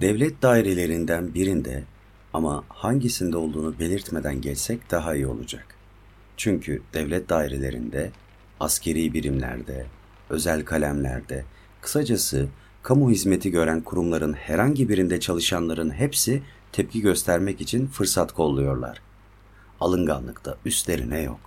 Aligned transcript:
Devlet 0.00 0.42
dairelerinden 0.42 1.34
birinde 1.34 1.84
ama 2.32 2.64
hangisinde 2.68 3.36
olduğunu 3.36 3.78
belirtmeden 3.78 4.40
geçsek 4.40 4.90
daha 4.90 5.14
iyi 5.14 5.26
olacak. 5.26 5.66
Çünkü 6.36 6.82
devlet 6.94 7.28
dairelerinde, 7.28 8.10
askeri 8.60 9.12
birimlerde, 9.12 9.86
özel 10.30 10.64
kalemlerde, 10.64 11.44
kısacası 11.80 12.48
kamu 12.82 13.10
hizmeti 13.10 13.50
gören 13.50 13.80
kurumların 13.80 14.32
herhangi 14.32 14.88
birinde 14.88 15.20
çalışanların 15.20 15.90
hepsi 15.90 16.42
tepki 16.72 17.00
göstermek 17.00 17.60
için 17.60 17.86
fırsat 17.86 18.32
kolluyorlar. 18.32 19.02
Alınganlıkta 19.80 20.56
üstlerine 20.64 21.20
yok. 21.20 21.40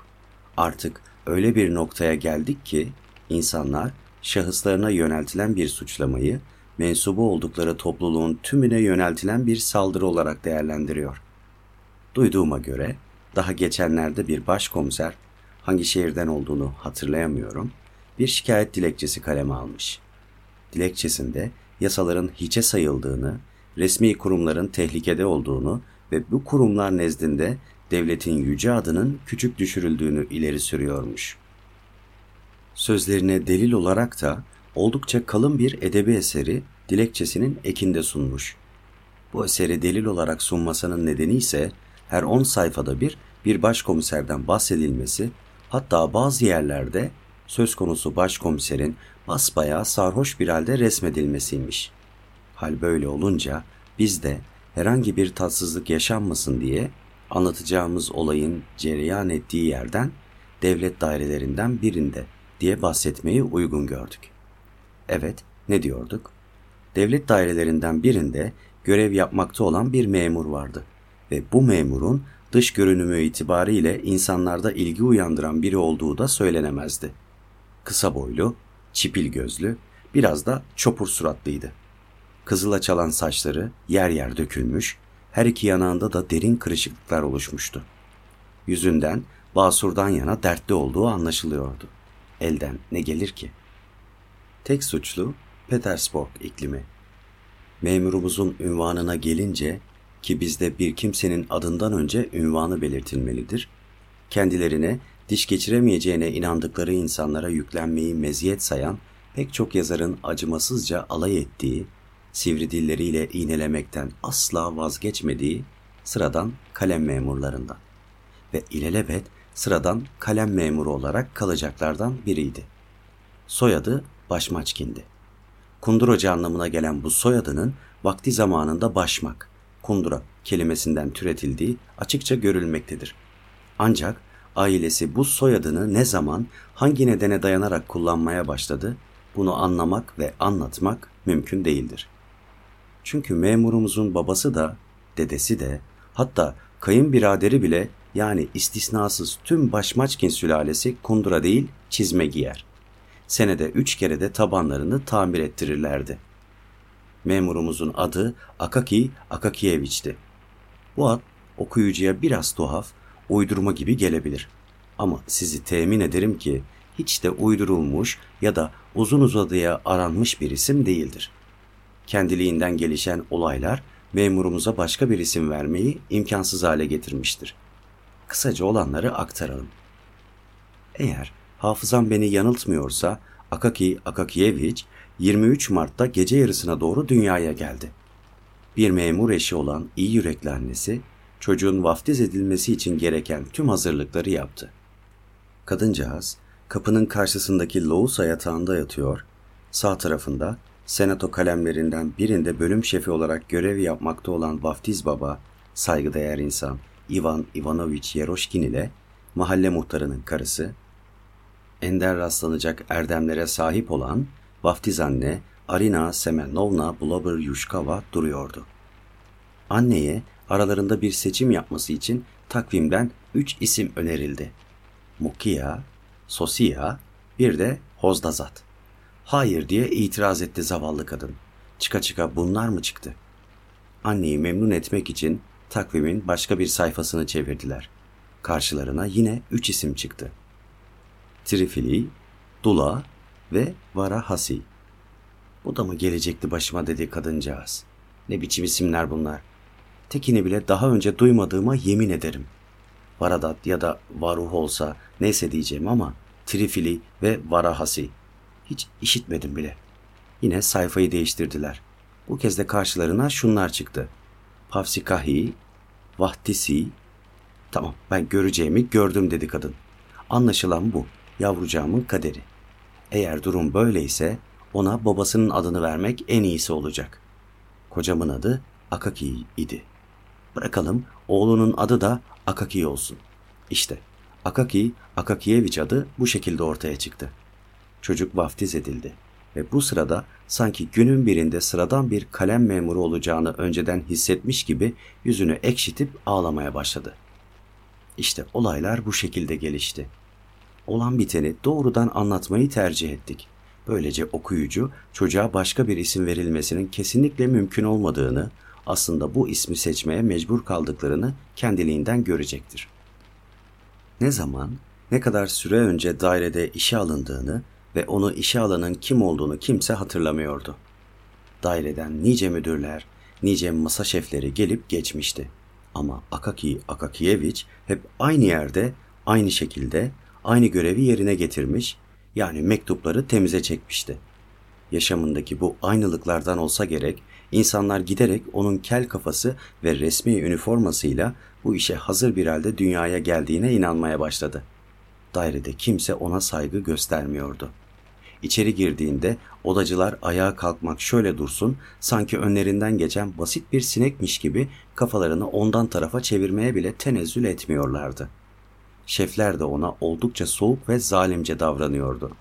Artık 0.57 1.01
öyle 1.25 1.55
bir 1.55 1.73
noktaya 1.73 2.15
geldik 2.15 2.65
ki 2.65 2.89
insanlar 3.29 3.91
şahıslarına 4.21 4.89
yöneltilen 4.89 5.55
bir 5.55 5.67
suçlamayı 5.67 6.39
mensubu 6.77 7.31
oldukları 7.31 7.77
topluluğun 7.77 8.39
tümüne 8.43 8.79
yöneltilen 8.79 9.47
bir 9.47 9.55
saldırı 9.55 10.05
olarak 10.05 10.45
değerlendiriyor. 10.45 11.21
Duyduğuma 12.15 12.57
göre 12.57 12.95
daha 13.35 13.51
geçenlerde 13.51 14.27
bir 14.27 14.47
başkomiser, 14.47 15.13
hangi 15.61 15.85
şehirden 15.85 16.27
olduğunu 16.27 16.73
hatırlayamıyorum, 16.77 17.71
bir 18.19 18.27
şikayet 18.27 18.73
dilekçesi 18.73 19.21
kaleme 19.21 19.53
almış. 19.53 19.99
Dilekçesinde 20.73 21.51
yasaların 21.79 22.29
hiçe 22.35 22.61
sayıldığını, 22.61 23.37
resmi 23.77 24.17
kurumların 24.17 24.67
tehlikede 24.67 25.25
olduğunu 25.25 25.81
ve 26.11 26.31
bu 26.31 26.43
kurumlar 26.43 26.97
nezdinde 26.97 27.57
devletin 27.91 28.37
yüce 28.37 28.71
adının 28.71 29.19
küçük 29.25 29.57
düşürüldüğünü 29.57 30.27
ileri 30.29 30.59
sürüyormuş. 30.59 31.37
Sözlerine 32.75 33.47
delil 33.47 33.71
olarak 33.71 34.21
da 34.21 34.43
oldukça 34.77 35.25
kalın 35.25 35.59
bir 35.59 35.81
edebi 35.81 36.13
eseri 36.13 36.63
dilekçesinin 36.89 37.59
ekinde 37.63 38.03
sunmuş. 38.03 38.55
Bu 39.33 39.45
eseri 39.45 39.81
delil 39.81 40.05
olarak 40.05 40.41
sunmasının 40.41 41.05
nedeni 41.05 41.33
ise 41.33 41.71
her 42.09 42.23
10 42.23 42.43
sayfada 42.43 43.01
bir 43.01 43.17
bir 43.45 43.61
başkomiserden 43.61 44.47
bahsedilmesi, 44.47 45.29
hatta 45.69 46.13
bazı 46.13 46.45
yerlerde 46.45 47.11
söz 47.47 47.75
konusu 47.75 48.15
başkomiserin 48.15 48.95
basbayağı 49.27 49.85
sarhoş 49.85 50.39
bir 50.39 50.47
halde 50.47 50.79
resmedilmesiymiş. 50.79 51.91
Hal 52.55 52.81
böyle 52.81 53.07
olunca 53.07 53.63
biz 53.99 54.23
de 54.23 54.39
herhangi 54.75 55.17
bir 55.17 55.35
tatsızlık 55.35 55.89
yaşanmasın 55.89 56.61
diye 56.61 56.91
anlatacağımız 57.29 58.11
olayın 58.11 58.63
cereyan 58.77 59.29
ettiği 59.29 59.65
yerden 59.65 60.11
devlet 60.61 61.01
dairelerinden 61.01 61.81
birinde 61.81 62.25
diye 62.59 62.81
bahsetmeyi 62.81 63.43
uygun 63.43 63.87
gördük. 63.87 64.36
Evet, 65.09 65.43
ne 65.69 65.83
diyorduk? 65.83 66.31
Devlet 66.95 67.27
dairelerinden 67.29 68.03
birinde 68.03 68.53
görev 68.83 69.11
yapmakta 69.11 69.63
olan 69.63 69.93
bir 69.93 70.05
memur 70.05 70.45
vardı 70.45 70.83
ve 71.31 71.43
bu 71.53 71.61
memurun 71.61 72.23
dış 72.51 72.73
görünümü 72.73 73.21
itibariyle 73.21 74.03
insanlarda 74.03 74.71
ilgi 74.71 75.03
uyandıran 75.03 75.61
biri 75.61 75.77
olduğu 75.77 76.17
da 76.17 76.27
söylenemezdi. 76.27 77.11
Kısa 77.83 78.15
boylu, 78.15 78.55
çipil 78.93 79.27
gözlü, 79.27 79.77
biraz 80.13 80.45
da 80.45 80.63
çopur 80.75 81.07
suratlıydı. 81.07 81.71
Kızıla 82.45 82.81
çalan 82.81 83.09
saçları 83.09 83.71
yer 83.87 84.09
yer 84.09 84.37
dökülmüş, 84.37 84.97
her 85.31 85.45
iki 85.45 85.67
yanağında 85.67 86.13
da 86.13 86.29
derin 86.29 86.55
kırışıklıklar 86.55 87.21
oluşmuştu. 87.21 87.83
Yüzünden 88.67 89.23
Basur'dan 89.55 90.09
yana 90.09 90.43
dertli 90.43 90.73
olduğu 90.73 91.07
anlaşılıyordu. 91.07 91.87
Elden 92.41 92.79
ne 92.91 93.01
gelir 93.01 93.29
ki? 93.29 93.51
Tek 94.67 94.83
suçlu 94.83 95.33
Petersburg 95.67 96.27
iklimi. 96.41 96.83
Memurumuzun 97.81 98.55
ünvanına 98.59 99.15
gelince 99.15 99.79
ki 100.21 100.41
bizde 100.41 100.79
bir 100.79 100.95
kimsenin 100.95 101.47
adından 101.49 101.93
önce 101.93 102.29
ünvanı 102.33 102.81
belirtilmelidir. 102.81 103.69
Kendilerine 104.29 104.99
diş 105.29 105.45
geçiremeyeceğine 105.45 106.31
inandıkları 106.31 106.93
insanlara 106.93 107.49
yüklenmeyi 107.49 108.15
meziyet 108.15 108.63
sayan 108.63 108.97
pek 109.35 109.53
çok 109.53 109.75
yazarın 109.75 110.17
acımasızca 110.23 111.05
alay 111.09 111.37
ettiği, 111.37 111.85
sivri 112.31 112.71
dilleriyle 112.71 113.29
iğnelemekten 113.29 114.11
asla 114.23 114.77
vazgeçmediği 114.77 115.63
sıradan 116.03 116.51
kalem 116.73 117.05
memurlarından 117.05 117.77
ve 118.53 118.63
ilelebet 118.71 119.23
sıradan 119.53 120.03
kalem 120.19 120.53
memuru 120.53 120.93
olarak 120.93 121.35
kalacaklardan 121.35 122.17
biriydi. 122.25 122.63
Soyadı 123.47 124.03
Başmaçkin'di. 124.29 125.03
Kunduracı 125.81 126.31
anlamına 126.31 126.67
gelen 126.67 127.03
bu 127.03 127.11
soyadının 127.11 127.73
vakti 128.03 128.31
zamanında 128.31 128.95
başmak, 128.95 129.49
kundura 129.81 130.21
kelimesinden 130.43 131.09
türetildiği 131.09 131.77
açıkça 131.97 132.35
görülmektedir. 132.35 133.15
Ancak 133.79 134.21
ailesi 134.55 135.15
bu 135.15 135.25
soyadını 135.25 135.93
ne 135.93 136.05
zaman, 136.05 136.47
hangi 136.75 137.07
nedene 137.07 137.43
dayanarak 137.43 137.87
kullanmaya 137.87 138.47
başladı, 138.47 138.97
bunu 139.35 139.55
anlamak 139.55 140.19
ve 140.19 140.33
anlatmak 140.39 141.11
mümkün 141.25 141.65
değildir. 141.65 142.07
Çünkü 143.03 143.33
memurumuzun 143.33 144.15
babası 144.15 144.55
da, 144.55 144.75
dedesi 145.17 145.59
de, 145.59 145.81
hatta 146.13 146.55
kayınbiraderi 146.79 147.63
bile 147.63 147.89
yani 148.15 148.47
istisnasız 148.53 149.39
tüm 149.43 149.71
Başmaçkin 149.71 150.29
sülalesi 150.29 150.95
kundura 151.03 151.43
değil 151.43 151.67
çizme 151.89 152.25
giyer. 152.25 152.66
Senede 153.27 153.69
üç 153.69 153.95
kere 153.95 154.19
de 154.19 154.31
tabanlarını 154.31 155.05
tamir 155.05 155.39
ettirirlerdi. 155.39 156.17
Memurumuzun 157.25 157.93
adı 157.97 158.35
Akaki 158.59 159.11
Akakiyeviç'ti. 159.29 160.15
Bu 160.97 161.09
ad 161.09 161.19
okuyucuya 161.57 162.21
biraz 162.21 162.51
tuhaf, 162.51 162.87
uydurma 163.29 163.71
gibi 163.71 163.97
gelebilir. 163.97 164.49
Ama 164.97 165.19
sizi 165.27 165.63
temin 165.63 165.99
ederim 165.99 166.37
ki 166.37 166.63
hiç 166.99 167.23
de 167.23 167.29
uydurulmuş 167.29 168.19
ya 168.41 168.55
da 168.55 168.71
uzun 168.95 169.21
uzadıya 169.21 169.81
aranmış 169.85 170.41
bir 170.41 170.51
isim 170.51 170.85
değildir. 170.85 171.31
Kendiliğinden 172.07 172.77
gelişen 172.77 173.23
olaylar 173.31 173.83
memurumuza 174.13 174.77
başka 174.77 175.09
bir 175.09 175.19
isim 175.19 175.49
vermeyi 175.49 175.99
imkansız 176.09 176.63
hale 176.63 176.85
getirmiştir. 176.85 177.55
Kısaca 178.27 178.65
olanları 178.65 179.15
aktaralım. 179.15 179.67
Eğer 180.95 181.36
hafızam 181.57 182.09
beni 182.09 182.27
yanıltmıyorsa 182.27 183.19
Akaki 183.51 183.99
Akakiyeviç 184.05 184.85
23 185.19 185.69
Mart'ta 185.69 186.05
gece 186.05 186.37
yarısına 186.37 186.79
doğru 186.79 187.07
dünyaya 187.07 187.51
geldi. 187.51 187.91
Bir 188.77 188.91
memur 188.91 189.29
eşi 189.29 189.55
olan 189.55 189.89
iyi 189.95 190.13
yürekli 190.13 190.49
annesi 190.49 191.01
çocuğun 191.39 191.83
vaftiz 191.83 192.21
edilmesi 192.21 192.73
için 192.73 192.97
gereken 192.97 193.45
tüm 193.53 193.69
hazırlıkları 193.69 194.29
yaptı. 194.29 194.71
Kadıncağız 195.65 196.37
kapının 196.67 197.05
karşısındaki 197.05 197.87
Lousa 197.87 198.25
yatağında 198.25 198.77
yatıyor, 198.77 199.25
sağ 199.71 199.97
tarafında 199.97 200.57
senato 200.85 201.31
kalemlerinden 201.31 202.13
birinde 202.17 202.59
bölüm 202.59 202.83
şefi 202.83 203.11
olarak 203.11 203.49
görev 203.49 203.77
yapmakta 203.77 204.31
olan 204.31 204.63
vaftiz 204.63 205.05
baba, 205.05 205.39
saygıdeğer 205.73 206.37
insan 206.37 206.77
Ivan 207.09 207.45
Ivanovich 207.55 208.15
Yeroşkin 208.15 208.61
ile 208.61 208.91
mahalle 209.35 209.69
muhtarının 209.69 210.21
karısı, 210.21 210.71
ender 211.81 212.17
rastlanacak 212.17 212.85
erdemlere 212.89 213.47
sahip 213.47 213.91
olan 213.91 214.25
vaftiz 214.63 214.99
anne 214.99 215.39
Arina 215.67 216.13
Semenovna 216.13 216.95
Blobber 217.01 217.37
Yushkova 217.37 218.03
duruyordu. 218.13 218.65
Anneye 219.69 220.21
aralarında 220.49 221.01
bir 221.01 221.11
seçim 221.11 221.51
yapması 221.51 221.93
için 221.93 222.25
takvimden 222.49 223.11
üç 223.35 223.57
isim 223.59 223.91
önerildi. 223.95 224.51
Mukia, 225.19 225.79
Sosia, 226.27 226.99
bir 227.39 227.59
de 227.59 227.79
Hozdazat. 227.97 228.63
Hayır 229.25 229.69
diye 229.69 229.89
itiraz 229.89 230.41
etti 230.41 230.63
zavallı 230.63 231.05
kadın. 231.05 231.35
Çıka 231.79 232.01
çıka 232.01 232.35
bunlar 232.35 232.67
mı 232.67 232.81
çıktı? 232.81 233.15
Anneyi 234.03 234.37
memnun 234.37 234.69
etmek 234.69 235.09
için 235.09 235.41
takvimin 235.69 236.27
başka 236.27 236.59
bir 236.59 236.67
sayfasını 236.67 237.27
çevirdiler. 237.27 237.89
Karşılarına 238.41 239.05
yine 239.05 239.41
üç 239.51 239.69
isim 239.69 239.93
çıktı. 239.93 240.31
Trifili, 241.47 242.07
Dula 242.63 243.03
ve 243.53 243.73
Varahasi. 243.95 244.61
Bu 245.65 245.75
da 245.75 245.83
mı 245.83 245.95
gelecekti 245.95 246.51
başıma 246.51 246.87
dedi 246.87 247.09
kadıncağız. 247.09 247.83
Ne 248.29 248.41
biçim 248.41 248.65
isimler 248.65 249.11
bunlar. 249.11 249.41
Tekini 250.09 250.45
bile 250.45 250.67
daha 250.67 250.89
önce 250.89 251.17
duymadığıma 251.17 251.75
yemin 251.75 252.09
ederim. 252.09 252.45
Varadat 253.19 253.67
ya 253.67 253.81
da 253.81 253.99
Varuh 254.19 254.53
olsa 254.53 254.95
neyse 255.21 255.51
diyeceğim 255.51 255.87
ama 255.87 256.13
Trifili 256.45 257.01
ve 257.23 257.39
Varahasi. 257.49 258.09
Hiç 258.65 258.87
işitmedim 259.01 259.55
bile. 259.55 259.75
Yine 260.41 260.61
sayfayı 260.61 261.11
değiştirdiler. 261.11 261.81
Bu 262.29 262.37
kez 262.37 262.57
de 262.57 262.67
karşılarına 262.67 263.29
şunlar 263.29 263.69
çıktı. 263.69 264.09
Pavsikahi, 264.69 265.53
Vahtisi. 266.19 266.87
Tamam 267.71 267.93
ben 268.11 268.29
göreceğimi 268.29 268.89
gördüm 268.89 269.31
dedi 269.31 269.47
kadın. 269.47 269.73
Anlaşılan 270.29 270.93
bu. 270.93 271.05
Yavrucağımın 271.39 272.01
kaderi. 272.01 272.41
Eğer 273.11 273.43
durum 273.43 273.73
böyleyse 273.73 274.37
ona 274.73 275.05
babasının 275.05 275.49
adını 275.49 275.81
vermek 275.81 276.23
en 276.27 276.43
iyisi 276.43 276.73
olacak. 276.73 277.21
Kocamın 277.89 278.29
adı 278.29 278.61
Akaki 278.91 279.35
idi. 279.57 279.83
Bırakalım 280.55 281.05
oğlunun 281.27 281.73
adı 281.77 282.01
da 282.01 282.21
Akaki 282.47 282.87
olsun. 282.87 283.17
İşte 283.69 283.97
Akaki, 284.45 284.91
Akakiyeviç 285.17 285.77
adı 285.77 286.07
bu 286.19 286.27
şekilde 286.27 286.63
ortaya 286.63 286.95
çıktı. 286.95 287.29
Çocuk 288.01 288.37
vaftiz 288.37 288.75
edildi 288.75 289.13
ve 289.55 289.71
bu 289.71 289.81
sırada 289.81 290.25
sanki 290.47 290.87
günün 290.87 291.25
birinde 291.25 291.61
sıradan 291.61 292.11
bir 292.11 292.27
kalem 292.31 292.65
memuru 292.65 293.01
olacağını 293.01 293.53
önceden 293.53 294.03
hissetmiş 294.09 294.63
gibi 294.63 294.93
yüzünü 295.23 295.59
ekşitip 295.63 296.09
ağlamaya 296.25 296.73
başladı. 296.73 297.13
İşte 298.17 298.45
olaylar 298.53 299.05
bu 299.05 299.13
şekilde 299.13 299.55
gelişti. 299.55 300.07
Olan 300.87 301.19
biteni 301.19 301.55
doğrudan 301.65 302.11
anlatmayı 302.13 302.69
tercih 302.69 303.09
ettik. 303.09 303.47
Böylece 303.87 304.25
okuyucu 304.25 304.91
çocuğa 305.13 305.53
başka 305.53 305.87
bir 305.87 305.97
isim 305.97 306.25
verilmesinin 306.25 306.87
kesinlikle 306.87 307.47
mümkün 307.47 307.83
olmadığını, 307.83 308.51
aslında 308.85 309.35
bu 309.35 309.49
ismi 309.49 309.77
seçmeye 309.77 310.21
mecbur 310.21 310.65
kaldıklarını 310.65 311.33
kendiliğinden 311.55 312.23
görecektir. 312.23 312.87
Ne 314.21 314.31
zaman, 314.31 314.71
ne 315.11 315.19
kadar 315.19 315.47
süre 315.47 315.75
önce 315.75 316.19
dairede 316.19 316.69
işe 316.69 316.97
alındığını 316.97 317.61
ve 317.95 318.05
onu 318.05 318.31
işe 318.31 318.59
alanın 318.59 318.93
kim 318.93 319.21
olduğunu 319.21 319.59
kimse 319.59 319.93
hatırlamıyordu. 319.93 320.75
Daireden 321.63 322.23
nice 322.23 322.49
müdürler, 322.49 323.05
nice 323.43 323.71
masa 323.71 324.03
şefleri 324.03 324.53
gelip 324.53 324.89
geçmişti. 324.89 325.49
Ama 325.95 326.23
Akaki 326.31 326.79
Akakiyeviç 326.87 327.65
hep 327.87 328.01
aynı 328.19 328.43
yerde, 328.43 328.93
aynı 329.25 329.51
şekilde, 329.51 330.11
aynı 330.47 330.65
görevi 330.65 331.01
yerine 331.01 331.35
getirmiş, 331.35 331.97
yani 332.35 332.61
mektupları 332.61 333.27
temize 333.27 333.61
çekmişti. 333.61 334.17
Yaşamındaki 334.91 335.59
bu 335.59 335.75
aynılıklardan 335.81 336.57
olsa 336.57 336.85
gerek, 336.85 337.23
insanlar 337.51 337.99
giderek 337.99 338.41
onun 338.53 338.77
kel 338.77 339.07
kafası 339.07 339.55
ve 339.83 339.95
resmi 339.95 340.39
üniformasıyla 340.39 341.33
bu 341.63 341.75
işe 341.75 341.95
hazır 341.95 342.35
bir 342.35 342.47
halde 342.47 342.77
dünyaya 342.77 343.19
geldiğine 343.19 343.73
inanmaya 343.73 344.19
başladı. 344.19 344.63
Dairede 345.35 345.73
kimse 345.73 346.13
ona 346.13 346.41
saygı 346.41 346.79
göstermiyordu.'' 346.79 347.87
İçeri 348.41 348.75
girdiğinde 348.75 349.37
odacılar 349.63 350.15
ayağa 350.21 350.55
kalkmak 350.55 351.01
şöyle 351.01 351.37
dursun, 351.37 351.77
sanki 351.99 352.37
önlerinden 352.37 352.97
geçen 352.97 353.37
basit 353.37 353.73
bir 353.73 353.81
sinekmiş 353.81 354.37
gibi 354.37 354.67
kafalarını 354.95 355.47
ondan 355.47 355.87
tarafa 355.87 356.21
çevirmeye 356.21 356.75
bile 356.75 356.93
tenezzül 356.93 357.43
etmiyorlardı. 357.43 358.29
Şefler 359.07 359.59
de 359.59 359.63
ona 359.63 359.95
oldukça 360.01 360.45
soğuk 360.45 360.89
ve 360.89 360.99
zalimce 360.99 361.59
davranıyordu. 361.59 362.31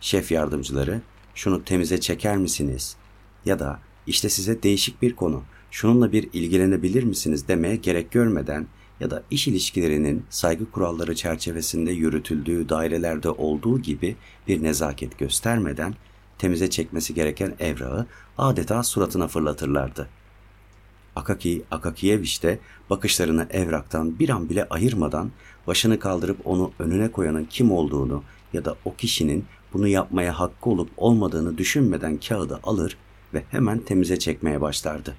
Şef 0.00 0.32
yardımcıları, 0.32 1.00
şunu 1.34 1.64
temize 1.64 2.00
çeker 2.00 2.36
misiniz? 2.36 2.96
Ya 3.44 3.58
da 3.58 3.80
işte 4.06 4.28
size 4.28 4.62
değişik 4.62 5.02
bir 5.02 5.16
konu, 5.16 5.42
şununla 5.70 6.12
bir 6.12 6.28
ilgilenebilir 6.32 7.02
misiniz 7.02 7.48
demeye 7.48 7.76
gerek 7.76 8.10
görmeden 8.12 8.66
ya 9.00 9.10
da 9.10 9.22
iş 9.30 9.48
ilişkilerinin 9.48 10.24
saygı 10.30 10.70
kuralları 10.70 11.14
çerçevesinde 11.14 11.92
yürütüldüğü 11.92 12.68
dairelerde 12.68 13.30
olduğu 13.30 13.78
gibi 13.78 14.16
bir 14.48 14.62
nezaket 14.62 15.18
göstermeden 15.18 15.94
temize 16.38 16.70
çekmesi 16.70 17.14
gereken 17.14 17.54
evrağı 17.58 18.06
adeta 18.38 18.82
suratına 18.82 19.28
fırlatırlardı. 19.28 20.08
Akaki 21.16 21.62
Akakiyeviç 21.70 22.42
de 22.42 22.58
bakışlarını 22.90 23.46
evraktan 23.50 24.18
bir 24.18 24.28
an 24.28 24.48
bile 24.48 24.68
ayırmadan 24.68 25.30
başını 25.66 25.98
kaldırıp 25.98 26.46
onu 26.46 26.72
önüne 26.78 27.12
koyanın 27.12 27.44
kim 27.44 27.72
olduğunu 27.72 28.22
ya 28.52 28.64
da 28.64 28.76
o 28.84 28.94
kişinin 28.94 29.44
bunu 29.72 29.88
yapmaya 29.88 30.38
hakkı 30.38 30.70
olup 30.70 30.90
olmadığını 30.96 31.58
düşünmeden 31.58 32.16
kağıdı 32.16 32.60
alır 32.62 32.96
ve 33.34 33.44
hemen 33.50 33.78
temize 33.78 34.18
çekmeye 34.18 34.60
başlardı. 34.60 35.16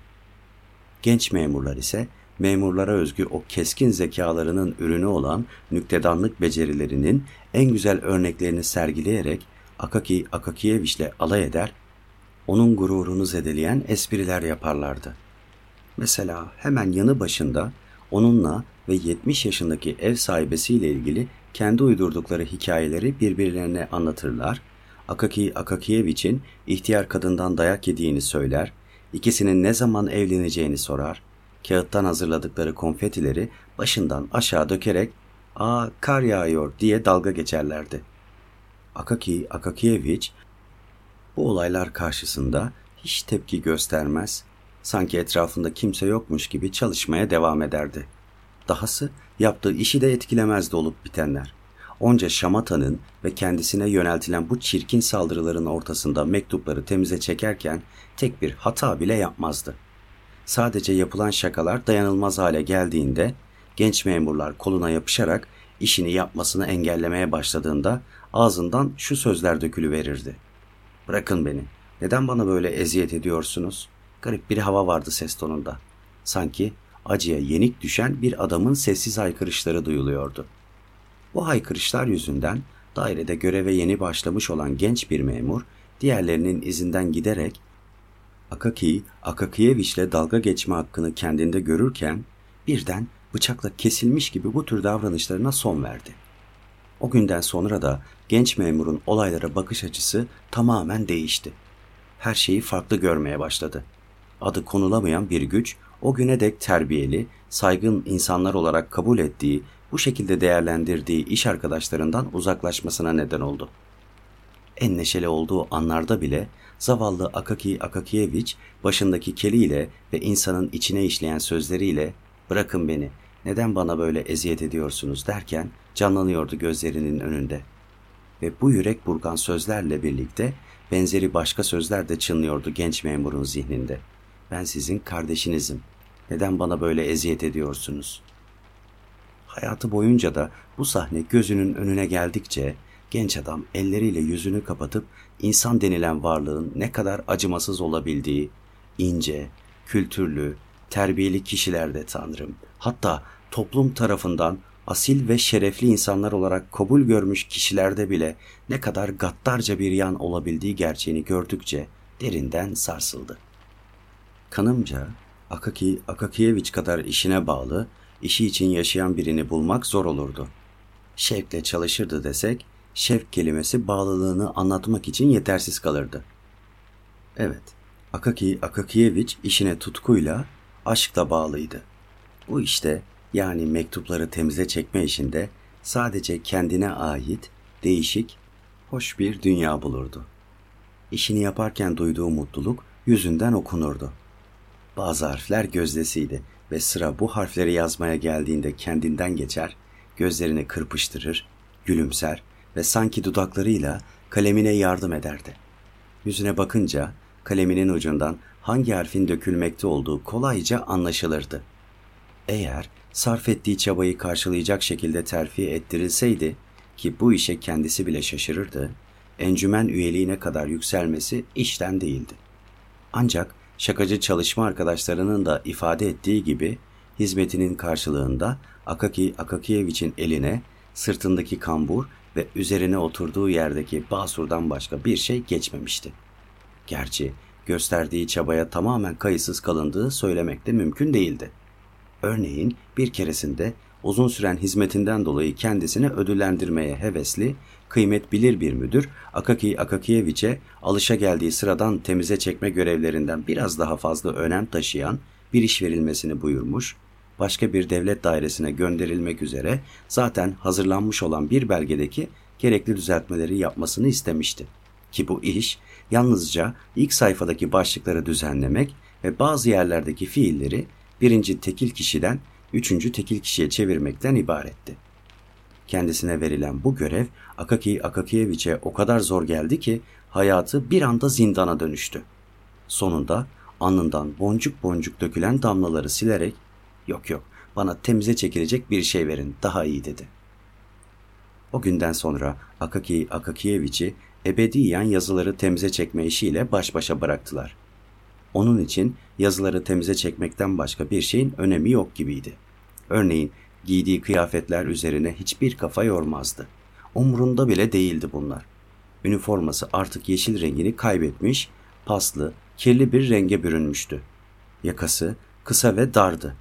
Genç 1.02 1.32
memurlar 1.32 1.78
ise 1.78 2.08
memurlara 2.40 2.92
özgü 2.92 3.26
o 3.26 3.44
keskin 3.50 3.92
zekalarının 3.92 4.76
ürünü 4.80 5.06
olan 5.06 5.46
nüktedanlık 5.72 6.42
becerilerinin 6.42 7.24
en 7.54 7.66
güzel 7.66 8.02
örneklerini 8.02 8.64
sergileyerek 8.64 9.46
Akaki 9.80 10.26
Akakiyeviç'le 10.32 11.12
alay 11.20 11.44
eder, 11.44 11.72
onun 12.48 12.76
gururunu 12.76 13.26
zedeleyen 13.26 13.84
espriler 13.88 14.42
yaparlardı. 14.42 15.16
Mesela 15.98 16.52
hemen 16.58 16.92
yanı 16.92 17.20
başında 17.20 17.72
onunla 18.12 18.64
ve 18.90 18.96
70 18.96 19.46
yaşındaki 19.46 19.96
ev 20.00 20.16
sahibesiyle 20.16 20.90
ilgili 20.90 21.28
kendi 21.54 21.84
uydurdukları 21.84 22.44
hikayeleri 22.44 23.20
birbirlerine 23.20 23.88
anlatırlar, 23.92 24.62
Akaki 25.08 25.52
Akakiyeviç'in 25.56 26.42
ihtiyar 26.68 27.10
kadından 27.10 27.58
dayak 27.58 27.88
yediğini 27.88 28.22
söyler, 28.22 28.74
ikisinin 29.14 29.64
ne 29.64 29.74
zaman 29.74 30.08
evleneceğini 30.08 30.78
sorar, 30.78 31.22
kağıttan 31.68 32.06
hazırladıkları 32.06 32.76
konfetileri 32.76 33.50
başından 33.78 34.28
aşağı 34.34 34.70
dökerek 34.70 35.10
''Aa 35.56 35.90
kar 36.02 36.22
yağıyor'' 36.22 36.74
diye 36.80 37.06
dalga 37.06 37.32
geçerlerdi. 37.32 38.02
Akaki 38.96 39.48
Akakiyeviç 39.50 40.32
bu 41.38 41.50
olaylar 41.50 41.94
karşısında 41.94 42.74
hiç 42.98 43.24
tepki 43.24 43.62
göstermez, 43.62 44.44
sanki 44.84 45.18
etrafında 45.20 45.74
kimse 45.74 46.06
yokmuş 46.06 46.48
gibi 46.48 46.72
çalışmaya 46.72 47.30
devam 47.30 47.62
ederdi. 47.62 48.06
Dahası 48.68 49.10
yaptığı 49.40 49.74
işi 49.74 50.02
de 50.02 50.14
etkilemezdi 50.14 50.76
olup 50.76 51.06
bitenler. 51.06 51.54
Onca 52.00 52.30
şamatanın 52.30 53.00
ve 53.24 53.36
kendisine 53.36 53.90
yöneltilen 53.90 54.50
bu 54.50 54.60
çirkin 54.60 55.00
saldırıların 55.00 55.66
ortasında 55.66 56.26
mektupları 56.26 56.86
temize 56.86 57.20
çekerken 57.20 57.82
tek 58.18 58.42
bir 58.42 58.52
hata 58.52 59.00
bile 59.00 59.14
yapmazdı. 59.14 59.76
Sadece 60.46 60.94
yapılan 60.94 61.30
şakalar 61.30 61.88
dayanılmaz 61.88 62.38
hale 62.38 62.62
geldiğinde 62.62 63.34
genç 63.76 64.06
memurlar 64.06 64.58
koluna 64.58 64.90
yapışarak 64.90 65.48
işini 65.80 66.12
yapmasını 66.12 66.66
engellemeye 66.66 67.32
başladığında 67.32 68.02
ağzından 68.34 68.92
şu 68.98 69.16
sözler 69.16 69.62
dökülüverirdi. 69.62 70.36
Bırakın 71.08 71.46
beni. 71.46 71.64
Neden 72.02 72.28
bana 72.28 72.48
böyle 72.48 72.70
eziyet 72.70 73.14
ediyorsunuz? 73.14 73.90
Garip 74.22 74.50
bir 74.50 74.58
hava 74.58 74.88
vardı 74.88 75.12
ses 75.12 75.36
tonunda. 75.36 75.80
Sanki 76.24 76.74
acıya 77.06 77.40
yenik 77.40 77.82
düşen 77.82 78.22
bir 78.22 78.44
adamın 78.44 78.74
sessiz 78.74 79.18
haykırışları 79.18 79.86
duyuluyordu. 79.86 80.46
Bu 81.34 81.48
haykırışlar 81.48 82.08
yüzünden 82.08 82.62
dairede 82.96 83.36
göreve 83.36 83.74
yeni 83.74 84.00
başlamış 84.00 84.50
olan 84.50 84.78
genç 84.78 85.12
bir 85.12 85.20
memur 85.20 85.62
diğerlerinin 86.02 86.62
izinden 86.62 87.12
giderek 87.12 87.60
Akaki, 88.52 89.04
Akakiyeviç'le 89.24 90.12
dalga 90.12 90.40
geçme 90.40 90.76
hakkını 90.76 91.14
kendinde 91.14 91.60
görürken 91.60 92.24
birden 92.68 93.08
bıçakla 93.34 93.72
kesilmiş 93.78 94.30
gibi 94.30 94.54
bu 94.54 94.66
tür 94.66 94.84
davranışlarına 94.84 95.52
son 95.52 95.84
verdi. 95.84 96.10
O 97.00 97.10
günden 97.10 97.42
sonra 97.42 97.82
da 97.82 98.02
genç 98.30 98.58
memurun 98.58 99.02
olaylara 99.08 99.56
bakış 99.56 99.84
açısı 99.84 100.28
tamamen 100.52 101.08
değişti. 101.08 101.54
Her 102.20 102.34
şeyi 102.36 102.62
farklı 102.62 102.98
görmeye 102.98 103.40
başladı. 103.40 103.84
Adı 104.42 104.66
konulamayan 104.66 105.30
bir 105.30 105.42
güç 105.42 105.76
o 106.02 106.14
güne 106.14 106.40
dek 106.40 106.60
terbiyeli, 106.60 107.28
saygın 107.50 108.04
insanlar 108.06 108.54
olarak 108.54 108.92
kabul 108.92 109.20
ettiği, 109.20 109.64
bu 109.92 110.00
şekilde 110.00 110.42
değerlendirdiği 110.42 111.26
iş 111.26 111.48
arkadaşlarından 111.48 112.28
uzaklaşmasına 112.34 113.14
neden 113.14 113.42
oldu. 113.42 113.70
En 114.78 114.98
neşeli 114.98 115.28
olduğu 115.28 115.76
anlarda 115.76 116.22
bile 116.22 116.48
zavallı 116.80 117.26
Akaki 117.34 117.84
Akakiyeviç 117.84 118.58
başındaki 118.84 119.36
keliyle 119.36 119.90
ve 120.14 120.20
insanın 120.20 120.70
içine 120.74 121.06
işleyen 121.06 121.38
sözleriyle 121.38 122.14
bırakın 122.50 122.88
beni 122.88 123.10
neden 123.46 123.76
bana 123.76 123.98
böyle 123.98 124.20
eziyet 124.20 124.62
ediyorsunuz 124.62 125.28
derken 125.28 125.70
canlanıyordu 125.96 126.56
gözlerinin 126.56 127.20
önünde. 127.20 127.62
Ve 128.42 128.52
bu 128.62 128.72
yürek 128.72 129.06
burkan 129.06 129.36
sözlerle 129.36 130.04
birlikte 130.04 130.54
benzeri 130.92 131.34
başka 131.34 131.64
sözler 131.64 132.10
de 132.10 132.20
çınlıyordu 132.20 132.70
genç 132.70 133.04
memurun 133.04 133.44
zihninde. 133.44 134.00
Ben 134.52 134.64
sizin 134.64 135.00
kardeşinizim. 135.00 135.82
Neden 136.32 136.60
bana 136.60 136.82
böyle 136.82 137.06
eziyet 137.06 137.44
ediyorsunuz? 137.44 138.22
Hayatı 139.48 139.92
boyunca 139.92 140.36
da 140.36 140.52
bu 140.78 140.86
sahne 140.86 141.22
gözünün 141.30 141.74
önüne 141.74 142.06
geldikçe 142.06 142.76
genç 143.12 143.38
adam 143.38 143.66
elleriyle 143.74 144.20
yüzünü 144.20 144.64
kapatıp 144.64 145.06
insan 145.42 145.82
denilen 145.82 146.24
varlığın 146.24 146.72
ne 146.76 146.92
kadar 146.92 147.22
acımasız 147.28 147.82
olabildiği, 147.82 148.50
ince, 148.98 149.48
kültürlü, 149.88 150.58
terbiyeli 150.90 151.44
kişilerde 151.44 152.06
Tanrım, 152.06 152.56
hatta 152.80 153.24
toplum 153.52 153.94
tarafından 153.94 154.58
asil 154.88 155.28
ve 155.28 155.38
şerefli 155.38 155.88
insanlar 155.88 156.32
olarak 156.32 156.72
kabul 156.72 157.02
görmüş 157.02 157.44
kişilerde 157.44 158.10
bile 158.10 158.36
ne 158.70 158.82
kadar 158.82 159.10
gaddarca 159.10 159.80
bir 159.80 159.92
yan 159.92 160.16
olabildiği 160.16 160.76
gerçeğini 160.76 161.24
gördükçe 161.24 161.88
derinden 162.22 162.74
sarsıldı. 162.74 163.38
Kanımca 164.56 165.08
Akaki 165.50 166.00
Akakiyeviç 166.08 166.72
kadar 166.72 167.00
işine 167.00 167.48
bağlı, 167.48 167.88
işi 168.22 168.46
için 168.46 168.70
yaşayan 168.70 169.18
birini 169.18 169.50
bulmak 169.50 169.86
zor 169.86 170.06
olurdu. 170.06 170.48
Şevkle 171.16 171.64
çalışırdı 171.64 172.24
desek 172.24 172.66
şevk 172.94 173.34
kelimesi 173.34 173.88
bağlılığını 173.88 174.52
anlatmak 174.56 175.08
için 175.08 175.30
yetersiz 175.30 175.80
kalırdı. 175.80 176.24
Evet, 177.38 177.62
Akaki 178.14 178.60
Akakiyeviç 178.62 179.38
işine 179.44 179.80
tutkuyla, 179.80 180.46
aşkla 180.86 181.30
bağlıydı. 181.30 181.82
Bu 182.48 182.62
işte 182.62 183.02
yani 183.34 183.66
mektupları 183.66 184.30
temize 184.30 184.68
çekme 184.68 185.04
işinde 185.04 185.50
sadece 185.84 186.44
kendine 186.44 186.92
ait, 186.92 187.50
değişik, 187.84 188.38
hoş 188.90 189.20
bir 189.20 189.42
dünya 189.42 189.82
bulurdu. 189.82 190.26
İşini 191.12 191.40
yaparken 191.40 191.98
duyduğu 191.98 192.30
mutluluk 192.30 192.84
yüzünden 193.06 193.54
okunurdu. 193.54 194.12
Bazı 194.98 195.26
harfler 195.26 195.66
gözdesiydi 195.66 196.42
ve 196.72 196.80
sıra 196.80 197.20
bu 197.20 197.28
harfleri 197.28 197.74
yazmaya 197.74 198.16
geldiğinde 198.16 198.76
kendinden 198.76 199.36
geçer, 199.36 199.76
gözlerini 200.18 200.68
kırpıştırır, 200.68 201.48
gülümser 201.86 202.44
ve 202.76 202.84
sanki 202.84 203.24
dudaklarıyla 203.24 204.02
kalemine 204.30 204.72
yardım 204.72 205.14
ederdi. 205.14 205.56
Yüzüne 206.26 206.58
bakınca 206.58 207.12
kaleminin 207.44 207.90
ucundan 207.90 208.38
hangi 208.62 208.94
harfin 208.94 209.28
dökülmekte 209.28 209.88
olduğu 209.88 210.24
kolayca 210.24 210.80
anlaşılırdı. 210.82 211.64
Eğer 212.48 212.90
sarf 213.14 213.50
ettiği 213.50 213.78
çabayı 213.78 214.18
karşılayacak 214.18 214.84
şekilde 214.84 215.24
terfi 215.24 215.70
ettirilseydi 215.70 216.56
ki 216.98 217.20
bu 217.20 217.34
işe 217.34 217.60
kendisi 217.60 218.08
bile 218.08 218.22
şaşırırdı, 218.22 218.92
encümen 219.40 219.88
üyeliğine 219.88 220.40
kadar 220.40 220.68
yükselmesi 220.68 221.46
işten 221.56 222.02
değildi. 222.02 222.34
Ancak 223.14 223.56
şakacı 223.78 224.20
çalışma 224.20 224.66
arkadaşlarının 224.66 225.46
da 225.46 225.62
ifade 225.66 226.08
ettiği 226.08 226.44
gibi 226.44 226.78
hizmetinin 227.20 227.76
karşılığında 227.76 228.58
Akaki 228.86 229.34
Akakiyeviç'in 229.38 230.14
eline 230.18 230.62
sırtındaki 230.94 231.60
kambur 231.60 232.06
ve 232.36 232.48
üzerine 232.56 232.98
oturduğu 232.98 233.50
yerdeki 233.50 234.04
basurdan 234.12 234.70
başka 234.70 235.06
bir 235.06 235.18
şey 235.18 235.42
geçmemişti. 235.42 236.12
Gerçi 236.88 237.34
gösterdiği 237.66 238.28
çabaya 238.28 238.70
tamamen 238.70 239.16
kayıtsız 239.16 239.60
kalındığı 239.60 240.12
söylemek 240.12 240.66
de 240.66 240.72
mümkün 240.72 241.14
değildi. 241.14 241.52
Örneğin 242.22 242.76
bir 242.98 243.14
keresinde 243.14 243.74
uzun 244.04 244.28
süren 244.28 244.58
hizmetinden 244.58 245.26
dolayı 245.26 245.56
kendisini 245.56 246.10
ödüllendirmeye 246.10 246.96
hevesli, 246.96 247.56
kıymet 247.96 248.32
bilir 248.32 248.60
bir 248.60 248.74
müdür 248.74 249.10
Akaki 249.34 249.82
Akakiyeviç'e 249.82 250.60
alışa 250.84 251.16
geldiği 251.16 251.52
sıradan 251.52 251.98
temize 251.98 252.40
çekme 252.40 252.70
görevlerinden 252.70 253.48
biraz 253.48 253.80
daha 253.80 253.98
fazla 253.98 254.32
önem 254.32 254.66
taşıyan 254.66 255.20
bir 255.54 255.64
iş 255.64 255.82
verilmesini 255.82 256.42
buyurmuş, 256.42 256.96
başka 257.40 257.74
bir 257.74 257.90
devlet 257.90 258.24
dairesine 258.24 258.72
gönderilmek 258.72 259.42
üzere 259.42 259.80
zaten 260.08 260.56
hazırlanmış 260.60 261.24
olan 261.24 261.50
bir 261.50 261.70
belgedeki 261.70 262.30
gerekli 262.60 262.96
düzeltmeleri 262.96 263.58
yapmasını 263.58 264.08
istemişti. 264.08 264.66
Ki 265.12 265.28
bu 265.28 265.44
iş 265.44 265.80
yalnızca 266.12 266.74
ilk 266.96 267.14
sayfadaki 267.14 267.72
başlıkları 267.72 268.26
düzenlemek 268.26 268.96
ve 269.24 269.40
bazı 269.40 269.70
yerlerdeki 269.70 270.26
fiilleri 270.26 270.86
birinci 271.22 271.60
tekil 271.60 271.90
kişiden 271.90 272.40
üçüncü 272.74 273.12
tekil 273.12 273.40
kişiye 273.40 273.70
çevirmekten 273.70 274.36
ibaretti. 274.36 275.05
Kendisine 275.88 276.42
verilen 276.42 276.84
bu 276.84 276.96
görev 276.96 277.26
Akaki 277.58 278.04
Akakiyeviç'e 278.04 278.80
o 278.82 278.94
kadar 278.94 279.20
zor 279.20 279.44
geldi 279.44 279.80
ki 279.80 280.02
hayatı 280.30 280.90
bir 280.90 281.02
anda 281.02 281.30
zindana 281.30 281.80
dönüştü. 281.80 282.22
Sonunda 282.88 283.48
alnından 283.80 284.40
boncuk 284.40 284.84
boncuk 284.84 285.22
dökülen 285.22 285.62
damlaları 285.62 286.10
silerek 286.10 286.54
yok 287.08 287.30
yok 287.30 287.44
bana 287.76 287.98
temize 287.98 288.36
çekilecek 288.36 288.92
bir 288.92 289.04
şey 289.04 289.28
verin 289.28 289.56
daha 289.64 289.86
iyi 289.86 290.06
dedi. 290.06 290.28
O 291.74 291.82
günden 291.82 292.12
sonra 292.12 292.58
Akaki 292.80 293.28
Akakiyeviç'i 293.32 294.14
ebediyen 294.46 295.02
yazıları 295.02 295.58
temize 295.58 295.90
çekme 295.90 296.26
işiyle 296.26 296.72
baş 296.72 296.96
başa 296.96 297.22
bıraktılar. 297.22 297.76
Onun 298.54 298.78
için 298.78 299.16
yazıları 299.40 299.84
temize 299.84 300.16
çekmekten 300.16 300.78
başka 300.78 301.10
bir 301.10 301.22
şeyin 301.22 301.54
önemi 301.58 301.92
yok 301.92 302.16
gibiydi. 302.16 302.54
Örneğin 303.10 303.52
giydiği 303.86 304.22
kıyafetler 304.22 304.86
üzerine 304.86 305.34
hiçbir 305.34 305.78
kafa 305.78 306.04
yormazdı. 306.04 306.68
Umrunda 307.16 307.68
bile 307.68 307.92
değildi 307.92 308.28
bunlar. 308.34 308.66
Üniforması 309.24 309.90
artık 309.94 310.30
yeşil 310.30 310.62
rengini 310.62 310.96
kaybetmiş, 310.96 311.70
paslı, 312.06 312.54
kirli 312.78 313.12
bir 313.12 313.30
renge 313.30 313.64
bürünmüştü. 313.64 314.22
Yakası 314.84 315.36
kısa 315.64 315.96
ve 315.96 316.14
dardı. 316.14 316.56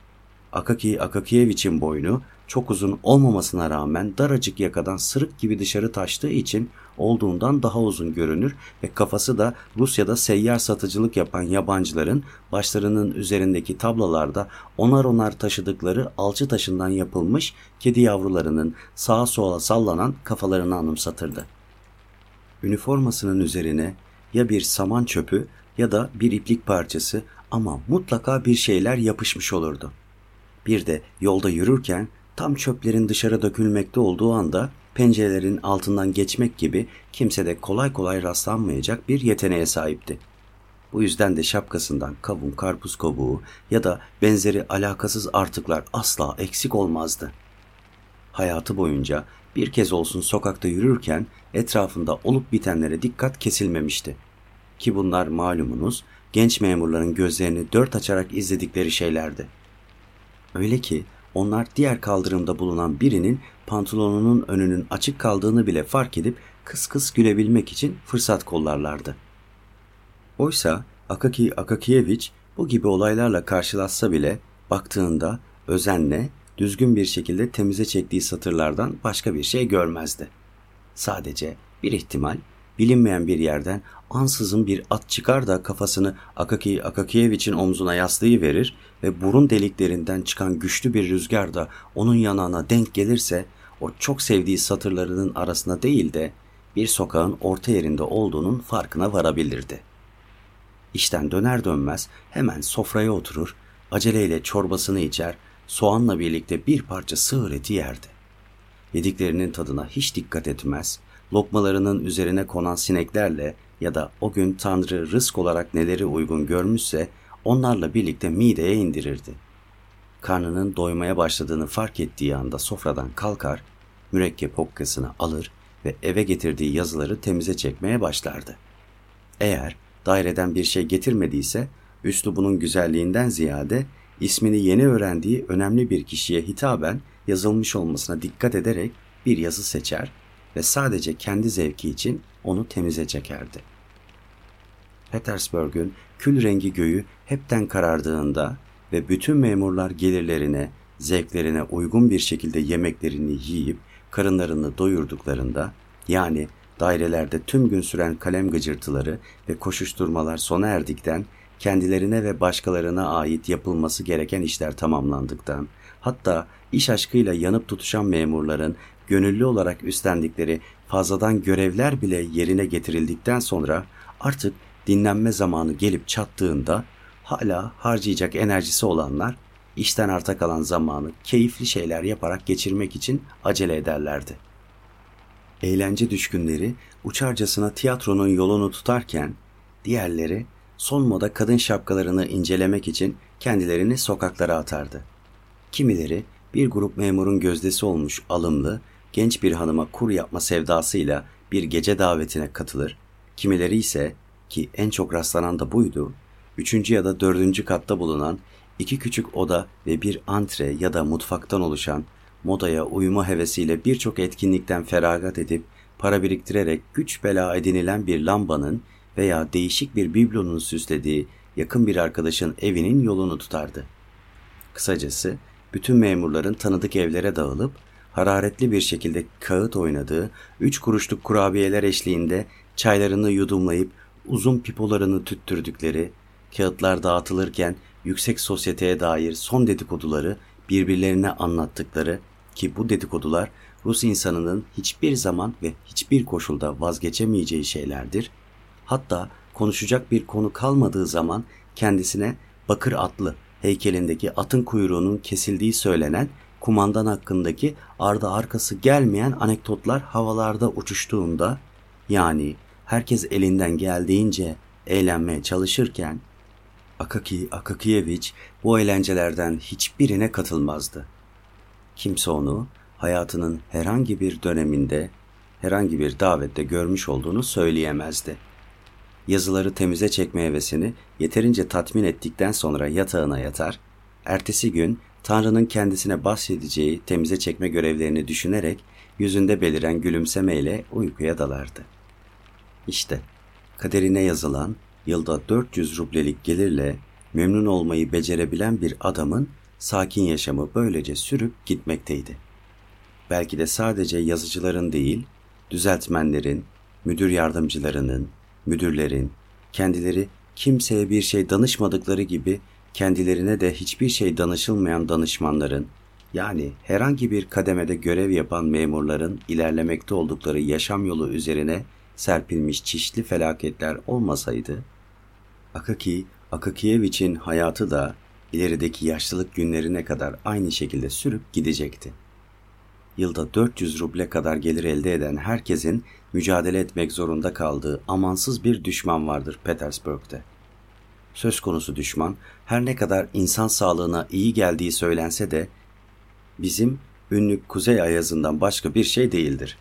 Akaki 0.52 1.02
Akakiyeviç'in 1.02 1.80
boynu 1.80 2.22
çok 2.46 2.70
uzun 2.70 2.98
olmamasına 3.02 3.70
rağmen 3.70 4.18
daracık 4.18 4.60
yakadan 4.60 4.96
sırık 4.96 5.38
gibi 5.38 5.58
dışarı 5.58 5.92
taştığı 5.92 6.30
için 6.30 6.70
olduğundan 6.98 7.62
daha 7.62 7.80
uzun 7.80 8.14
görünür 8.14 8.56
ve 8.82 8.90
kafası 8.94 9.38
da 9.38 9.54
Rusya'da 9.78 10.16
seyyar 10.16 10.58
satıcılık 10.58 11.16
yapan 11.16 11.42
yabancıların 11.42 12.24
başlarının 12.52 13.12
üzerindeki 13.12 13.78
tablalarda 13.78 14.48
onar 14.78 15.04
onar 15.04 15.38
taşıdıkları 15.38 16.10
alçı 16.18 16.48
taşından 16.48 16.88
yapılmış 16.88 17.54
kedi 17.80 18.00
yavrularının 18.00 18.74
sağa 18.94 19.26
sola 19.26 19.60
sallanan 19.60 20.14
kafalarını 20.24 20.76
anımsatırdı. 20.76 21.46
Üniformasının 22.62 23.40
üzerine 23.40 23.94
ya 24.34 24.48
bir 24.48 24.60
saman 24.60 25.04
çöpü 25.04 25.48
ya 25.78 25.92
da 25.92 26.10
bir 26.14 26.32
iplik 26.32 26.66
parçası 26.66 27.22
ama 27.50 27.80
mutlaka 27.88 28.44
bir 28.44 28.54
şeyler 28.54 28.96
yapışmış 28.96 29.52
olurdu. 29.52 29.92
Bir 30.66 30.86
de 30.86 31.02
yolda 31.20 31.50
yürürken 31.50 32.08
tam 32.36 32.54
çöplerin 32.54 33.08
dışarı 33.08 33.42
dökülmekte 33.42 34.00
olduğu 34.00 34.32
anda 34.32 34.70
pencerelerin 34.94 35.60
altından 35.62 36.12
geçmek 36.12 36.58
gibi 36.58 36.86
kimsede 37.12 37.60
kolay 37.60 37.92
kolay 37.92 38.22
rastlanmayacak 38.22 39.08
bir 39.08 39.20
yeteneğe 39.20 39.66
sahipti. 39.66 40.18
Bu 40.92 41.02
yüzden 41.02 41.36
de 41.36 41.42
şapkasından 41.42 42.16
kavun, 42.22 42.50
karpuz 42.50 42.96
kabuğu 42.96 43.42
ya 43.70 43.84
da 43.84 44.00
benzeri 44.22 44.66
alakasız 44.68 45.28
artıklar 45.32 45.84
asla 45.92 46.34
eksik 46.38 46.74
olmazdı. 46.74 47.32
Hayatı 48.32 48.76
boyunca 48.76 49.24
bir 49.56 49.72
kez 49.72 49.92
olsun 49.92 50.20
sokakta 50.20 50.68
yürürken 50.68 51.26
etrafında 51.54 52.18
olup 52.24 52.52
bitenlere 52.52 53.02
dikkat 53.02 53.38
kesilmemişti. 53.38 54.16
Ki 54.78 54.94
bunlar 54.94 55.26
malumunuz 55.26 56.04
genç 56.32 56.60
memurların 56.60 57.14
gözlerini 57.14 57.72
dört 57.72 57.96
açarak 57.96 58.34
izledikleri 58.34 58.90
şeylerdi. 58.90 59.46
Öyle 60.54 60.78
ki 60.78 61.04
onlar 61.34 61.66
diğer 61.76 62.00
kaldırımda 62.00 62.58
bulunan 62.58 63.00
birinin 63.00 63.40
pantolonunun 63.66 64.44
önünün 64.48 64.86
açık 64.90 65.18
kaldığını 65.18 65.66
bile 65.66 65.84
fark 65.84 66.18
edip 66.18 66.36
kıs 66.64 66.86
kıs 66.86 67.10
gülebilmek 67.10 67.72
için 67.72 67.96
fırsat 68.06 68.44
kollarlardı. 68.44 69.16
Oysa 70.38 70.84
Akaki 71.08 71.60
Akakiyeviç 71.60 72.32
bu 72.56 72.68
gibi 72.68 72.86
olaylarla 72.86 73.44
karşılaşsa 73.44 74.12
bile 74.12 74.38
baktığında 74.70 75.40
özenle, 75.68 76.28
düzgün 76.58 76.96
bir 76.96 77.04
şekilde 77.04 77.50
temize 77.50 77.84
çektiği 77.84 78.20
satırlardan 78.20 78.96
başka 79.04 79.34
bir 79.34 79.42
şey 79.42 79.68
görmezdi. 79.68 80.28
Sadece 80.94 81.56
bir 81.82 81.92
ihtimal 81.92 82.36
bilinmeyen 82.78 83.26
bir 83.26 83.38
yerden 83.38 83.82
ansızın 84.14 84.66
bir 84.66 84.82
at 84.90 85.08
çıkar 85.08 85.46
da 85.46 85.62
kafasını 85.62 86.16
Akaki 86.36 86.84
Akakiyeviç'in 86.84 87.52
omzuna 87.52 87.94
yaslayıverir 87.94 88.76
ve 89.02 89.20
burun 89.20 89.50
deliklerinden 89.50 90.22
çıkan 90.22 90.58
güçlü 90.58 90.94
bir 90.94 91.08
rüzgar 91.08 91.54
da 91.54 91.68
onun 91.94 92.14
yanağına 92.14 92.70
denk 92.70 92.94
gelirse 92.94 93.46
o 93.80 93.90
çok 93.98 94.22
sevdiği 94.22 94.58
satırlarının 94.58 95.34
arasında 95.34 95.82
değil 95.82 96.12
de 96.12 96.32
bir 96.76 96.86
sokağın 96.86 97.36
orta 97.40 97.72
yerinde 97.72 98.02
olduğunun 98.02 98.58
farkına 98.58 99.12
varabilirdi. 99.12 99.80
İşten 100.94 101.30
döner 101.30 101.64
dönmez 101.64 102.08
hemen 102.30 102.60
sofraya 102.60 103.12
oturur, 103.12 103.54
aceleyle 103.90 104.42
çorbasını 104.42 105.00
içer, 105.00 105.36
soğanla 105.66 106.18
birlikte 106.18 106.66
bir 106.66 106.82
parça 106.82 107.16
sığır 107.16 107.50
eti 107.50 107.72
yerdi. 107.72 108.06
Yediklerinin 108.94 109.52
tadına 109.52 109.86
hiç 109.86 110.16
dikkat 110.16 110.48
etmez, 110.48 111.00
lokmalarının 111.32 112.04
üzerine 112.04 112.46
konan 112.46 112.74
sineklerle 112.74 113.54
ya 113.84 113.94
da 113.94 114.10
o 114.20 114.32
gün 114.32 114.52
Tanrı 114.52 115.10
rızk 115.10 115.38
olarak 115.38 115.74
neleri 115.74 116.06
uygun 116.06 116.46
görmüşse 116.46 117.08
onlarla 117.44 117.94
birlikte 117.94 118.28
mideye 118.28 118.74
indirirdi. 118.74 119.30
Karnının 120.20 120.76
doymaya 120.76 121.16
başladığını 121.16 121.66
fark 121.66 122.00
ettiği 122.00 122.36
anda 122.36 122.58
sofradan 122.58 123.08
kalkar, 123.14 123.62
mürekkep 124.12 124.58
hokkasını 124.58 125.10
alır 125.18 125.50
ve 125.84 125.96
eve 126.02 126.22
getirdiği 126.22 126.72
yazıları 126.72 127.20
temize 127.20 127.56
çekmeye 127.56 128.00
başlardı. 128.00 128.56
Eğer 129.40 129.76
daireden 130.06 130.54
bir 130.54 130.64
şey 130.64 130.82
getirmediyse, 130.82 131.68
üslubunun 132.04 132.58
güzelliğinden 132.58 133.28
ziyade 133.28 133.86
ismini 134.20 134.60
yeni 134.60 134.86
öğrendiği 134.86 135.44
önemli 135.48 135.90
bir 135.90 136.04
kişiye 136.04 136.42
hitaben 136.42 137.00
yazılmış 137.26 137.76
olmasına 137.76 138.22
dikkat 138.22 138.54
ederek 138.54 138.92
bir 139.26 139.38
yazı 139.38 139.62
seçer 139.62 140.10
ve 140.56 140.62
sadece 140.62 141.14
kendi 141.14 141.50
zevki 141.50 141.90
için 141.90 142.22
onu 142.44 142.68
temize 142.68 143.06
çekerdi. 143.06 143.73
Petersburg'un 145.14 145.92
kül 146.18 146.42
rengi 146.42 146.72
göğü 146.72 147.04
hepten 147.26 147.66
karardığında 147.66 148.56
ve 148.92 149.08
bütün 149.08 149.36
memurlar 149.36 149.90
gelirlerine, 149.90 150.70
zevklerine 150.98 151.62
uygun 151.62 152.10
bir 152.10 152.18
şekilde 152.18 152.60
yemeklerini 152.60 153.32
yiyip 153.32 153.76
karınlarını 154.10 154.78
doyurduklarında, 154.78 155.72
yani 156.08 156.48
dairelerde 156.80 157.40
tüm 157.46 157.68
gün 157.68 157.80
süren 157.80 158.14
kalem 158.14 158.50
gıcırtıları 158.50 159.18
ve 159.48 159.58
koşuşturmalar 159.58 160.36
sona 160.36 160.66
erdikten 160.66 161.24
kendilerine 161.58 162.24
ve 162.24 162.40
başkalarına 162.40 163.08
ait 163.08 163.48
yapılması 163.48 164.02
gereken 164.02 164.42
işler 164.42 164.76
tamamlandıktan, 164.76 165.68
hatta 166.00 166.46
iş 166.72 166.90
aşkıyla 166.90 167.34
yanıp 167.34 167.68
tutuşan 167.68 168.06
memurların 168.06 168.76
gönüllü 169.06 169.44
olarak 169.44 169.84
üstlendikleri 169.84 170.60
fazladan 170.88 171.42
görevler 171.42 172.02
bile 172.02 172.26
yerine 172.32 172.66
getirildikten 172.66 173.38
sonra 173.40 173.84
artık 174.20 174.54
dinlenme 174.86 175.32
zamanı 175.32 175.72
gelip 175.72 176.08
çattığında 176.08 176.84
hala 177.24 177.72
harcayacak 177.78 178.36
enerjisi 178.36 178.86
olanlar 178.86 179.36
işten 179.76 180.08
arta 180.08 180.38
kalan 180.38 180.62
zamanı 180.62 181.10
keyifli 181.24 181.66
şeyler 181.66 182.02
yaparak 182.02 182.46
geçirmek 182.46 182.96
için 182.96 183.22
acele 183.44 183.76
ederlerdi. 183.76 184.36
Eğlence 185.62 186.10
düşkünleri 186.10 186.74
uçarcasına 187.04 187.70
tiyatronun 187.70 188.28
yolunu 188.28 188.70
tutarken 188.70 189.34
diğerleri 189.84 190.46
son 190.76 191.02
moda 191.02 191.32
kadın 191.32 191.56
şapkalarını 191.56 192.26
incelemek 192.26 192.88
için 192.88 193.16
kendilerini 193.40 193.98
sokaklara 193.98 194.56
atardı. 194.56 195.04
Kimileri 195.72 196.24
bir 196.54 196.70
grup 196.70 196.96
memurun 196.96 197.40
gözdesi 197.40 197.86
olmuş 197.86 198.22
alımlı, 198.28 198.80
genç 199.12 199.42
bir 199.42 199.52
hanıma 199.52 199.88
kur 199.92 200.10
yapma 200.10 200.40
sevdasıyla 200.40 201.24
bir 201.52 201.62
gece 201.62 201.98
davetine 201.98 202.52
katılır, 202.52 202.98
kimileri 203.36 203.76
ise 203.76 204.14
ki 204.48 204.68
en 204.74 204.90
çok 204.90 205.14
rastlanan 205.14 205.58
da 205.58 205.72
buydu, 205.72 206.12
üçüncü 206.58 206.94
ya 206.94 207.04
da 207.04 207.20
dördüncü 207.20 207.64
katta 207.64 207.98
bulunan 207.98 208.38
iki 208.78 208.98
küçük 208.98 209.36
oda 209.36 209.66
ve 209.86 210.02
bir 210.02 210.20
antre 210.26 210.76
ya 210.80 210.92
da 210.92 211.04
mutfaktan 211.04 211.60
oluşan 211.60 212.04
modaya 212.44 212.84
uyuma 212.84 213.28
hevesiyle 213.28 213.84
birçok 213.84 214.18
etkinlikten 214.18 214.84
feragat 214.84 215.38
edip 215.38 215.64
para 215.98 216.22
biriktirerek 216.22 216.82
güç 216.94 217.24
bela 217.24 217.56
edinilen 217.56 218.06
bir 218.06 218.20
lambanın 218.20 218.82
veya 219.18 219.52
değişik 219.52 219.96
bir 219.96 220.14
biblonun 220.14 220.58
süslediği 220.58 221.26
yakın 221.56 221.86
bir 221.86 221.96
arkadaşın 221.96 222.54
evinin 222.62 223.02
yolunu 223.02 223.38
tutardı. 223.38 223.86
Kısacası 224.74 225.36
bütün 225.74 225.96
memurların 225.96 226.54
tanıdık 226.54 226.96
evlere 226.96 227.36
dağılıp 227.36 227.72
hararetli 228.12 228.72
bir 228.72 228.80
şekilde 228.80 229.24
kağıt 229.40 229.76
oynadığı, 229.76 230.30
üç 230.60 230.78
kuruşluk 230.78 231.24
kurabiyeler 231.24 231.82
eşliğinde 231.82 232.46
çaylarını 232.76 233.30
yudumlayıp 233.30 233.90
uzun 234.26 234.58
pipolarını 234.58 235.24
tüttürdükleri, 235.24 236.12
kağıtlar 236.56 237.02
dağıtılırken 237.02 237.76
yüksek 238.04 238.40
sosyeteye 238.40 239.00
dair 239.00 239.32
son 239.32 239.66
dedikoduları 239.66 240.36
birbirlerine 240.68 241.30
anlattıkları 241.30 242.20
ki 242.54 242.76
bu 242.76 242.88
dedikodular 242.88 243.50
Rus 243.86 244.04
insanının 244.04 244.64
hiçbir 244.78 245.16
zaman 245.16 245.54
ve 245.62 245.72
hiçbir 245.86 246.24
koşulda 246.24 246.80
vazgeçemeyeceği 246.80 247.64
şeylerdir. 247.64 248.30
Hatta 248.86 249.28
konuşacak 249.54 250.12
bir 250.12 250.26
konu 250.26 250.52
kalmadığı 250.52 251.06
zaman 251.06 251.44
kendisine 251.76 252.36
bakır 252.68 252.92
atlı 252.92 253.34
heykelindeki 253.62 254.34
atın 254.34 254.62
kuyruğunun 254.62 255.18
kesildiği 255.18 255.72
söylenen 255.72 256.28
kumandan 256.60 257.06
hakkındaki 257.06 257.74
ardı 257.98 258.28
arkası 258.30 258.74
gelmeyen 258.74 259.36
anekdotlar 259.40 260.02
havalarda 260.02 260.68
uçuştuğunda 260.68 261.58
yani 262.08 262.56
herkes 262.86 263.24
elinden 263.30 263.78
geldiğince 263.78 264.56
eğlenmeye 264.86 265.42
çalışırken 265.42 266.20
Akaki 266.98 267.48
Akakiyeviç 267.50 268.34
bu 268.64 268.80
eğlencelerden 268.80 269.58
hiçbirine 269.58 270.32
katılmazdı. 270.32 271.06
Kimse 271.96 272.30
onu 272.30 272.66
hayatının 272.98 273.60
herhangi 273.70 274.20
bir 274.20 274.42
döneminde, 274.42 275.10
herhangi 275.60 275.98
bir 275.98 276.20
davette 276.20 276.62
görmüş 276.62 277.08
olduğunu 277.08 277.42
söyleyemezdi. 277.42 278.36
Yazıları 279.28 279.74
temize 279.74 280.08
çekme 280.08 280.44
hevesini 280.44 280.92
yeterince 281.18 281.68
tatmin 281.68 282.04
ettikten 282.04 282.52
sonra 282.52 282.88
yatağına 282.88 283.38
yatar, 283.38 283.80
ertesi 284.24 284.72
gün 284.72 284.98
Tanrı'nın 285.22 285.66
kendisine 285.66 286.24
bahsedeceği 286.24 287.00
temize 287.06 287.38
çekme 287.38 287.68
görevlerini 287.68 288.28
düşünerek 288.28 288.84
yüzünde 289.18 289.60
beliren 289.60 290.00
gülümsemeyle 290.00 290.84
uykuya 290.92 291.38
dalardı. 291.38 291.93
İşte 292.88 293.20
kaderine 293.78 294.20
yazılan 294.20 294.76
yılda 295.06 295.40
400 295.48 295.98
rublelik 295.98 296.44
gelirle 296.44 296.96
memnun 297.34 297.66
olmayı 297.66 298.12
becerebilen 298.12 298.80
bir 298.80 298.94
adamın 299.00 299.48
sakin 299.78 300.22
yaşamı 300.22 300.68
böylece 300.74 301.14
sürüp 301.14 301.66
gitmekteydi. 301.66 302.36
Belki 303.30 303.58
de 303.58 303.66
sadece 303.66 304.18
yazıcıların 304.18 304.92
değil, 304.92 305.26
düzeltmenlerin, 305.70 306.64
müdür 307.04 307.28
yardımcılarının, 307.28 308.28
müdürlerin, 308.66 309.32
kendileri 309.72 310.28
kimseye 310.56 311.10
bir 311.10 311.22
şey 311.22 311.50
danışmadıkları 311.50 312.22
gibi 312.22 312.60
kendilerine 312.94 313.60
de 313.60 313.74
hiçbir 313.74 314.08
şey 314.08 314.36
danışılmayan 314.36 315.08
danışmanların, 315.08 315.86
yani 316.34 316.72
herhangi 316.82 317.30
bir 317.30 317.44
kademede 317.44 317.94
görev 317.94 318.30
yapan 318.30 318.64
memurların 318.64 319.40
ilerlemekte 319.48 320.14
oldukları 320.14 320.60
yaşam 320.60 321.06
yolu 321.06 321.28
üzerine 321.28 321.84
serpilmiş 322.16 322.84
çeşitli 322.84 323.22
felaketler 323.22 323.98
olmasaydı, 324.06 324.82
Akaki 325.74 326.26
Akakiyeviç'in 326.52 327.34
hayatı 327.34 327.90
da 327.90 328.14
ilerideki 328.52 329.06
yaşlılık 329.06 329.54
günlerine 329.54 330.04
kadar 330.04 330.36
aynı 330.44 330.72
şekilde 330.72 331.10
sürüp 331.10 331.52
gidecekti. 331.52 332.12
Yılda 333.16 333.54
400 333.54 334.00
ruble 334.00 334.28
kadar 334.28 334.56
gelir 334.56 334.84
elde 334.84 335.14
eden 335.14 335.36
herkesin 335.36 336.04
mücadele 336.32 336.80
etmek 336.80 337.12
zorunda 337.12 337.52
kaldığı 337.52 338.00
amansız 338.08 338.64
bir 338.64 338.84
düşman 338.84 339.28
vardır 339.28 339.58
Petersburg'da. 339.64 340.42
Söz 341.34 341.60
konusu 341.60 341.96
düşman 341.96 342.36
her 342.66 342.84
ne 342.84 342.96
kadar 342.96 343.26
insan 343.34 343.68
sağlığına 343.68 344.26
iyi 344.30 344.54
geldiği 344.54 344.92
söylense 344.92 345.50
de 345.50 345.68
bizim 346.58 346.98
ünlü 347.30 347.60
kuzey 347.68 348.02
ayazından 348.02 348.60
başka 348.60 348.94
bir 348.94 349.04
şey 349.04 349.32
değildir. 349.32 349.78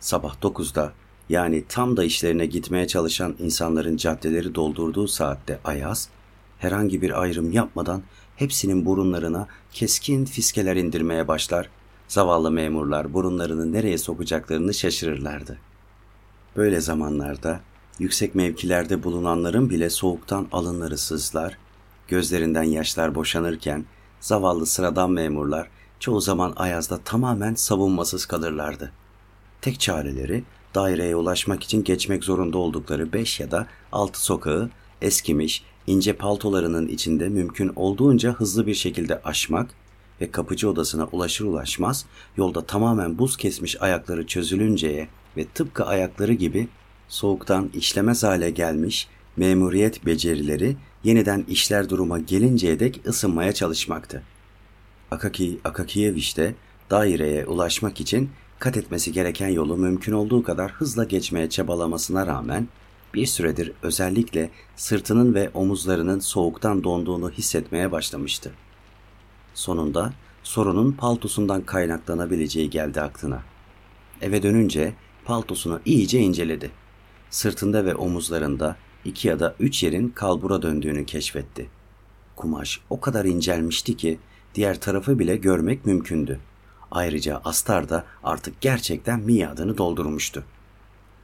Sabah 0.00 0.34
9'da 0.34 0.92
yani 1.28 1.64
tam 1.68 1.96
da 1.96 2.04
işlerine 2.04 2.46
gitmeye 2.46 2.86
çalışan 2.86 3.34
insanların 3.38 3.96
caddeleri 3.96 4.54
doldurduğu 4.54 5.08
saatte 5.08 5.60
Ayaz, 5.64 6.08
herhangi 6.58 7.02
bir 7.02 7.22
ayrım 7.22 7.52
yapmadan 7.52 8.02
hepsinin 8.36 8.86
burunlarına 8.86 9.46
keskin 9.72 10.24
fiskeler 10.24 10.76
indirmeye 10.76 11.28
başlar, 11.28 11.68
zavallı 12.08 12.50
memurlar 12.50 13.12
burunlarını 13.12 13.72
nereye 13.72 13.98
sokacaklarını 13.98 14.74
şaşırırlardı. 14.74 15.58
Böyle 16.56 16.80
zamanlarda 16.80 17.60
yüksek 17.98 18.34
mevkilerde 18.34 19.02
bulunanların 19.02 19.70
bile 19.70 19.90
soğuktan 19.90 20.48
alınları 20.52 20.98
sızlar, 20.98 21.58
gözlerinden 22.08 22.62
yaşlar 22.62 23.14
boşanırken 23.14 23.84
zavallı 24.20 24.66
sıradan 24.66 25.10
memurlar 25.10 25.68
çoğu 26.00 26.20
zaman 26.20 26.52
Ayaz'da 26.56 26.98
tamamen 26.98 27.54
savunmasız 27.54 28.26
kalırlardı. 28.26 28.92
Tek 29.60 29.80
çareleri 29.80 30.44
daireye 30.74 31.16
ulaşmak 31.16 31.62
için 31.62 31.84
geçmek 31.84 32.24
zorunda 32.24 32.58
oldukları 32.58 33.12
beş 33.12 33.40
ya 33.40 33.50
da 33.50 33.66
altı 33.92 34.24
sokağı 34.24 34.70
eskimiş, 35.02 35.64
ince 35.86 36.12
paltolarının 36.12 36.88
içinde 36.88 37.28
mümkün 37.28 37.72
olduğunca 37.76 38.32
hızlı 38.32 38.66
bir 38.66 38.74
şekilde 38.74 39.22
aşmak 39.22 39.70
ve 40.20 40.30
kapıcı 40.30 40.70
odasına 40.70 41.04
ulaşır 41.04 41.44
ulaşmaz 41.44 42.06
yolda 42.36 42.66
tamamen 42.66 43.18
buz 43.18 43.36
kesmiş 43.36 43.82
ayakları 43.82 44.26
çözülünceye 44.26 45.08
ve 45.36 45.44
tıpkı 45.54 45.84
ayakları 45.84 46.32
gibi 46.32 46.68
soğuktan 47.08 47.70
işlemez 47.74 48.22
hale 48.22 48.50
gelmiş 48.50 49.08
memuriyet 49.36 50.06
becerileri 50.06 50.76
yeniden 51.04 51.44
işler 51.48 51.90
duruma 51.90 52.18
gelinceye 52.18 52.80
dek 52.80 53.00
ısınmaya 53.06 53.52
çalışmaktı. 53.52 54.22
Akaki 55.10 55.60
Akakiyeviç 55.64 56.36
de 56.36 56.54
daireye 56.90 57.46
ulaşmak 57.46 58.00
için 58.00 58.30
kat 58.64 58.76
etmesi 58.76 59.12
gereken 59.12 59.48
yolu 59.48 59.76
mümkün 59.76 60.12
olduğu 60.12 60.42
kadar 60.42 60.70
hızla 60.70 61.04
geçmeye 61.04 61.48
çabalamasına 61.48 62.26
rağmen 62.26 62.68
bir 63.14 63.26
süredir 63.26 63.72
özellikle 63.82 64.50
sırtının 64.76 65.34
ve 65.34 65.50
omuzlarının 65.54 66.18
soğuktan 66.18 66.84
donduğunu 66.84 67.30
hissetmeye 67.30 67.92
başlamıştı. 67.92 68.52
Sonunda 69.54 70.12
sorunun 70.42 70.92
paltosundan 70.92 71.62
kaynaklanabileceği 71.62 72.70
geldi 72.70 73.00
aklına. 73.00 73.42
Eve 74.20 74.42
dönünce 74.42 74.94
paltosunu 75.24 75.80
iyice 75.84 76.18
inceledi. 76.20 76.70
Sırtında 77.30 77.84
ve 77.84 77.94
omuzlarında 77.94 78.76
iki 79.04 79.28
ya 79.28 79.40
da 79.40 79.54
üç 79.60 79.82
yerin 79.82 80.08
kalbura 80.08 80.62
döndüğünü 80.62 81.06
keşfetti. 81.06 81.70
Kumaş 82.36 82.80
o 82.90 83.00
kadar 83.00 83.24
incelmişti 83.24 83.96
ki 83.96 84.18
diğer 84.54 84.80
tarafı 84.80 85.18
bile 85.18 85.36
görmek 85.36 85.86
mümkündü. 85.86 86.40
Ayrıca 86.94 87.40
astar 87.44 87.88
da 87.88 88.04
artık 88.24 88.60
gerçekten 88.60 89.20
miadını 89.20 89.78
doldurmuştu. 89.78 90.44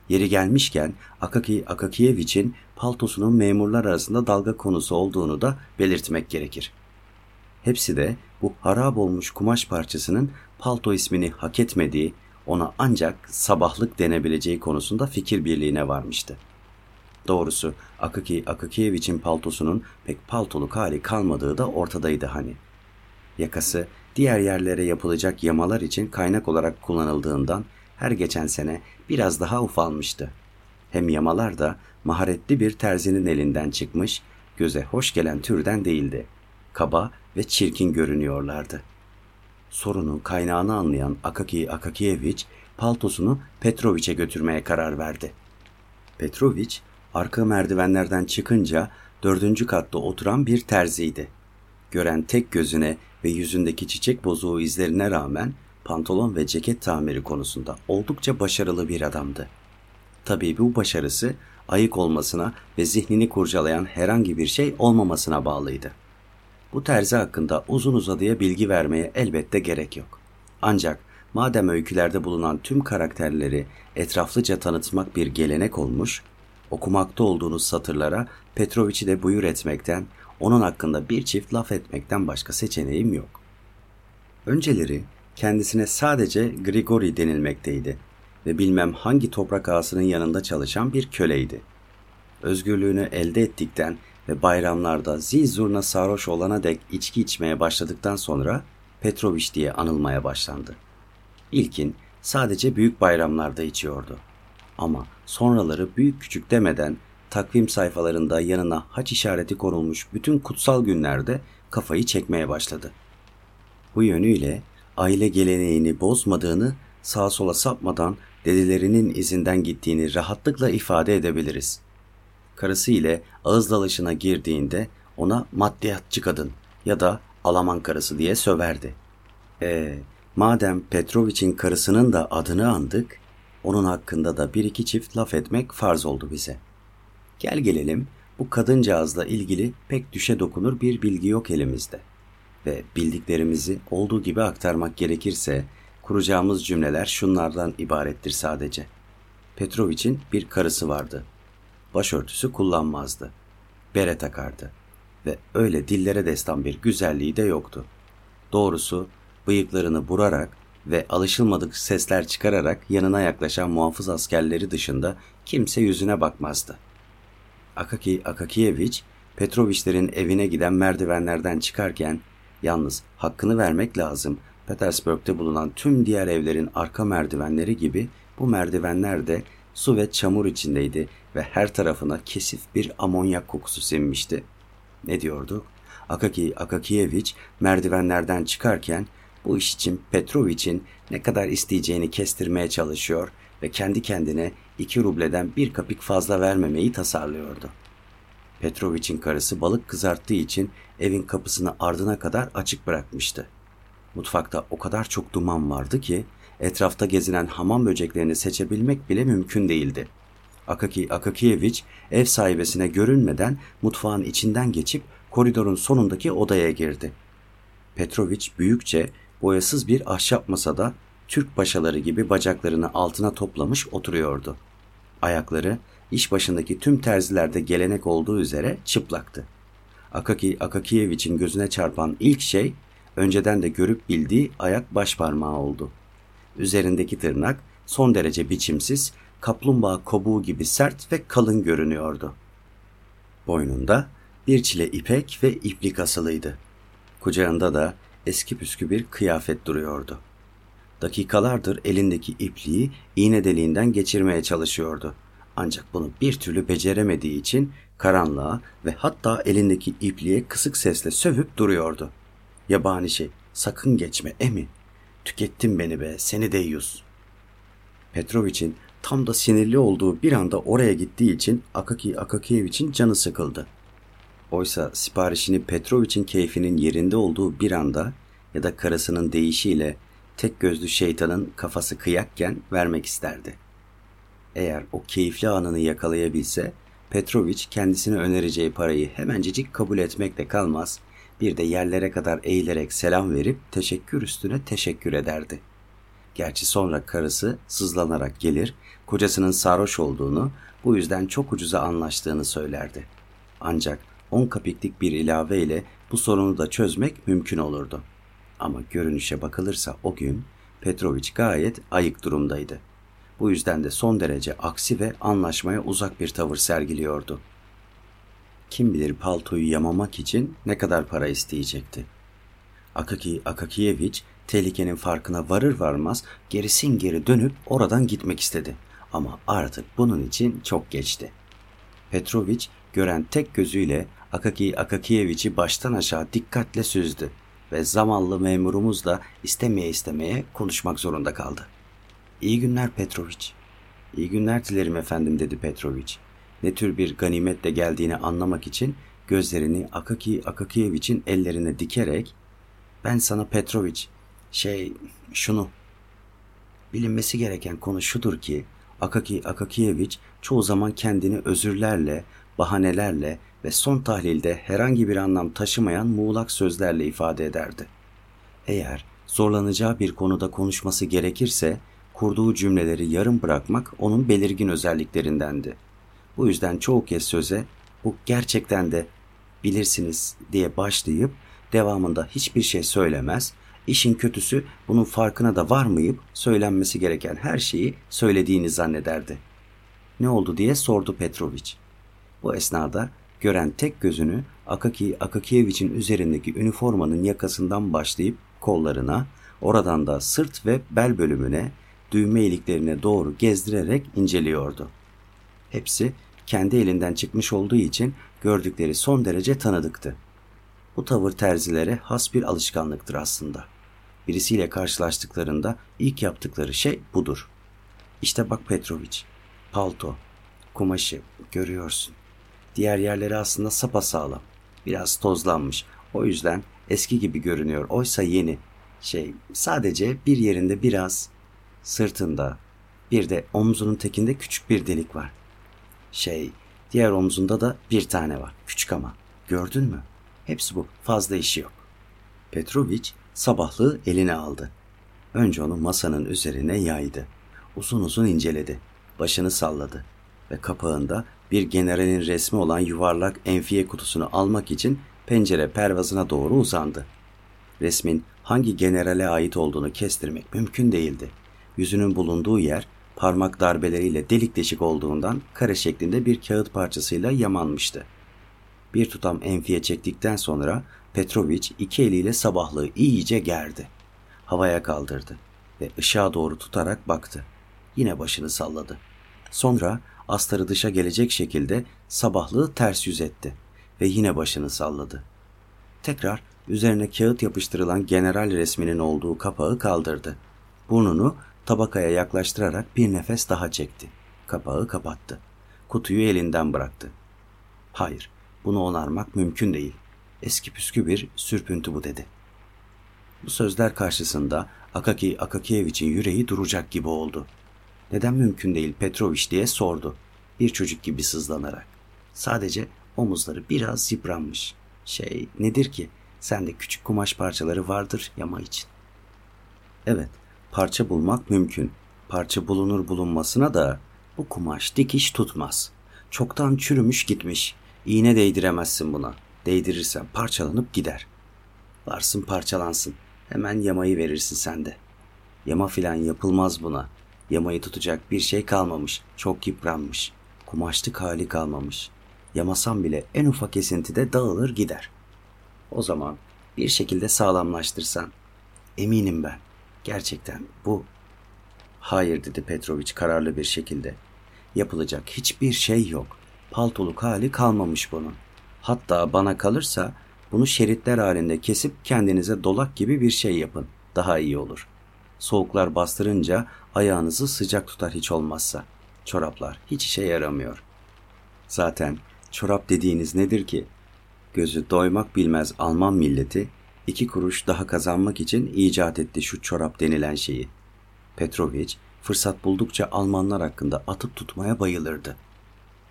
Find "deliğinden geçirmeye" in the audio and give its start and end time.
253.44-254.42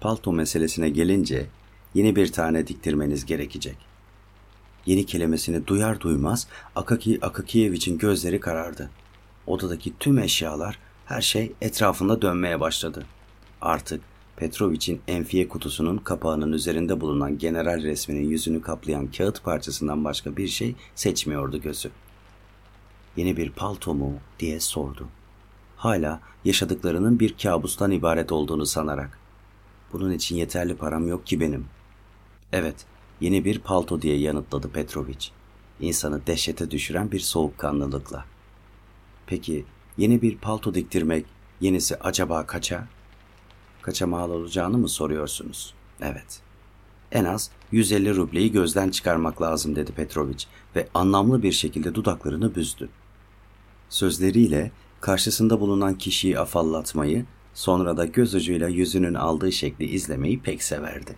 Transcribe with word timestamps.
Palto 0.01 0.33
meselesine 0.33 0.89
gelince 0.89 1.47
yeni 1.93 2.15
bir 2.15 2.31
tane 2.31 2.67
diktirmeniz 2.67 3.25
gerekecek. 3.25 3.77
Yeni 4.85 5.05
kelimesini 5.05 5.67
duyar 5.67 5.99
duymaz 5.99 6.47
Akaki 6.75 7.19
Akakiyevich'in 7.21 7.97
gözleri 7.97 8.39
karardı. 8.39 8.89
Odadaki 9.49 9.93
tüm 9.99 10.19
eşyalar, 10.19 10.79
her 11.05 11.21
şey 11.21 11.51
etrafında 11.61 12.21
dönmeye 12.21 12.59
başladı. 12.59 13.05
Artık 13.61 14.01
Petrovic'in 14.35 15.01
enfiye 15.07 15.47
kutusunun 15.47 15.97
kapağının 15.97 16.51
üzerinde 16.51 17.01
bulunan 17.01 17.37
general 17.37 17.83
resminin 17.83 18.29
yüzünü 18.29 18.61
kaplayan 18.61 19.11
kağıt 19.11 19.43
parçasından 19.43 20.05
başka 20.05 20.37
bir 20.37 20.47
şey 20.47 20.75
seçmiyordu 20.95 21.61
gözü. 21.61 21.91
Yeni 23.17 23.37
bir 23.37 23.51
palto 23.51 23.93
mu 23.93 24.13
diye 24.39 24.59
sordu. 24.59 25.07
hala 25.77 26.19
yaşadıklarının 26.45 27.19
bir 27.19 27.37
kabustan 27.37 27.91
ibaret 27.91 28.31
olduğunu 28.31 28.65
sanarak. 28.65 29.19
Bunun 29.93 30.11
için 30.11 30.35
yeterli 30.35 30.75
param 30.75 31.07
yok 31.07 31.27
ki 31.27 31.39
benim. 31.39 31.65
Evet, 32.51 32.85
yeni 33.21 33.45
bir 33.45 33.59
palto 33.59 34.01
diye 34.01 34.17
yanıtladı 34.17 34.69
Petrovic. 34.69 35.27
İnsanı 35.79 36.27
dehşete 36.27 36.71
düşüren 36.71 37.11
bir 37.11 37.19
soğukkanlılıkla. 37.19 38.25
Peki 39.29 39.65
yeni 39.97 40.21
bir 40.21 40.37
palto 40.37 40.73
diktirmek 40.73 41.25
yenisi 41.61 41.95
acaba 41.95 42.45
kaça? 42.45 42.87
Kaça 43.81 44.07
mal 44.07 44.29
olacağını 44.29 44.77
mı 44.77 44.89
soruyorsunuz? 44.89 45.73
Evet. 46.01 46.41
En 47.11 47.25
az 47.25 47.51
150 47.71 48.15
rubleyi 48.15 48.51
gözden 48.51 48.89
çıkarmak 48.89 49.41
lazım 49.41 49.75
dedi 49.75 49.91
Petrovic 49.91 50.45
ve 50.75 50.87
anlamlı 50.93 51.43
bir 51.43 51.51
şekilde 51.51 51.95
dudaklarını 51.95 52.55
büzdü. 52.55 52.89
Sözleriyle 53.89 54.71
karşısında 55.01 55.59
bulunan 55.59 55.97
kişiyi 55.97 56.39
afallatmayı, 56.39 57.25
sonra 57.53 57.97
da 57.97 58.05
göz 58.05 58.35
ucuyla 58.35 58.67
yüzünün 58.67 59.13
aldığı 59.13 59.51
şekli 59.51 59.85
izlemeyi 59.85 60.41
pek 60.41 60.63
severdi. 60.63 61.15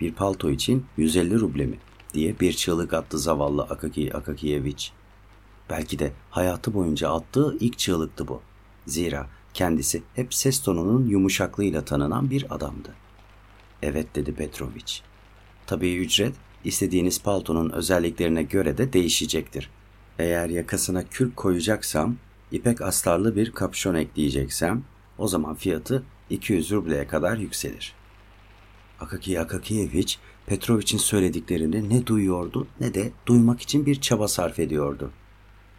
Bir 0.00 0.12
palto 0.12 0.50
için 0.50 0.86
150 0.96 1.40
ruble 1.40 1.66
mi 1.66 1.78
diye 2.14 2.40
bir 2.40 2.52
çığlık 2.52 2.94
attı 2.94 3.18
zavallı 3.18 3.62
Akaki 3.62 4.16
Akakiyeviç. 4.16 4.92
Belki 5.70 5.98
de 5.98 6.12
hayatı 6.30 6.74
boyunca 6.74 7.10
attığı 7.10 7.56
ilk 7.60 7.78
çığlıktı 7.78 8.28
bu. 8.28 8.40
Zira 8.86 9.26
kendisi 9.54 10.02
hep 10.14 10.34
ses 10.34 10.62
tonunun 10.62 11.08
yumuşaklığıyla 11.08 11.84
tanınan 11.84 12.30
bir 12.30 12.54
adamdı. 12.54 12.94
Evet 13.82 14.14
dedi 14.14 14.34
Petrovic. 14.34 15.00
Tabii 15.66 15.96
ücret 15.96 16.34
istediğiniz 16.64 17.22
paltonun 17.22 17.70
özelliklerine 17.70 18.42
göre 18.42 18.78
de 18.78 18.92
değişecektir. 18.92 19.70
Eğer 20.18 20.48
yakasına 20.48 21.04
kürk 21.04 21.36
koyacaksam, 21.36 22.16
ipek 22.52 22.82
astarlı 22.82 23.36
bir 23.36 23.50
kapşon 23.50 23.94
ekleyeceksem, 23.94 24.82
o 25.18 25.28
zaman 25.28 25.54
fiyatı 25.54 26.04
200 26.30 26.70
rubleye 26.70 27.06
kadar 27.06 27.36
yükselir. 27.36 27.94
Akaki 29.00 29.40
Akakiyeviç, 29.40 30.18
Petrovic'in 30.46 30.98
söylediklerini 30.98 31.88
ne 31.88 32.06
duyuyordu 32.06 32.66
ne 32.80 32.94
de 32.94 33.10
duymak 33.26 33.60
için 33.60 33.86
bir 33.86 34.00
çaba 34.00 34.28
sarf 34.28 34.58
ediyordu. 34.58 35.10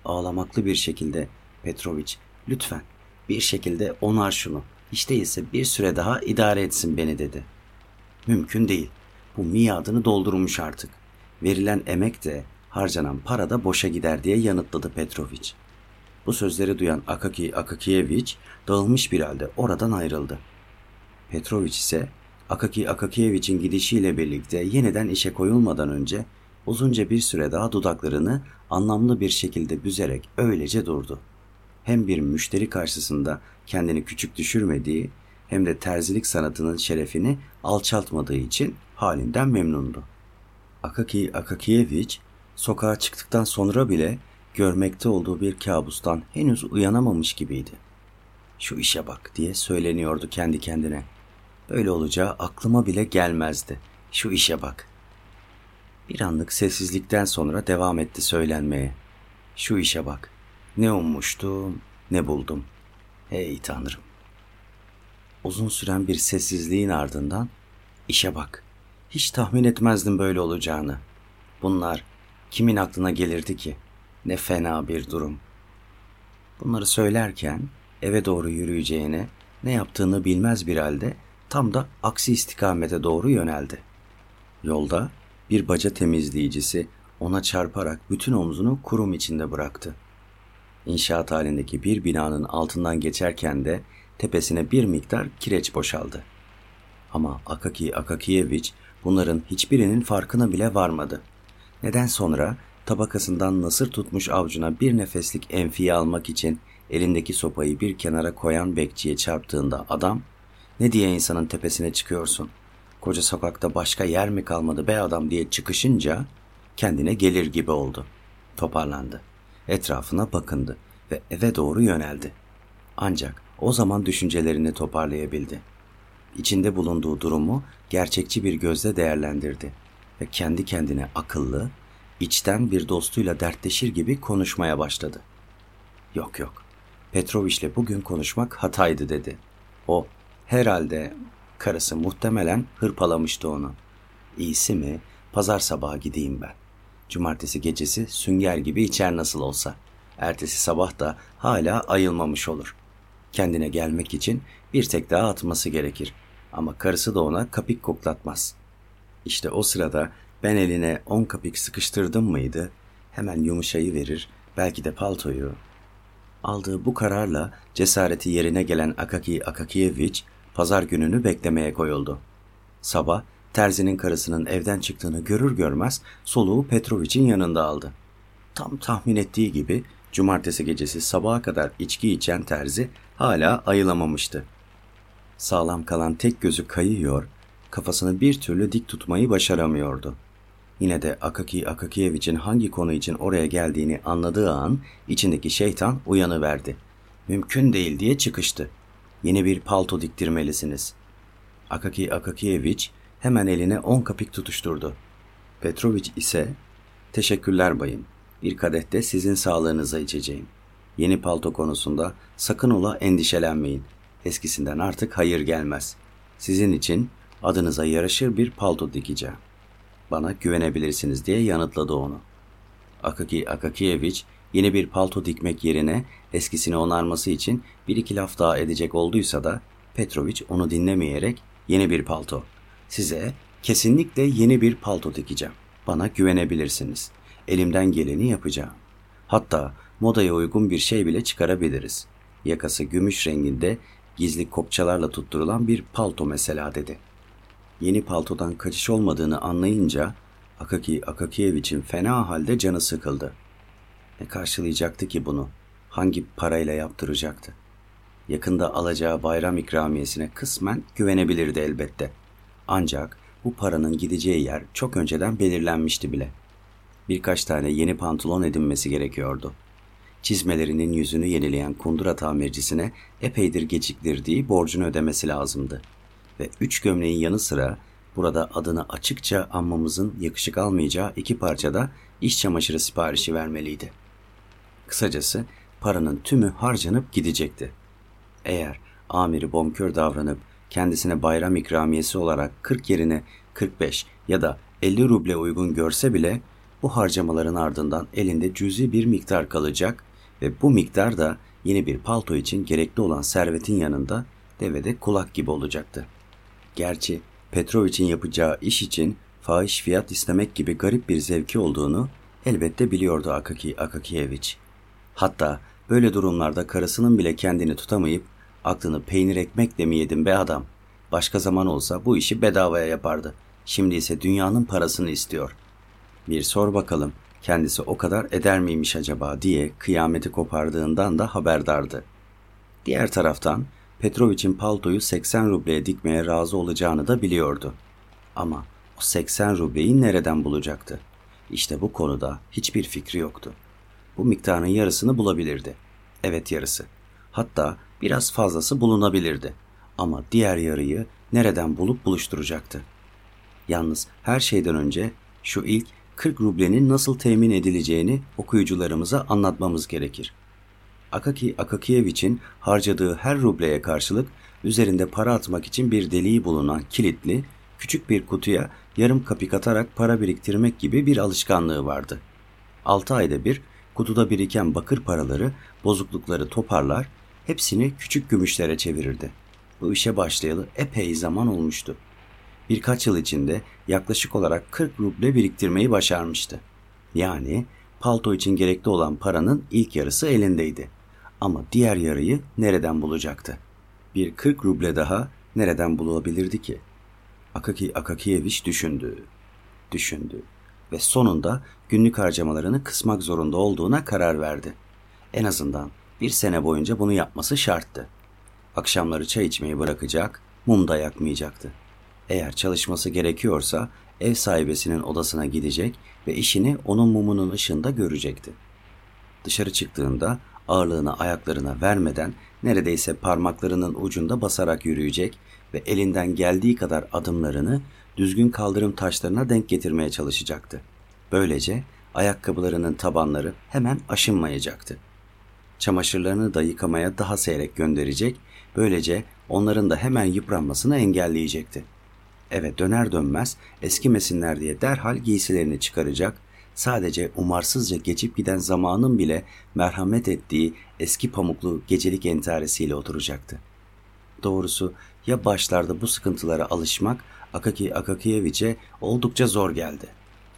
Ağlamaklı 0.09 0.65
bir 0.65 0.75
şekilde 0.75 1.27
Petrovic, 1.63 2.13
lütfen 2.49 2.81
bir 3.29 3.39
şekilde 3.39 3.95
onar 4.01 4.31
şunu, 4.31 4.63
hiç 4.91 5.09
değilse 5.09 5.43
bir 5.53 5.65
süre 5.65 5.95
daha 5.95 6.19
idare 6.19 6.61
etsin 6.61 6.97
beni 6.97 7.19
dedi. 7.19 7.43
Mümkün 8.27 8.67
değil. 8.67 8.89
Bu 9.37 9.43
miadını 9.43 10.05
doldurmuş 10.05 10.59
artık. 10.59 10.89
Verilen 11.43 11.83
emek 11.87 12.25
de 12.25 12.43
harcanan 12.69 13.19
para 13.25 13.49
da 13.49 13.63
boşa 13.63 13.87
gider 13.87 14.23
diye 14.23 14.37
yanıtladı 14.37 14.89
Petrovic. 14.89 15.51
Bu 16.25 16.33
sözleri 16.33 16.79
duyan 16.79 17.01
Akaki 17.07 17.55
Akakiyeviç 17.55 18.37
dağılmış 18.67 19.11
bir 19.11 19.19
halde 19.19 19.49
oradan 19.57 19.91
ayrıldı. 19.91 20.39
Petrovic 21.31 21.69
ise 21.69 22.09
Akaki 22.49 22.89
Akakiyeviç'in 22.89 23.61
gidişiyle 23.61 24.17
birlikte 24.17 24.57
yeniden 24.57 25.09
işe 25.09 25.33
koyulmadan 25.33 25.89
önce 25.89 26.25
uzunca 26.65 27.09
bir 27.09 27.19
süre 27.19 27.51
daha 27.51 27.71
dudaklarını 27.71 28.41
anlamlı 28.69 29.19
bir 29.19 29.29
şekilde 29.29 29.83
büzerek 29.83 30.29
öylece 30.37 30.85
durdu. 30.85 31.19
Hem 31.83 32.07
bir 32.07 32.19
müşteri 32.19 32.69
karşısında 32.69 33.41
kendini 33.67 34.05
küçük 34.05 34.35
düşürmediği 34.35 35.09
hem 35.47 35.65
de 35.65 35.77
terzilik 35.77 36.27
sanatının 36.27 36.77
şerefini 36.77 37.37
alçaltmadığı 37.63 38.35
için 38.35 38.75
halinden 38.95 39.49
memnundu. 39.49 40.03
Akaki 40.83 41.31
Akakiyeviç 41.33 42.19
sokağa 42.55 42.99
çıktıktan 42.99 43.43
sonra 43.43 43.89
bile 43.89 44.17
görmekte 44.53 45.09
olduğu 45.09 45.41
bir 45.41 45.59
kabustan 45.59 46.23
henüz 46.33 46.63
uyanamamış 46.63 47.33
gibiydi. 47.33 47.71
Şu 48.59 48.75
işe 48.75 49.07
bak 49.07 49.31
diye 49.35 49.53
söyleniyordu 49.53 50.29
kendi 50.29 50.59
kendine. 50.59 51.03
Böyle 51.69 51.91
olacağı 51.91 52.29
aklıma 52.29 52.85
bile 52.85 53.03
gelmezdi. 53.03 53.79
Şu 54.11 54.31
işe 54.31 54.61
bak. 54.61 54.88
Bir 56.09 56.21
anlık 56.21 56.53
sessizlikten 56.53 57.25
sonra 57.25 57.67
devam 57.67 57.99
etti 57.99 58.21
söylenmeye. 58.21 58.93
Şu 59.55 59.77
işe 59.77 60.05
bak. 60.05 60.29
Ne 60.77 60.91
ummuştum, 60.91 61.81
ne 62.11 62.27
buldum. 62.27 62.65
Hey 63.29 63.59
tanrım. 63.59 64.01
Uzun 65.43 65.67
süren 65.67 66.07
bir 66.07 66.15
sessizliğin 66.15 66.89
ardından 66.89 67.49
işe 68.07 68.35
bak. 68.35 68.63
Hiç 69.09 69.31
tahmin 69.31 69.63
etmezdim 69.63 70.19
böyle 70.19 70.39
olacağını. 70.39 70.97
Bunlar 71.61 72.03
kimin 72.51 72.75
aklına 72.75 73.11
gelirdi 73.11 73.57
ki? 73.57 73.75
Ne 74.25 74.37
fena 74.37 74.87
bir 74.87 75.09
durum. 75.09 75.39
Bunları 76.59 76.85
söylerken 76.85 77.61
eve 78.01 78.25
doğru 78.25 78.49
yürüyeceğine, 78.49 79.27
ne 79.63 79.71
yaptığını 79.71 80.25
bilmez 80.25 80.67
bir 80.67 80.77
halde 80.77 81.13
tam 81.49 81.73
da 81.73 81.87
aksi 82.03 82.33
istikamete 82.33 83.03
doğru 83.03 83.29
yöneldi. 83.29 83.81
Yolda 84.63 85.09
bir 85.49 85.67
baca 85.67 85.89
temizleyicisi 85.89 86.87
ona 87.19 87.41
çarparak 87.41 87.99
bütün 88.09 88.33
omzunu 88.33 88.79
kurum 88.83 89.13
içinde 89.13 89.51
bıraktı. 89.51 89.95
İnşaat 90.85 91.31
halindeki 91.31 91.83
bir 91.83 92.03
binanın 92.03 92.43
altından 92.43 92.99
geçerken 92.99 93.65
de 93.65 93.81
tepesine 94.17 94.71
bir 94.71 94.85
miktar 94.85 95.27
kireç 95.39 95.75
boşaldı. 95.75 96.23
Ama 97.13 97.41
Akaki 97.45 97.95
Akakiyeviç 97.95 98.73
bunların 99.03 99.41
hiçbirinin 99.51 100.01
farkına 100.01 100.51
bile 100.51 100.73
varmadı. 100.73 101.21
Neden 101.83 102.07
sonra 102.07 102.57
tabakasından 102.85 103.61
nasır 103.61 103.91
tutmuş 103.91 104.29
avcuna 104.29 104.79
bir 104.79 104.97
nefeslik 104.97 105.47
enfiye 105.49 105.93
almak 105.93 106.29
için 106.29 106.59
elindeki 106.89 107.33
sopayı 107.33 107.79
bir 107.79 107.97
kenara 107.97 108.35
koyan 108.35 108.75
bekçiye 108.75 109.15
çarptığında 109.15 109.85
adam 109.89 110.21
ne 110.79 110.91
diye 110.91 111.13
insanın 111.13 111.45
tepesine 111.45 111.93
çıkıyorsun? 111.93 112.49
Koca 113.01 113.21
sokakta 113.21 113.75
başka 113.75 114.03
yer 114.03 114.29
mi 114.29 114.45
kalmadı 114.45 114.87
be 114.87 114.99
adam 114.99 115.29
diye 115.29 115.49
çıkışınca 115.49 116.25
kendine 116.77 117.13
gelir 117.13 117.45
gibi 117.45 117.71
oldu. 117.71 118.05
Toparlandı. 118.57 119.21
Etrafına 119.67 120.33
bakındı 120.33 120.77
ve 121.11 121.21
eve 121.31 121.55
doğru 121.55 121.81
yöneldi. 121.81 122.31
Ancak 122.97 123.41
o 123.59 123.71
zaman 123.71 124.05
düşüncelerini 124.05 124.73
toparlayabildi. 124.73 125.59
İçinde 126.37 126.75
bulunduğu 126.75 127.21
durumu 127.21 127.63
gerçekçi 127.89 128.43
bir 128.43 128.53
gözle 128.53 128.95
değerlendirdi 128.95 129.73
ve 130.21 130.25
kendi 130.25 130.65
kendine 130.65 131.09
akıllı, 131.15 131.69
içten 132.19 132.71
bir 132.71 132.87
dostuyla 132.87 133.39
dertleşir 133.39 133.87
gibi 133.87 134.21
konuşmaya 134.21 134.79
başladı. 134.79 135.21
Yok 136.15 136.39
yok, 136.39 136.53
Petroviç'le 137.11 137.75
bugün 137.75 138.01
konuşmak 138.01 138.55
hataydı 138.55 139.09
dedi. 139.09 139.37
O 139.87 140.07
herhalde 140.45 141.13
karısı 141.59 141.95
muhtemelen 141.95 142.65
hırpalamıştı 142.77 143.49
onu. 143.49 143.73
İyisi 144.37 144.75
mi 144.75 144.99
pazar 145.31 145.59
sabahı 145.59 145.97
gideyim 145.97 146.41
ben. 146.41 146.53
Cumartesi 147.09 147.61
gecesi 147.61 148.07
sünger 148.07 148.57
gibi 148.57 148.83
içer 148.83 149.15
nasıl 149.15 149.41
olsa. 149.41 149.75
Ertesi 150.17 150.61
sabah 150.61 150.99
da 150.99 151.17
hala 151.37 151.79
ayılmamış 151.81 152.49
olur. 152.49 152.75
Kendine 153.31 153.67
gelmek 153.67 154.13
için 154.13 154.41
bir 154.73 154.83
tek 154.83 155.09
daha 155.09 155.29
atması 155.29 155.69
gerekir. 155.69 156.13
Ama 156.53 156.77
karısı 156.77 157.15
da 157.15 157.23
ona 157.23 157.51
kapik 157.51 157.83
koklatmaz. 157.83 158.55
İşte 159.25 159.49
o 159.49 159.63
sırada 159.63 160.11
ben 160.43 160.55
eline 160.55 161.01
on 161.05 161.23
kapik 161.23 161.57
sıkıştırdım 161.57 162.31
mıydı 162.31 162.71
hemen 163.11 163.43
yumuşayı 163.43 163.93
verir, 163.93 164.29
belki 164.57 164.83
de 164.83 164.91
paltoyu. 164.91 165.51
Aldığı 166.43 166.85
bu 166.85 166.93
kararla 166.93 167.53
cesareti 167.73 168.29
yerine 168.29 168.63
gelen 168.63 168.95
Akaki 168.97 169.45
Akakiyeviç 169.45 170.23
pazar 170.59 170.83
gününü 170.83 171.23
beklemeye 171.23 171.73
koyuldu. 171.73 172.19
Sabah 172.81 173.23
terzinin 173.53 173.97
karısının 173.97 174.45
evden 174.45 174.79
çıktığını 174.79 175.19
görür 175.19 175.57
görmez 175.57 176.01
soluğu 176.25 176.67
Petrovich'in 176.67 177.27
yanında 177.27 177.65
aldı. 177.65 177.91
Tam 178.55 178.77
tahmin 178.77 179.15
ettiği 179.15 179.51
gibi 179.51 179.83
cumartesi 180.11 180.65
gecesi 180.65 181.01
sabaha 181.01 181.41
kadar 181.41 181.71
içki 181.79 182.11
içen 182.11 182.43
terzi 182.43 182.89
hala 183.15 183.63
ayılamamıştı. 183.65 184.45
Sağlam 185.37 185.83
kalan 185.83 186.15
tek 186.15 186.41
gözü 186.41 186.67
kayıyor, 186.67 187.27
kafasını 187.71 188.21
bir 188.21 188.41
türlü 188.41 188.71
dik 188.71 188.87
tutmayı 188.87 189.29
başaramıyordu. 189.29 190.15
Yine 190.79 191.01
de 191.01 191.17
Akaki 191.21 191.69
Akakiyevich'in 191.69 192.35
hangi 192.35 192.71
konu 192.71 192.93
için 192.93 193.13
oraya 193.13 193.45
geldiğini 193.45 194.01
anladığı 194.05 194.51
an 194.51 194.79
içindeki 195.07 195.49
şeytan 195.49 195.99
uyanıverdi. 196.05 196.75
Mümkün 197.27 197.73
değil 197.73 197.99
diye 197.99 198.17
çıkıştı. 198.17 198.69
Yeni 199.23 199.45
bir 199.45 199.59
palto 199.59 200.01
diktirmelisiniz. 200.01 200.93
Akaki 201.69 202.13
Akakiyevich 202.13 202.89
hemen 203.19 203.47
eline 203.47 203.79
on 203.79 204.01
kapik 204.01 204.33
tutuşturdu. 204.33 204.93
Petrovic 205.61 206.11
ise 206.15 206.53
teşekkürler 207.11 207.79
bayım. 207.79 208.05
Bir 208.43 208.57
kadehte 208.57 209.01
sizin 209.01 209.33
sağlığınıza 209.33 209.99
içeceğim. 209.99 210.45
Yeni 210.97 211.21
palto 211.21 211.53
konusunda 211.53 212.13
sakın 212.37 212.69
ola 212.69 212.97
endişelenmeyin. 212.97 213.83
Eskisinden 214.25 214.79
artık 214.79 215.17
hayır 215.17 215.39
gelmez. 215.39 215.95
Sizin 216.37 216.73
için 216.73 217.09
adınıza 217.43 217.85
yaraşır 217.85 218.37
bir 218.37 218.51
palto 218.51 218.93
dikeceğim. 218.93 219.37
Bana 220.11 220.31
güvenebilirsiniz 220.31 221.25
diye 221.25 221.41
yanıtladı 221.41 221.93
onu. 221.93 222.19
Akaki 223.03 223.49
Akakiyevich 223.49 224.23
Yeni 224.53 224.73
bir 224.73 224.87
palto 224.87 225.25
dikmek 225.25 225.63
yerine 225.63 226.05
eskisini 226.33 226.77
onarması 226.77 227.31
için 227.31 227.63
bir 227.87 227.95
iki 227.95 228.15
laf 228.15 228.39
daha 228.39 228.57
edecek 228.57 228.95
olduysa 228.95 229.43
da 229.43 229.61
Petrovic 229.93 230.45
onu 230.49 230.71
dinlemeyerek 230.71 231.41
yeni 231.67 231.89
bir 231.89 232.05
palto. 232.05 232.43
Size 232.89 233.33
kesinlikle 233.63 234.21
yeni 234.21 234.61
bir 234.61 234.75
palto 234.75 235.15
dikeceğim. 235.15 235.53
Bana 235.87 236.07
güvenebilirsiniz. 236.07 237.11
Elimden 237.47 237.91
geleni 237.91 238.29
yapacağım. 238.29 238.73
Hatta 239.27 239.73
modaya 239.99 240.33
uygun 240.33 240.69
bir 240.69 240.77
şey 240.77 241.05
bile 241.05 241.23
çıkarabiliriz. 241.23 242.07
Yakası 242.45 242.83
gümüş 242.83 243.27
renginde 243.27 243.77
gizli 244.17 244.49
kopçalarla 244.49 245.09
tutturulan 245.09 245.67
bir 245.67 245.83
palto 245.93 246.25
mesela 246.25 246.75
dedi. 246.75 246.97
Yeni 247.81 248.01
paltodan 248.01 248.53
kaçış 248.53 248.89
olmadığını 248.89 249.41
anlayınca 249.41 250.15
Akaki 250.59 251.01
Akakiyevich'in 251.05 251.81
fena 251.81 252.29
halde 252.29 252.57
canı 252.57 252.81
sıkıldı. 252.81 253.33
Ne 254.21 254.27
karşılayacaktı 254.27 255.07
ki 255.07 255.25
bunu? 255.25 255.49
Hangi 255.89 256.25
parayla 256.37 256.73
yaptıracaktı? 256.73 257.53
Yakında 258.27 258.73
alacağı 258.73 259.23
bayram 259.23 259.57
ikramiyesine 259.57 260.29
kısmen 260.29 260.83
güvenebilirdi 260.95 261.59
elbette. 261.59 262.11
Ancak 262.67 263.17
bu 263.43 263.53
paranın 263.53 263.97
gideceği 263.97 264.43
yer 264.43 264.63
çok 264.73 264.97
önceden 264.97 265.39
belirlenmişti 265.39 266.11
bile. 266.11 266.29
Birkaç 267.09 267.45
tane 267.45 267.71
yeni 267.71 267.97
pantolon 267.97 268.43
edinmesi 268.43 268.89
gerekiyordu. 268.89 269.53
Çizmelerinin 270.21 270.93
yüzünü 270.93 271.25
yenileyen 271.25 271.73
kundura 271.73 272.15
tamircisine 272.15 272.91
epeydir 273.21 273.61
geciktirdiği 273.61 274.49
borcunu 274.49 274.85
ödemesi 274.85 275.27
lazımdı. 275.27 275.81
Ve 276.39 276.49
üç 276.61 276.79
gömleğin 276.79 277.19
yanı 277.19 277.39
sıra 277.39 277.77
burada 278.15 278.49
adını 278.53 278.85
açıkça 278.89 279.47
anmamızın 279.51 280.13
yakışık 280.19 280.57
almayacağı 280.57 281.13
iki 281.15 281.37
parçada 281.37 281.91
iş 282.21 282.39
çamaşırı 282.39 282.79
siparişi 282.79 283.33
vermeliydi. 283.33 283.91
Kısacası 284.87 285.45
paranın 285.81 286.21
tümü 286.23 286.53
harcanıp 286.57 287.11
gidecekti. 287.11 287.71
Eğer 288.45 288.79
amiri 289.09 289.51
bonkör 289.51 289.95
davranıp 289.95 290.37
kendisine 290.69 291.23
bayram 291.23 291.55
ikramiyesi 291.55 292.17
olarak 292.17 292.51
40 292.61 292.89
yerine 292.89 293.23
45 293.53 294.05
ya 294.27 294.41
da 294.41 294.57
50 294.81 295.09
ruble 295.09 295.35
uygun 295.35 295.73
görse 295.73 296.13
bile 296.13 296.41
bu 296.81 296.89
harcamaların 296.89 297.55
ardından 297.55 298.07
elinde 298.13 298.53
cüzi 298.53 298.91
bir 298.91 299.05
miktar 299.05 299.49
kalacak 299.49 300.03
ve 300.41 300.61
bu 300.61 300.69
miktar 300.69 301.17
da 301.17 301.37
yeni 301.63 301.85
bir 301.85 301.97
palto 301.97 302.35
için 302.35 302.65
gerekli 302.65 303.01
olan 303.01 303.21
servetin 303.21 303.75
yanında 303.75 304.25
devede 304.59 304.95
kulak 304.95 305.33
gibi 305.33 305.51
olacaktı. 305.51 306.05
Gerçi 306.75 307.21
Petrovic'in 307.51 308.07
yapacağı 308.07 308.57
iş 308.61 308.81
için 308.81 309.17
fahiş 309.41 309.81
fiyat 309.81 310.11
istemek 310.11 310.55
gibi 310.55 310.77
garip 310.77 311.09
bir 311.09 311.19
zevki 311.19 311.59
olduğunu 311.59 312.09
elbette 312.45 312.91
biliyordu 312.91 313.31
Akaki 313.31 313.81
Akakiyevich. 313.81 314.55
Hatta 315.15 315.59
böyle 315.89 316.13
durumlarda 316.13 316.67
karısının 316.67 317.17
bile 317.17 317.35
kendini 317.35 317.75
tutamayıp 317.75 318.23
aklını 318.63 319.01
peynir 319.01 319.35
ekmekle 319.35 319.85
mi 319.85 319.97
yedin 319.97 320.25
be 320.25 320.37
adam? 320.37 320.65
Başka 321.11 321.39
zaman 321.39 321.67
olsa 321.67 322.05
bu 322.05 322.17
işi 322.17 322.41
bedavaya 322.41 322.85
yapardı. 322.85 323.33
Şimdi 323.65 323.95
ise 323.95 324.21
dünyanın 324.21 324.63
parasını 324.63 325.09
istiyor. 325.09 325.55
Bir 326.27 326.41
sor 326.41 326.73
bakalım 326.73 327.13
kendisi 327.41 327.81
o 327.81 327.97
kadar 327.97 328.27
eder 328.31 328.59
miymiş 328.59 328.95
acaba 328.95 329.41
diye 329.41 329.71
kıyameti 329.79 330.31
kopardığından 330.31 331.19
da 331.19 331.35
haberdardı. 331.35 332.03
Diğer 332.85 333.11
taraftan 333.11 333.65
Petrovic'in 333.99 334.53
paltoyu 334.53 335.01
80 335.01 335.49
rubleye 335.49 335.85
dikmeye 335.85 336.25
razı 336.25 336.57
olacağını 336.57 337.07
da 337.07 337.21
biliyordu. 337.21 337.73
Ama 338.35 338.65
o 338.97 339.01
80 339.01 339.57
rubleyi 339.57 340.01
nereden 340.01 340.43
bulacaktı? 340.43 340.99
İşte 341.51 341.81
bu 341.81 341.93
konuda 341.93 342.39
hiçbir 342.51 342.83
fikri 342.83 343.19
yoktu. 343.19 343.53
Bu 344.19 344.25
miktarın 344.25 344.65
yarısını 344.65 345.17
bulabilirdi. 345.17 345.75
Evet 346.23 346.51
yarısı. 346.51 346.85
Hatta 347.31 347.77
biraz 348.01 348.31
fazlası 348.31 348.81
bulunabilirdi. 348.81 349.53
Ama 349.97 350.23
diğer 350.31 350.57
yarıyı 350.57 351.05
nereden 351.33 351.77
bulup 351.77 352.05
buluşturacaktı? 352.05 352.81
Yalnız 353.67 354.07
her 354.23 354.39
şeyden 354.39 354.75
önce 354.75 355.11
şu 355.43 355.61
ilk 355.65 355.87
40 356.15 356.41
rublenin 356.41 356.89
nasıl 356.89 357.19
temin 357.19 357.51
edileceğini 357.51 358.21
okuyucularımıza 358.37 359.25
anlatmamız 359.29 359.87
gerekir. 359.87 360.33
Akaki 361.11 361.55
Akakiyevich'in 361.57 362.41
harcadığı 362.59 363.15
her 363.15 363.37
rubleye 363.37 363.81
karşılık 363.81 364.29
üzerinde 364.63 365.05
para 365.05 365.33
atmak 365.33 365.65
için 365.65 365.91
bir 365.91 366.11
deliği 366.11 366.43
bulunan 366.43 366.81
kilitli, 366.89 367.45
küçük 367.77 368.09
bir 368.09 368.25
kutuya 368.25 368.69
yarım 368.97 369.23
kapik 369.23 369.53
atarak 369.53 369.95
para 369.95 370.21
biriktirmek 370.21 370.79
gibi 370.79 371.05
bir 371.05 371.17
alışkanlığı 371.17 371.85
vardı. 371.85 372.19
6 372.85 373.15
ayda 373.15 373.45
bir 373.45 373.61
kutuda 373.99 374.29
biriken 374.29 374.75
bakır 374.75 374.99
paraları, 374.99 375.51
bozuklukları 375.83 376.49
toparlar, 376.49 377.07
hepsini 377.47 377.93
küçük 377.99 378.29
gümüşlere 378.29 378.77
çevirirdi. 378.77 379.31
Bu 379.81 379.93
işe 379.93 380.17
başlayalı 380.17 380.67
epey 380.75 381.15
zaman 381.15 381.47
olmuştu. 381.47 381.95
Birkaç 382.69 383.07
yıl 383.07 383.17
içinde 383.17 383.61
yaklaşık 383.87 384.35
olarak 384.35 384.71
40 384.71 384.99
ruble 384.99 385.35
biriktirmeyi 385.35 385.91
başarmıştı. 385.91 386.59
Yani 387.15 387.65
palto 387.99 388.33
için 388.33 388.55
gerekli 388.55 388.89
olan 388.89 389.15
paranın 389.15 389.63
ilk 389.71 389.95
yarısı 389.95 390.27
elindeydi. 390.27 390.89
Ama 391.41 391.63
diğer 391.71 391.95
yarıyı 391.95 392.39
nereden 392.57 393.01
bulacaktı? 393.01 393.57
Bir 394.15 394.35
40 394.35 394.65
ruble 394.65 394.95
daha 394.95 395.31
nereden 395.55 395.97
bulabilirdi 395.97 396.61
ki? 396.61 396.79
Akaki 397.55 397.97
Akakiyeviç 397.97 398.65
düşündü, 398.65 399.23
düşündü 399.91 400.41
ve 400.91 400.99
sonunda 400.99 401.63
günlük 401.89 402.17
harcamalarını 402.17 402.83
kısmak 402.83 403.23
zorunda 403.23 403.57
olduğuna 403.57 404.05
karar 404.05 404.39
verdi. 404.39 404.73
En 405.33 405.43
azından 405.43 405.91
bir 406.21 406.29
sene 406.29 406.63
boyunca 406.63 406.99
bunu 406.99 407.13
yapması 407.13 407.57
şarttı. 407.57 408.07
Akşamları 408.75 409.27
çay 409.27 409.45
içmeyi 409.45 409.79
bırakacak, 409.79 410.41
mum 410.65 410.87
da 410.87 410.97
yakmayacaktı. 410.97 411.71
Eğer 412.29 412.51
çalışması 412.51 413.09
gerekiyorsa 413.09 413.89
ev 414.21 414.33
sahibesinin 414.33 415.01
odasına 415.01 415.45
gidecek 415.45 415.95
ve 416.27 416.35
işini 416.35 416.77
onun 416.85 417.09
mumunun 417.09 417.51
ışığında 417.51 417.89
görecekti. 417.89 418.51
Dışarı 419.45 419.73
çıktığında 419.73 420.39
ağırlığını 420.67 421.19
ayaklarına 421.19 421.81
vermeden 421.81 422.33
neredeyse 422.63 423.13
parmaklarının 423.13 423.93
ucunda 423.93 424.41
basarak 424.41 424.85
yürüyecek 424.85 425.37
ve 425.73 425.77
elinden 425.85 426.35
geldiği 426.35 426.75
kadar 426.75 427.05
adımlarını 427.13 427.81
düzgün 428.17 428.49
kaldırım 428.49 428.91
taşlarına 428.91 429.49
denk 429.49 429.69
getirmeye 429.69 430.09
çalışacaktı. 430.09 430.81
Böylece 431.31 431.83
ayakkabılarının 432.13 432.93
tabanları 432.93 433.53
hemen 433.69 433.99
aşınmayacaktı. 434.09 434.97
Çamaşırlarını 435.79 436.53
da 436.53 436.61
yıkamaya 436.61 437.17
daha 437.17 437.37
seyrek 437.37 437.75
gönderecek, 437.75 438.35
böylece 438.75 439.23
onların 439.49 439.89
da 439.89 439.95
hemen 439.95 440.25
yıpranmasını 440.25 440.97
engelleyecekti. 440.97 441.83
Eve 442.51 442.77
döner 442.77 443.11
dönmez 443.11 443.57
eskimesinler 443.81 444.59
diye 444.59 444.81
derhal 444.81 445.17
giysilerini 445.17 445.79
çıkaracak, 445.79 446.37
sadece 446.75 447.31
umarsızca 447.35 447.97
geçip 447.97 448.37
giden 448.37 448.57
zamanın 448.57 449.17
bile 449.17 449.43
merhamet 449.75 450.27
ettiği 450.27 450.73
eski 450.99 451.31
pamuklu 451.31 451.81
gecelik 451.87 452.25
entaresiyle 452.25 452.95
oturacaktı. 452.95 453.59
Doğrusu 454.43 454.93
ya 455.27 455.45
başlarda 455.45 456.01
bu 456.01 456.07
sıkıntılara 456.07 456.67
alışmak 456.69 457.23
Akaki 457.53 457.95
Akakiyeviç'e 457.95 458.75
oldukça 459.01 459.47
zor 459.47 459.71
geldi. 459.71 460.07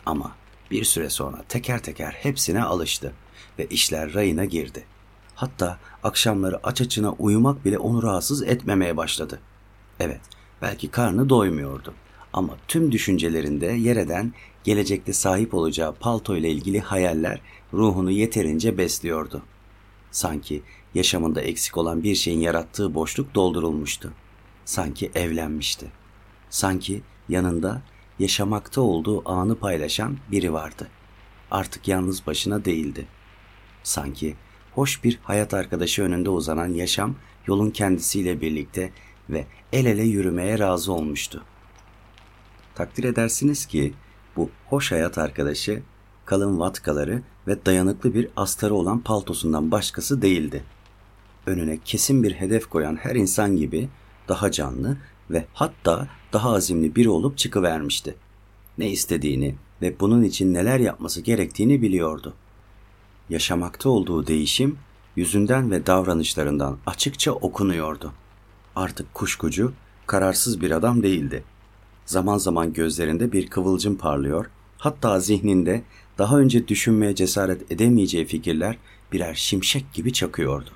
Ama 0.05 0.35
bir 0.71 0.83
süre 0.83 1.09
sonra 1.09 1.43
teker 1.49 1.83
teker 1.83 2.11
hepsine 2.11 2.63
alıştı 2.63 3.13
ve 3.59 3.65
işler 3.65 4.13
rayına 4.13 4.45
girdi. 4.45 4.83
Hatta 5.35 5.79
akşamları 6.03 6.59
aç 6.63 6.81
açına 6.81 7.11
uyumak 7.11 7.65
bile 7.65 7.77
onu 7.77 8.03
rahatsız 8.03 8.43
etmemeye 8.43 8.97
başladı. 8.97 9.39
Evet, 9.99 10.21
belki 10.61 10.91
karnı 10.91 11.29
doymuyordu 11.29 11.93
ama 12.33 12.57
tüm 12.67 12.91
düşüncelerinde 12.91 13.65
yer 13.65 13.95
eden 13.95 14.33
gelecekte 14.63 15.13
sahip 15.13 15.53
olacağı 15.53 15.95
palto 15.95 16.35
ile 16.35 16.49
ilgili 16.49 16.79
hayaller 16.79 17.41
ruhunu 17.73 18.11
yeterince 18.11 18.77
besliyordu. 18.77 19.41
Sanki 20.11 20.61
yaşamında 20.93 21.41
eksik 21.41 21.77
olan 21.77 22.03
bir 22.03 22.15
şeyin 22.15 22.39
yarattığı 22.39 22.95
boşluk 22.95 23.35
doldurulmuştu. 23.35 24.13
Sanki 24.65 25.11
evlenmişti. 25.15 25.85
Sanki 26.49 27.01
yanında 27.29 27.81
yaşamakta 28.21 28.81
olduğu 28.81 29.29
anı 29.29 29.55
paylaşan 29.55 30.17
biri 30.31 30.53
vardı. 30.53 30.87
Artık 31.51 31.87
yalnız 31.87 32.27
başına 32.27 32.65
değildi. 32.65 33.05
Sanki 33.83 34.35
hoş 34.71 35.03
bir 35.03 35.19
hayat 35.23 35.53
arkadaşı 35.53 36.03
önünde 36.03 36.29
uzanan 36.29 36.73
yaşam 36.73 37.15
yolun 37.47 37.69
kendisiyle 37.69 38.41
birlikte 38.41 38.91
ve 39.29 39.45
el 39.73 39.85
ele 39.85 40.03
yürümeye 40.03 40.59
razı 40.59 40.93
olmuştu. 40.93 41.43
Takdir 42.75 43.03
edersiniz 43.03 43.65
ki 43.65 43.93
bu 44.35 44.49
hoş 44.69 44.91
hayat 44.91 45.17
arkadaşı 45.17 45.81
kalın 46.25 46.59
vatkaları 46.59 47.21
ve 47.47 47.65
dayanıklı 47.65 48.13
bir 48.13 48.27
astarı 48.35 48.73
olan 48.73 48.99
paltosundan 48.99 49.71
başkası 49.71 50.21
değildi. 50.21 50.63
Önüne 51.45 51.79
kesin 51.85 52.23
bir 52.23 52.31
hedef 52.33 52.69
koyan 52.69 52.95
her 52.95 53.15
insan 53.15 53.57
gibi 53.57 53.89
daha 54.27 54.51
canlı 54.51 54.97
ve 55.33 55.45
hatta 55.53 56.07
daha 56.33 56.53
azimli 56.53 56.95
biri 56.95 57.09
olup 57.09 57.37
çıkıvermişti. 57.37 58.15
Ne 58.77 58.89
istediğini 58.89 59.55
ve 59.81 59.99
bunun 59.99 60.23
için 60.23 60.53
neler 60.53 60.79
yapması 60.79 61.21
gerektiğini 61.21 61.81
biliyordu. 61.81 62.33
yaşamakta 63.29 63.89
olduğu 63.89 64.27
değişim 64.27 64.77
yüzünden 65.15 65.71
ve 65.71 65.85
davranışlarından 65.85 66.77
açıkça 66.85 67.31
okunuyordu. 67.31 68.13
Artık 68.75 69.13
kuşkucu, 69.13 69.73
kararsız 70.07 70.61
bir 70.61 70.71
adam 70.71 71.03
değildi. 71.03 71.43
Zaman 72.05 72.37
zaman 72.37 72.73
gözlerinde 72.73 73.31
bir 73.31 73.47
kıvılcım 73.47 73.97
parlıyor, 73.97 74.45
hatta 74.77 75.19
zihninde 75.19 75.83
daha 76.17 76.39
önce 76.39 76.67
düşünmeye 76.67 77.15
cesaret 77.15 77.71
edemeyeceği 77.71 78.25
fikirler 78.25 78.77
birer 79.11 79.33
şimşek 79.33 79.93
gibi 79.93 80.13
çakıyordu. 80.13 80.69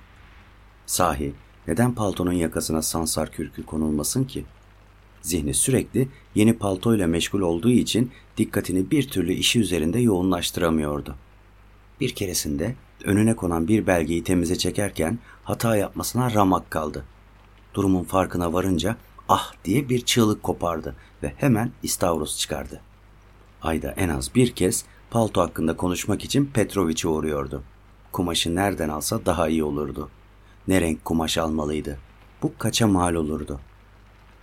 Sahi 0.85 1.33
neden 1.67 1.93
paltonun 1.93 2.33
yakasına 2.33 2.81
sansar 2.81 3.31
kürkü 3.31 3.65
konulmasın 3.65 4.23
ki? 4.23 4.45
Zihni 5.21 5.53
sürekli 5.53 6.07
yeni 6.35 6.53
paltoyla 6.53 7.07
meşgul 7.07 7.41
olduğu 7.41 7.71
için 7.71 8.11
dikkatini 8.37 8.91
bir 8.91 9.09
türlü 9.09 9.33
işi 9.33 9.59
üzerinde 9.59 9.99
yoğunlaştıramıyordu. 9.99 11.15
Bir 11.99 12.15
keresinde 12.15 12.75
önüne 13.03 13.35
konan 13.35 13.67
bir 13.67 13.87
belgeyi 13.87 14.23
temize 14.23 14.55
çekerken 14.57 15.19
hata 15.43 15.75
yapmasına 15.75 16.33
ramak 16.33 16.71
kaldı. 16.71 17.05
Durumun 17.73 18.03
farkına 18.03 18.53
varınca 18.53 18.95
ah 19.29 19.53
diye 19.65 19.89
bir 19.89 20.05
çığlık 20.05 20.43
kopardı 20.43 20.95
ve 21.23 21.33
hemen 21.37 21.71
istavros 21.83 22.39
çıkardı. 22.39 22.81
Ayda 23.61 23.91
en 23.91 24.09
az 24.09 24.35
bir 24.35 24.51
kez 24.51 24.85
palto 25.09 25.41
hakkında 25.41 25.77
konuşmak 25.77 26.23
için 26.23 26.45
Petroviç'e 26.45 27.07
uğruyordu. 27.07 27.63
Kumaşı 28.11 28.55
nereden 28.55 28.89
alsa 28.89 29.25
daha 29.25 29.47
iyi 29.47 29.63
olurdu. 29.63 30.09
Ne 30.67 30.81
renk 30.81 31.05
kumaş 31.05 31.37
almalıydı. 31.37 31.99
Bu 32.41 32.57
kaça 32.57 32.87
mal 32.87 33.13
olurdu. 33.13 33.59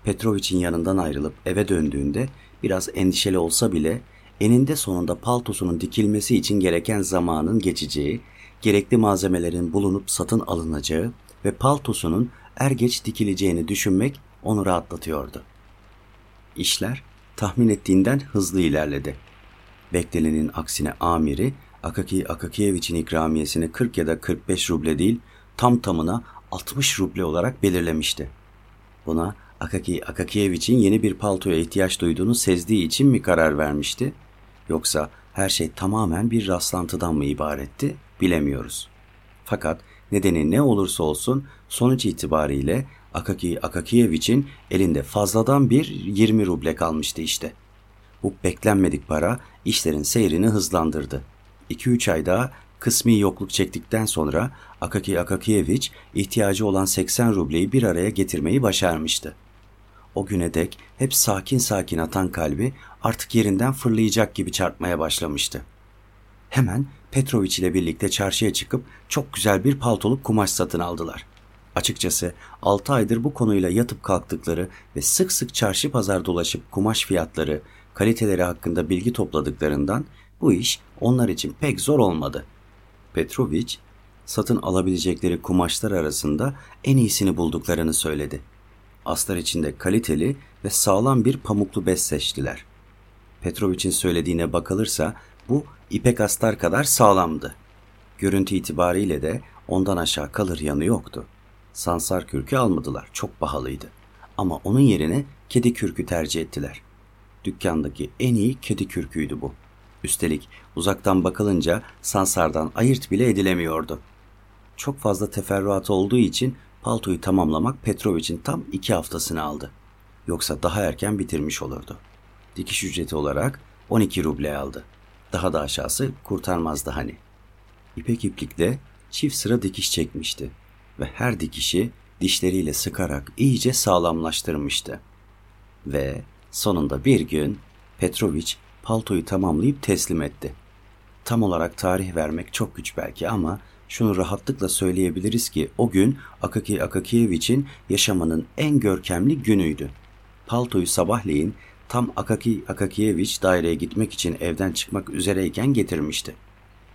Petroviç'in 0.04 0.58
yanından 0.58 0.96
ayrılıp 0.96 1.34
eve 1.46 1.68
döndüğünde 1.68 2.28
biraz 2.62 2.88
endişeli 2.94 3.38
olsa 3.38 3.72
bile 3.72 4.00
eninde 4.40 4.76
sonunda 4.76 5.14
paltosunun 5.14 5.80
dikilmesi 5.80 6.36
için 6.36 6.60
gereken 6.60 7.02
zamanın 7.02 7.58
geçeceği, 7.58 8.20
gerekli 8.60 8.96
malzemelerin 8.96 9.72
bulunup 9.72 10.10
satın 10.10 10.40
alınacağı 10.40 11.12
ve 11.44 11.50
paltosunun 11.52 12.30
er 12.56 12.70
geç 12.70 13.04
dikileceğini 13.04 13.68
düşünmek 13.68 14.20
onu 14.42 14.66
rahatlatıyordu. 14.66 15.42
İşler 16.56 17.02
tahmin 17.36 17.68
ettiğinden 17.68 18.20
hızlı 18.20 18.60
ilerledi. 18.60 19.16
Beklenenin 19.92 20.50
aksine 20.54 20.92
amiri 21.00 21.52
Akaki 21.82 22.28
Akakiyeviç'in 22.28 22.94
ikramiyesini 22.94 23.72
40 23.72 23.98
ya 23.98 24.06
da 24.06 24.20
45 24.20 24.70
ruble 24.70 24.98
değil 24.98 25.20
tam 25.56 25.78
tamına 25.78 26.22
60 26.50 27.00
ruble 27.00 27.24
olarak 27.24 27.62
belirlemişti. 27.62 28.30
Buna 29.06 29.34
Akaki 29.60 30.06
Akakiyeviç'in 30.06 30.78
yeni 30.78 31.02
bir 31.02 31.14
paltoya 31.14 31.56
ihtiyaç 31.56 32.00
duyduğunu 32.00 32.34
sezdiği 32.34 32.86
için 32.86 33.08
mi 33.08 33.22
karar 33.22 33.58
vermişti? 33.58 34.12
Yoksa 34.68 35.10
her 35.32 35.48
şey 35.48 35.70
tamamen 35.70 36.30
bir 36.30 36.48
rastlantıdan 36.48 37.14
mı 37.14 37.24
ibaretti 37.24 37.96
bilemiyoruz. 38.20 38.88
Fakat 39.44 39.80
nedeni 40.12 40.50
ne 40.50 40.62
olursa 40.62 41.02
olsun 41.02 41.44
sonuç 41.68 42.06
itibariyle 42.06 42.86
Akaki 43.14 43.66
Akakiyeviç'in 43.66 44.48
elinde 44.70 45.02
fazladan 45.02 45.70
bir 45.70 45.86
20 45.86 46.46
ruble 46.46 46.74
kalmıştı 46.74 47.22
işte. 47.22 47.52
Bu 48.22 48.34
beklenmedik 48.44 49.08
para 49.08 49.40
işlerin 49.64 50.02
seyrini 50.02 50.46
hızlandırdı. 50.46 51.22
2-3 51.70 52.12
ay 52.12 52.26
daha 52.26 52.50
kısmi 52.82 53.18
yokluk 53.18 53.50
çektikten 53.50 54.06
sonra 54.06 54.50
Akaki 54.80 55.20
Akakiyeviç 55.20 55.92
ihtiyacı 56.14 56.66
olan 56.66 56.84
80 56.84 57.34
rubleyi 57.34 57.72
bir 57.72 57.82
araya 57.82 58.10
getirmeyi 58.10 58.62
başarmıştı. 58.62 59.34
O 60.14 60.26
güne 60.26 60.54
dek 60.54 60.78
hep 60.98 61.14
sakin 61.14 61.58
sakin 61.58 61.98
atan 61.98 62.28
kalbi 62.28 62.72
artık 63.02 63.34
yerinden 63.34 63.72
fırlayacak 63.72 64.34
gibi 64.34 64.52
çarpmaya 64.52 64.98
başlamıştı. 64.98 65.62
Hemen 66.50 66.86
Petroviç 67.10 67.58
ile 67.58 67.74
birlikte 67.74 68.10
çarşıya 68.10 68.52
çıkıp 68.52 68.84
çok 69.08 69.32
güzel 69.32 69.64
bir 69.64 69.78
paltoluk 69.78 70.24
kumaş 70.24 70.50
satın 70.50 70.80
aldılar. 70.80 71.26
Açıkçası 71.74 72.34
6 72.62 72.92
aydır 72.92 73.24
bu 73.24 73.34
konuyla 73.34 73.68
yatıp 73.68 74.02
kalktıkları 74.02 74.68
ve 74.96 75.02
sık 75.02 75.32
sık 75.32 75.54
çarşı 75.54 75.90
pazar 75.90 76.24
dolaşıp 76.24 76.70
kumaş 76.70 77.04
fiyatları, 77.06 77.62
kaliteleri 77.94 78.42
hakkında 78.42 78.88
bilgi 78.88 79.12
topladıklarından 79.12 80.04
bu 80.40 80.52
iş 80.52 80.80
onlar 81.00 81.28
için 81.28 81.54
pek 81.60 81.80
zor 81.80 81.98
olmadı. 81.98 82.46
Petroviç, 83.14 83.78
satın 84.26 84.56
alabilecekleri 84.56 85.42
kumaşlar 85.42 85.92
arasında 85.92 86.54
en 86.84 86.96
iyisini 86.96 87.36
bulduklarını 87.36 87.94
söyledi. 87.94 88.40
Aslar 89.04 89.36
içinde 89.36 89.76
kaliteli 89.76 90.36
ve 90.64 90.70
sağlam 90.70 91.24
bir 91.24 91.36
pamuklu 91.36 91.86
bez 91.86 92.02
seçtiler. 92.02 92.64
Petroviç'in 93.40 93.90
söylediğine 93.90 94.52
bakılırsa 94.52 95.14
bu 95.48 95.64
ipek 95.90 96.20
astar 96.20 96.58
kadar 96.58 96.84
sağlamdı. 96.84 97.54
Görüntü 98.18 98.54
itibariyle 98.54 99.22
de 99.22 99.40
ondan 99.68 99.96
aşağı 99.96 100.32
kalır 100.32 100.60
yanı 100.60 100.84
yoktu. 100.84 101.24
Sansar 101.72 102.26
kürkü 102.26 102.56
almadılar, 102.56 103.08
çok 103.12 103.40
pahalıydı. 103.40 103.86
Ama 104.38 104.60
onun 104.64 104.80
yerine 104.80 105.24
kedi 105.48 105.72
kürkü 105.72 106.06
tercih 106.06 106.40
ettiler. 106.40 106.82
Dükkandaki 107.44 108.10
en 108.20 108.34
iyi 108.34 108.60
kedi 108.60 108.88
kürküydü 108.88 109.40
bu. 109.40 109.52
Üstelik 110.04 110.48
uzaktan 110.76 111.24
bakılınca 111.24 111.82
Sansar'dan 112.02 112.72
ayırt 112.74 113.10
bile 113.10 113.28
edilemiyordu. 113.28 114.00
Çok 114.76 114.98
fazla 114.98 115.30
teferruat 115.30 115.90
olduğu 115.90 116.18
için 116.18 116.56
paltoyu 116.82 117.20
tamamlamak 117.20 117.82
Petrovich'in 117.82 118.38
tam 118.38 118.64
iki 118.72 118.94
haftasını 118.94 119.42
aldı. 119.42 119.70
Yoksa 120.26 120.62
daha 120.62 120.82
erken 120.82 121.18
bitirmiş 121.18 121.62
olurdu. 121.62 121.98
Dikiş 122.56 122.84
ücreti 122.84 123.16
olarak 123.16 123.60
12 123.90 124.24
ruble 124.24 124.56
aldı. 124.56 124.84
Daha 125.32 125.52
da 125.52 125.60
aşağısı 125.60 126.10
kurtarmazdı 126.24 126.90
hani. 126.90 127.16
İpek 127.96 128.24
iplikle 128.24 128.78
çift 129.10 129.36
sıra 129.36 129.62
dikiş 129.62 129.92
çekmişti 129.92 130.50
ve 131.00 131.04
her 131.04 131.40
dikişi 131.40 131.90
dişleriyle 132.20 132.72
sıkarak 132.72 133.32
iyice 133.36 133.72
sağlamlaştırmıştı. 133.72 135.00
Ve 135.86 136.22
sonunda 136.50 137.04
bir 137.04 137.20
gün 137.20 137.58
Petrovic 137.98 138.54
paltoyu 138.82 139.24
tamamlayıp 139.24 139.82
teslim 139.82 140.22
etti. 140.22 140.52
Tam 141.24 141.42
olarak 141.42 141.76
tarih 141.76 142.14
vermek 142.14 142.52
çok 142.52 142.76
güç 142.76 142.96
belki 142.96 143.28
ama 143.28 143.58
şunu 143.88 144.16
rahatlıkla 144.16 144.68
söyleyebiliriz 144.68 145.48
ki 145.48 145.70
o 145.78 145.90
gün 145.90 146.18
Akaki 146.42 146.82
Akakiyevich'in 146.82 147.66
yaşamanın 147.90 148.46
en 148.58 148.80
görkemli 148.80 149.42
günüydü. 149.42 149.90
Paltoyu 150.46 150.86
sabahleyin 150.86 151.54
tam 151.88 152.12
Akaki 152.16 152.64
Akakiyevich 152.68 153.42
daireye 153.42 153.74
gitmek 153.74 154.12
için 154.12 154.36
evden 154.40 154.72
çıkmak 154.72 155.10
üzereyken 155.10 155.66
getirmişti. 155.66 156.34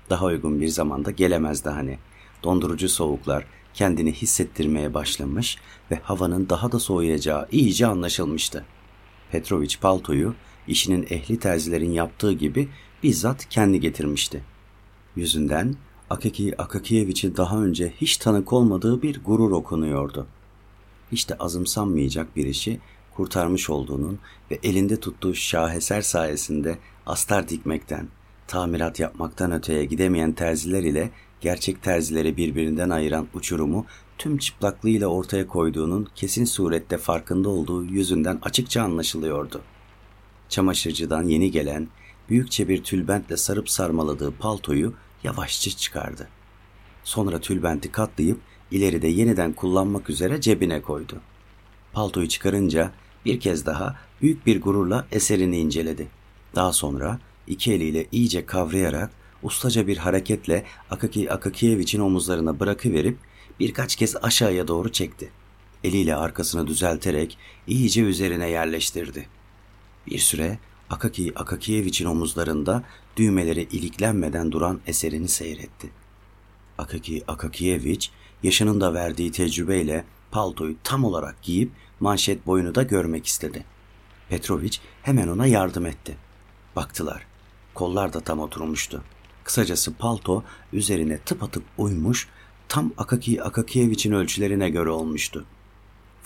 Daha 0.10 0.26
uygun 0.26 0.62
bir 0.62 0.68
zamanda 0.68 1.12
gelemezdi 1.12 1.70
hani. 1.70 1.98
Dondurucu 2.44 2.90
soğuklar 2.90 3.46
kendini 3.74 4.12
hissettirmeye 4.14 4.94
başlamış 4.94 5.58
ve 5.92 6.00
havanın 6.04 6.50
daha 6.50 6.72
da 6.72 6.80
soğuyacağı 6.80 7.48
iyice 7.52 7.88
anlaşılmıştı. 7.88 8.66
Petrovic 9.32 9.76
paltoyu 9.82 10.36
işinin 10.68 11.08
ehli 11.10 11.40
terzilerin 11.40 11.92
yaptığı 11.92 12.34
gibi 12.34 12.70
bizzat 13.04 13.50
kendi 13.50 13.80
getirmişti. 13.80 14.44
Yüzünden 15.16 15.76
Akaki 16.10 16.62
Akakiyeviç'in 16.62 17.38
daha 17.38 17.64
önce 17.64 17.94
hiç 18.02 18.18
tanık 18.18 18.54
olmadığı 18.54 19.02
bir 19.02 19.24
gurur 19.24 19.52
okunuyordu. 19.52 20.28
Hiç 21.12 21.30
de 21.30 21.36
azımsanmayacak 21.36 22.36
bir 22.36 22.46
işi 22.46 22.80
kurtarmış 23.16 23.70
olduğunun 23.70 24.20
ve 24.52 24.60
elinde 24.64 25.00
tuttuğu 25.00 25.34
şaheser 25.34 26.02
sayesinde 26.02 26.78
astar 27.06 27.50
dikmekten, 27.50 28.08
tamirat 28.48 29.00
yapmaktan 29.00 29.52
öteye 29.52 29.86
gidemeyen 29.86 30.32
terziler 30.32 30.84
ile 30.84 31.10
gerçek 31.42 31.84
terzileri 31.84 32.38
birbirinden 32.38 32.90
ayıran 32.90 33.28
uçurumu 33.34 33.86
tüm 34.18 34.38
çıplaklığıyla 34.38 35.08
ortaya 35.08 35.48
koyduğunun 35.48 36.08
kesin 36.16 36.46
surette 36.46 36.98
farkında 36.98 37.50
olduğu 37.50 37.84
yüzünden 37.84 38.40
açıkça 38.42 38.82
anlaşılıyordu. 38.82 39.62
Çamaşırcıdan 40.50 41.24
yeni 41.24 41.52
gelen, 41.52 41.88
büyükçe 42.30 42.68
bir 42.68 42.84
tülbentle 42.84 43.38
sarıp 43.38 43.70
sarmaladığı 43.70 44.32
paltoyu 44.32 44.94
yavaşça 45.24 45.72
çıkardı. 45.72 46.28
Sonra 47.04 47.40
tülbenti 47.42 47.92
katlayıp 47.92 48.40
ileride 48.72 49.08
yeniden 49.08 49.54
kullanmak 49.54 50.10
üzere 50.10 50.42
cebine 50.42 50.82
koydu. 50.82 51.22
Paltoyu 51.94 52.28
çıkarınca 52.28 52.92
bir 53.26 53.40
kez 53.40 53.66
daha 53.66 53.96
büyük 54.22 54.46
bir 54.46 54.62
gururla 54.62 55.08
eserini 55.12 55.60
inceledi. 55.60 56.08
Daha 56.56 56.74
sonra 56.74 57.20
iki 57.48 57.74
eliyle 57.74 58.08
iyice 58.12 58.46
kavrayarak 58.46 59.12
ustaca 59.44 59.88
bir 59.88 59.98
hareketle 59.98 60.66
Akaki 60.92 61.32
Akakiyeviç'in 61.32 62.00
omuzlarına 62.00 62.60
bırakıverip 62.60 63.18
birkaç 63.60 63.96
kez 63.96 64.16
aşağıya 64.22 64.68
doğru 64.68 64.92
çekti. 64.92 65.32
Eliyle 65.84 66.16
arkasını 66.16 66.68
düzelterek 66.68 67.38
iyice 67.68 68.02
üzerine 68.02 68.50
yerleştirdi. 68.50 69.28
Bir 70.08 70.20
süre 70.20 70.60
Akaki 70.90 71.34
Akakiyeviç'in 71.36 72.06
omuzlarında 72.06 72.84
düğmeleri 73.18 73.62
iliklenmeden 73.62 74.52
duran 74.52 74.80
eserini 74.88 75.28
seyretti. 75.28 75.90
Akaki 76.78 77.24
Akakiyeviç 77.28 78.12
yaşının 78.44 78.82
da 78.82 78.94
verdiği 78.94 79.32
tecrübeyle 79.32 80.06
paltoyu 80.32 80.76
tam 80.84 81.04
olarak 81.04 81.42
giyip 81.42 81.72
manşet 82.00 82.48
boyunu 82.48 82.76
da 82.76 82.84
görmek 82.84 83.26
istedi. 83.26 83.66
Petroviç 84.30 84.82
hemen 85.04 85.28
ona 85.28 85.48
yardım 85.48 85.86
etti. 85.86 86.18
Baktılar. 86.76 87.26
Kollar 87.74 88.14
da 88.14 88.20
tam 88.20 88.40
oturmuştu. 88.40 89.04
Kısacası 89.44 89.94
palto 89.94 90.44
üzerine 90.74 91.18
tıpatıp 91.18 91.64
uymuş, 91.78 92.28
tam 92.68 92.94
Akaki 92.98 93.44
Akakiyevich'in 93.44 94.12
ölçülerine 94.12 94.70
göre 94.70 94.90
olmuştu. 94.90 95.46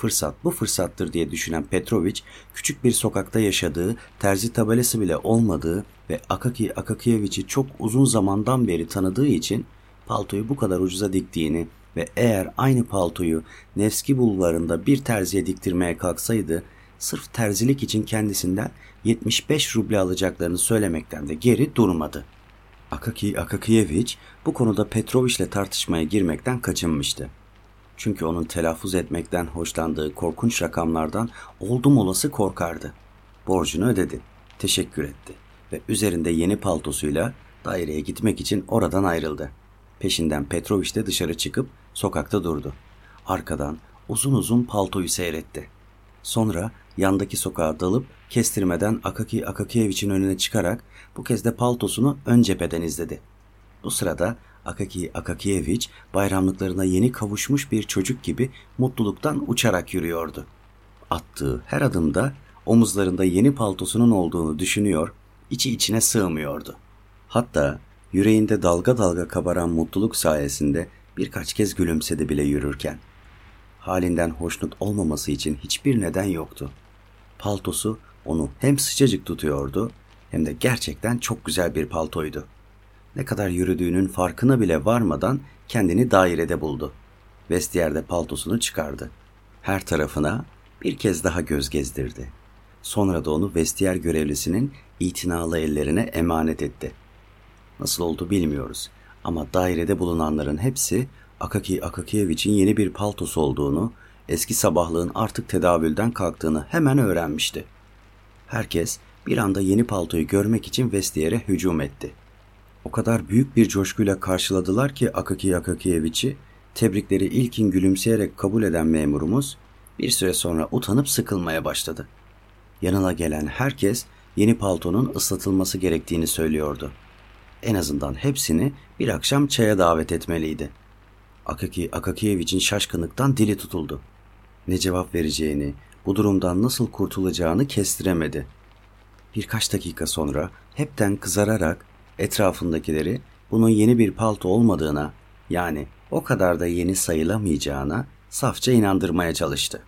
Fırsat 0.02 0.36
bu 0.44 0.52
fırsattır 0.52 1.14
diye 1.14 1.32
düşünen 1.32 1.64
Petrovic, 1.64 2.22
küçük 2.54 2.84
bir 2.84 2.92
sokakta 2.92 3.40
yaşadığı, 3.40 3.96
terzi 4.20 4.54
tabelası 4.54 5.02
bile 5.02 5.18
olmadığı 5.18 5.86
ve 6.10 6.22
Akaki 6.30 6.80
Akakiyevich'i 6.80 7.48
çok 7.48 7.66
uzun 7.80 8.06
zamandan 8.06 8.68
beri 8.68 8.88
tanıdığı 8.88 9.28
için 9.28 9.66
paltoyu 10.06 10.50
bu 10.50 10.56
kadar 10.56 10.80
ucuza 10.80 11.14
diktiğini 11.14 11.68
ve 11.96 12.06
eğer 12.18 12.54
aynı 12.58 12.84
paltoyu 12.84 13.44
Nevski 13.76 14.18
bulvarında 14.18 14.86
bir 14.86 15.04
terziye 15.04 15.46
diktirmeye 15.46 15.98
kalksaydı, 15.98 16.64
sırf 17.00 17.34
terzilik 17.34 17.84
için 17.84 18.04
kendisinden 18.04 18.72
75 19.04 19.76
ruble 19.76 20.00
alacaklarını 20.00 20.58
söylemekten 20.58 21.28
de 21.28 21.34
geri 21.34 21.76
durmadı. 21.76 22.26
Akaki 22.92 23.40
Akakiyevich 23.40 24.16
bu 24.46 24.54
konuda 24.54 24.88
Petrovich'le 24.88 25.52
tartışmaya 25.52 26.04
girmekten 26.04 26.60
kaçınmıştı. 26.60 27.30
Çünkü 28.04 28.26
onun 28.26 28.44
telaffuz 28.44 28.96
etmekten 28.96 29.46
hoşlandığı 29.46 30.16
korkunç 30.16 30.62
rakamlardan 30.62 31.30
oldum 31.60 31.98
olası 31.98 32.32
korkardı. 32.32 32.94
Borcunu 33.48 33.90
ödedi, 33.90 34.22
teşekkür 34.60 35.04
etti 35.04 35.34
ve 35.74 35.82
üzerinde 35.88 36.30
yeni 36.30 36.56
paltosuyla 36.56 37.34
daireye 37.66 38.00
gitmek 38.00 38.42
için 38.42 38.66
oradan 38.68 39.04
ayrıldı. 39.04 39.52
Peşinden 40.00 40.46
Petrovic 40.46 40.96
de 40.96 41.06
dışarı 41.06 41.38
çıkıp 41.38 41.70
sokakta 41.94 42.44
durdu. 42.44 42.74
Arkadan 43.26 43.78
uzun 44.10 44.34
uzun 44.34 44.64
paltoyu 44.64 45.10
seyretti. 45.10 45.70
Sonra 46.24 46.72
yandaki 46.98 47.38
sokağa 47.38 47.80
dalıp 47.80 48.06
kestirmeden 48.30 49.02
Akaki 49.04 49.48
Akakiyevich'in 49.48 50.10
önüne 50.10 50.38
çıkarak 50.38 50.84
bu 51.18 51.24
kez 51.24 51.46
de 51.46 51.56
paltosunu 51.56 52.18
ön 52.26 52.42
cepheden 52.42 52.82
izledi. 52.82 53.22
Bu 53.84 53.92
sırada 53.92 54.38
Akaki 54.66 55.12
Akakiyevich 55.14 55.88
bayramlıklarına 56.14 56.84
yeni 56.84 57.12
kavuşmuş 57.12 57.72
bir 57.72 57.84
çocuk 57.84 58.24
gibi 58.24 58.50
mutluluktan 58.78 59.44
uçarak 59.48 59.94
yürüyordu. 59.94 60.46
Attığı 61.10 61.64
her 61.66 61.82
adımda 61.82 62.34
omuzlarında 62.66 63.24
yeni 63.24 63.56
paltosunun 63.56 64.12
olduğunu 64.12 64.60
düşünüyor, 64.60 65.14
içi 65.50 65.72
içine 65.72 66.02
sığmıyordu. 66.02 66.76
Hatta 67.28 67.80
yüreğinde 68.14 68.62
dalga 68.62 68.98
dalga 68.98 69.28
kabaran 69.28 69.70
mutluluk 69.70 70.16
sayesinde 70.16 70.88
birkaç 71.18 71.54
kez 71.54 71.76
gülümsedi 71.76 72.30
bile 72.30 72.44
yürürken. 72.44 73.00
Halinden 73.80 74.30
hoşnut 74.30 74.74
olmaması 74.80 75.32
için 75.32 75.56
hiçbir 75.56 76.02
neden 76.02 76.24
yoktu. 76.24 76.72
Paltosu 77.40 77.98
onu 78.26 78.50
hem 78.60 78.80
sıcacık 78.80 79.26
tutuyordu 79.26 79.92
hem 80.32 80.46
de 80.46 80.54
gerçekten 80.60 81.18
çok 81.18 81.46
güzel 81.46 81.76
bir 81.76 81.86
paltoydu. 81.86 82.46
Ne 83.16 83.26
kadar 83.26 83.50
yürüdüğünün 83.50 84.08
farkına 84.08 84.62
bile 84.62 84.86
varmadan 84.86 85.40
kendini 85.68 86.12
dairede 86.12 86.62
buldu. 86.62 86.92
Vestiyerde 87.50 88.02
paltosunu 88.02 88.60
çıkardı. 88.60 89.12
Her 89.62 89.86
tarafına 89.86 90.46
bir 90.84 90.98
kez 90.98 91.24
daha 91.24 91.42
göz 91.42 91.70
gezdirdi. 91.70 92.30
Sonra 92.82 93.26
da 93.26 93.32
onu 93.32 93.52
vestiyer 93.56 93.96
görevlisinin 93.96 94.72
itinalı 95.00 95.60
ellerine 95.60 96.02
emanet 96.02 96.62
etti. 96.62 96.92
Nasıl 97.80 98.04
oldu 98.04 98.30
bilmiyoruz 98.30 98.90
ama 99.24 99.48
dairede 99.54 100.00
bulunanların 100.00 100.58
hepsi 100.58 101.08
Akaki 101.40 101.86
Akakiyevich'in 101.86 102.52
yeni 102.52 102.78
bir 102.78 102.90
paltosu 102.90 103.42
olduğunu, 103.42 103.94
eski 104.30 104.54
sabahlığın 104.54 105.12
artık 105.16 105.50
tedavülden 105.50 106.12
kalktığını 106.12 106.66
hemen 106.70 106.98
öğrenmişti. 106.98 107.66
Herkes 108.48 109.00
bir 109.28 109.38
anda 109.38 109.62
yeni 109.62 109.84
paltoyu 109.84 110.28
görmek 110.28 110.68
için 110.68 110.92
vestiyere 110.92 111.40
hücum 111.48 111.82
etti. 111.82 112.12
O 112.86 112.92
kadar 112.92 113.30
büyük 113.30 113.56
bir 113.56 113.68
coşkuyla 113.68 114.20
karşıladılar 114.20 114.96
ki 114.96 115.18
Akaki 115.18 115.58
Akakiyeviç'i 115.58 116.38
tebrikleri 116.76 117.26
ilkin 117.26 117.72
gülümseyerek 117.72 118.38
kabul 118.38 118.64
eden 118.64 118.88
memurumuz 118.88 119.58
bir 120.00 120.10
süre 120.10 120.34
sonra 120.34 120.68
utanıp 120.72 121.10
sıkılmaya 121.10 121.66
başladı. 121.66 122.08
Yanına 122.82 123.14
gelen 123.14 123.48
herkes 123.48 124.06
yeni 124.36 124.58
paltonun 124.58 125.12
ıslatılması 125.16 125.78
gerektiğini 125.78 126.28
söylüyordu. 126.28 126.92
En 127.64 127.76
azından 127.76 128.14
hepsini 128.14 128.74
bir 129.00 129.08
akşam 129.08 129.48
çaya 129.48 129.78
davet 129.78 130.12
etmeliydi. 130.12 130.70
Akaki 131.46 131.90
Akakiyeviç'in 131.92 132.60
şaşkınlıktan 132.60 133.38
dili 133.38 133.58
tutuldu. 133.58 134.02
Ne 134.68 134.78
cevap 134.78 135.16
vereceğini, 135.16 135.74
bu 136.06 136.16
durumdan 136.16 136.62
nasıl 136.62 136.92
kurtulacağını 136.92 137.68
kestiremedi. 137.68 138.48
Birkaç 139.36 139.74
dakika 139.74 140.08
sonra 140.08 140.50
hepten 140.76 141.16
kızararak 141.16 141.86
etrafındakileri 142.22 143.22
bunun 143.52 143.70
yeni 143.70 143.98
bir 143.98 144.12
palto 144.12 144.50
olmadığına 144.50 145.14
yani 145.50 145.88
o 146.12 146.24
kadar 146.24 146.60
da 146.60 146.68
yeni 146.68 146.96
sayılamayacağına 146.96 148.06
safça 148.30 148.72
inandırmaya 148.72 149.34
çalıştı. 149.34 149.82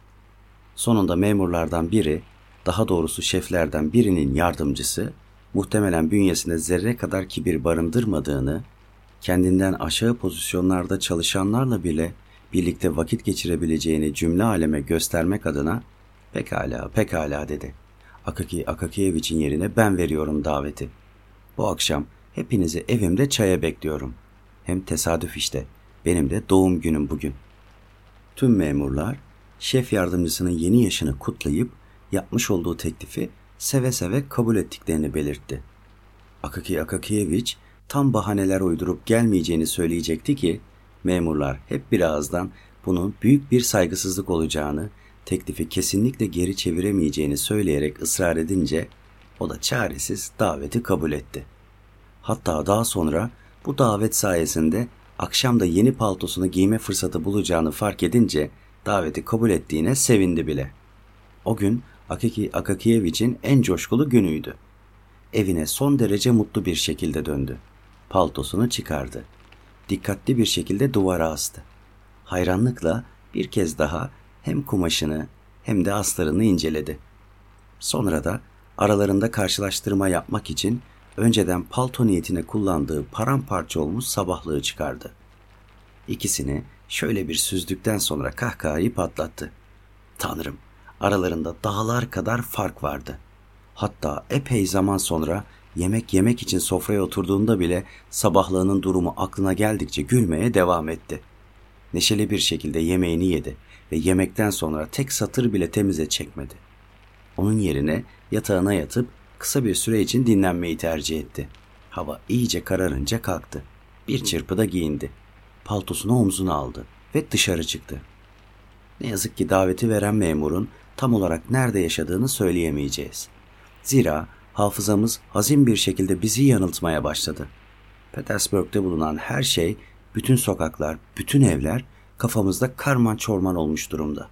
Sonunda 0.76 1.16
memurlardan 1.16 1.92
biri, 1.92 2.22
daha 2.66 2.88
doğrusu 2.88 3.22
şeflerden 3.22 3.94
birinin 3.94 4.36
yardımcısı, 4.36 5.14
muhtemelen 5.54 6.12
bünyesinde 6.12 6.58
zerre 6.58 6.98
kadar 6.98 7.30
kibir 7.30 7.64
barındırmadığını, 7.64 8.62
kendinden 9.22 9.74
aşağı 9.74 10.16
pozisyonlarda 10.16 11.00
çalışanlarla 11.00 11.84
bile 11.84 12.14
birlikte 12.54 12.96
vakit 12.96 13.26
geçirebileceğini 13.26 14.14
cümle 14.14 14.44
aleme 14.44 14.82
göstermek 14.82 15.46
adına 15.46 15.84
pekala 16.34 16.88
pekala 16.88 17.50
dedi. 17.50 17.74
Akaki 18.26 18.70
Akakiyevich'in 18.70 19.40
yerine 19.40 19.76
ben 19.76 19.98
veriyorum 19.98 20.44
daveti. 20.44 20.90
Bu 21.58 21.68
akşam 21.68 22.06
hepinizi 22.36 22.86
evimde 22.88 23.30
çaya 23.30 23.62
bekliyorum. 23.62 24.14
Hem 24.64 24.82
tesadüf 24.82 25.38
işte. 25.38 25.66
Benim 26.06 26.30
de 26.30 26.50
doğum 26.50 26.82
günüm 26.82 27.10
bugün. 27.10 27.34
Tüm 28.36 28.56
memurlar 28.56 29.18
şef 29.60 29.94
yardımcısının 29.94 30.50
yeni 30.50 30.84
yaşını 30.84 31.20
kutlayıp 31.20 31.72
yapmış 32.12 32.52
olduğu 32.52 32.78
teklifi 32.78 33.30
seve 33.58 33.92
seve 33.92 34.30
kabul 34.30 34.56
ettiklerini 34.56 35.14
belirtti. 35.14 35.64
Akaki 36.44 36.82
Akakiyevich 36.82 37.54
tam 37.88 38.14
bahaneler 38.14 38.62
uydurup 38.62 39.06
gelmeyeceğini 39.06 39.68
söyleyecekti 39.68 40.36
ki 40.36 40.62
memurlar 41.04 41.60
hep 41.70 41.92
bir 41.92 42.02
ağızdan 42.02 42.52
bunun 42.86 43.16
büyük 43.22 43.52
bir 43.52 43.62
saygısızlık 43.62 44.30
olacağını, 44.30 44.90
teklifi 45.26 45.70
kesinlikle 45.70 46.26
geri 46.26 46.56
çeviremeyeceğini 46.56 47.38
söyleyerek 47.38 48.02
ısrar 48.02 48.38
edince 48.38 48.88
o 49.40 49.50
da 49.50 49.62
çaresiz 49.62 50.32
daveti 50.40 50.84
kabul 50.84 51.12
etti. 51.12 51.46
Hatta 52.24 52.65
daha 52.65 52.86
sonra 52.86 53.30
bu 53.65 53.78
davet 53.78 54.15
sayesinde 54.15 54.88
akşam 55.19 55.59
da 55.59 55.65
yeni 55.65 55.93
paltosunu 55.93 56.47
giyme 56.47 56.78
fırsatı 56.78 57.26
bulacağını 57.26 57.71
fark 57.71 58.03
edince 58.03 58.49
daveti 58.86 59.26
kabul 59.26 59.49
ettiğine 59.49 59.95
sevindi 59.95 60.47
bile. 60.47 60.71
O 61.45 61.55
gün 61.55 61.84
Akaki 62.09 62.49
Akakiyevich'in 62.53 63.39
en 63.43 63.61
coşkulu 63.61 64.09
günüydü. 64.09 64.55
Evine 65.34 65.65
son 65.65 65.99
derece 65.99 66.32
mutlu 66.32 66.65
bir 66.65 66.76
şekilde 66.76 67.26
döndü. 67.26 67.57
Paltosunu 68.09 68.69
çıkardı. 68.69 69.24
Dikkatli 69.89 70.38
bir 70.38 70.45
şekilde 70.45 70.93
duvara 70.93 71.30
astı. 71.30 71.63
Hayranlıkla 72.26 73.03
bir 73.34 73.47
kez 73.47 73.78
daha 73.78 74.09
hem 74.41 74.61
kumaşını 74.61 75.28
hem 75.63 75.86
de 75.86 75.93
astarını 75.93 76.43
inceledi. 76.43 76.99
Sonra 77.80 78.24
da 78.24 78.41
aralarında 78.78 79.32
karşılaştırma 79.32 80.07
yapmak 80.07 80.49
için 80.49 80.82
önceden 81.18 81.64
palto 81.64 82.07
niyetine 82.07 82.43
kullandığı 82.43 83.05
paramparça 83.05 83.80
olmuş 83.80 84.05
sabahlığı 84.05 84.61
çıkardı. 84.61 85.11
İkisini 86.07 86.64
şöyle 86.89 87.28
bir 87.28 87.36
süzdükten 87.36 87.97
sonra 87.97 88.32
kahkahayı 88.32 88.93
patlattı. 88.93 89.51
Tanrım, 90.18 90.57
aralarında 90.99 91.55
dağlar 91.64 92.11
kadar 92.11 92.41
fark 92.41 92.84
vardı. 92.84 93.20
Hatta 93.76 94.26
epey 94.30 94.66
zaman 94.66 94.97
sonra 94.97 95.43
yemek 95.76 96.14
yemek 96.14 96.41
için 96.41 96.59
sofraya 96.59 97.03
oturduğunda 97.03 97.59
bile 97.59 97.84
sabahlığının 98.09 98.82
durumu 98.82 99.14
aklına 99.18 99.53
geldikçe 99.53 100.01
gülmeye 100.01 100.53
devam 100.53 100.89
etti. 100.89 101.22
Neşeli 101.93 102.30
bir 102.30 102.39
şekilde 102.39 102.80
yemeğini 102.80 103.26
yedi 103.26 103.57
ve 103.91 103.97
yemekten 103.97 104.49
sonra 104.49 104.88
tek 104.91 105.11
satır 105.11 105.53
bile 105.53 105.72
temize 105.72 106.09
çekmedi. 106.09 106.53
Onun 107.38 107.57
yerine 107.57 108.03
yatağına 108.32 108.74
yatıp 108.74 109.07
kısa 109.44 109.66
bir 109.66 109.76
süre 109.76 110.02
için 110.02 110.26
dinlenmeyi 110.26 110.78
tercih 110.78 111.20
etti. 111.20 111.48
Hava 111.89 112.20
iyice 112.30 112.64
kararınca 112.64 113.22
kalktı. 113.22 113.64
Bir 114.08 114.24
çırpıda 114.24 114.66
giyindi. 114.66 115.12
Paltosunu 115.66 116.20
omzuna 116.20 116.54
aldı 116.54 116.86
ve 117.16 117.32
dışarı 117.32 117.64
çıktı. 117.64 118.02
Ne 119.02 119.08
yazık 119.08 119.38
ki 119.38 119.50
daveti 119.50 119.89
veren 119.89 120.16
memurun 120.16 120.70
tam 120.98 121.14
olarak 121.14 121.52
nerede 121.52 121.80
yaşadığını 121.80 122.28
söyleyemeyeceğiz. 122.28 123.28
Zira 123.84 124.28
hafızamız 124.54 125.20
hazin 125.30 125.68
bir 125.68 125.76
şekilde 125.76 126.22
bizi 126.22 126.44
yanıltmaya 126.44 127.04
başladı. 127.04 127.48
Petersburg'da 128.12 128.84
bulunan 128.84 129.18
her 129.18 129.44
şey, 129.44 129.78
bütün 130.16 130.36
sokaklar, 130.36 130.98
bütün 131.18 131.41
evler 131.41 131.86
kafamızda 132.18 132.76
karman 132.76 133.16
çorman 133.16 133.56
olmuş 133.56 133.91
durumda. 133.91 134.30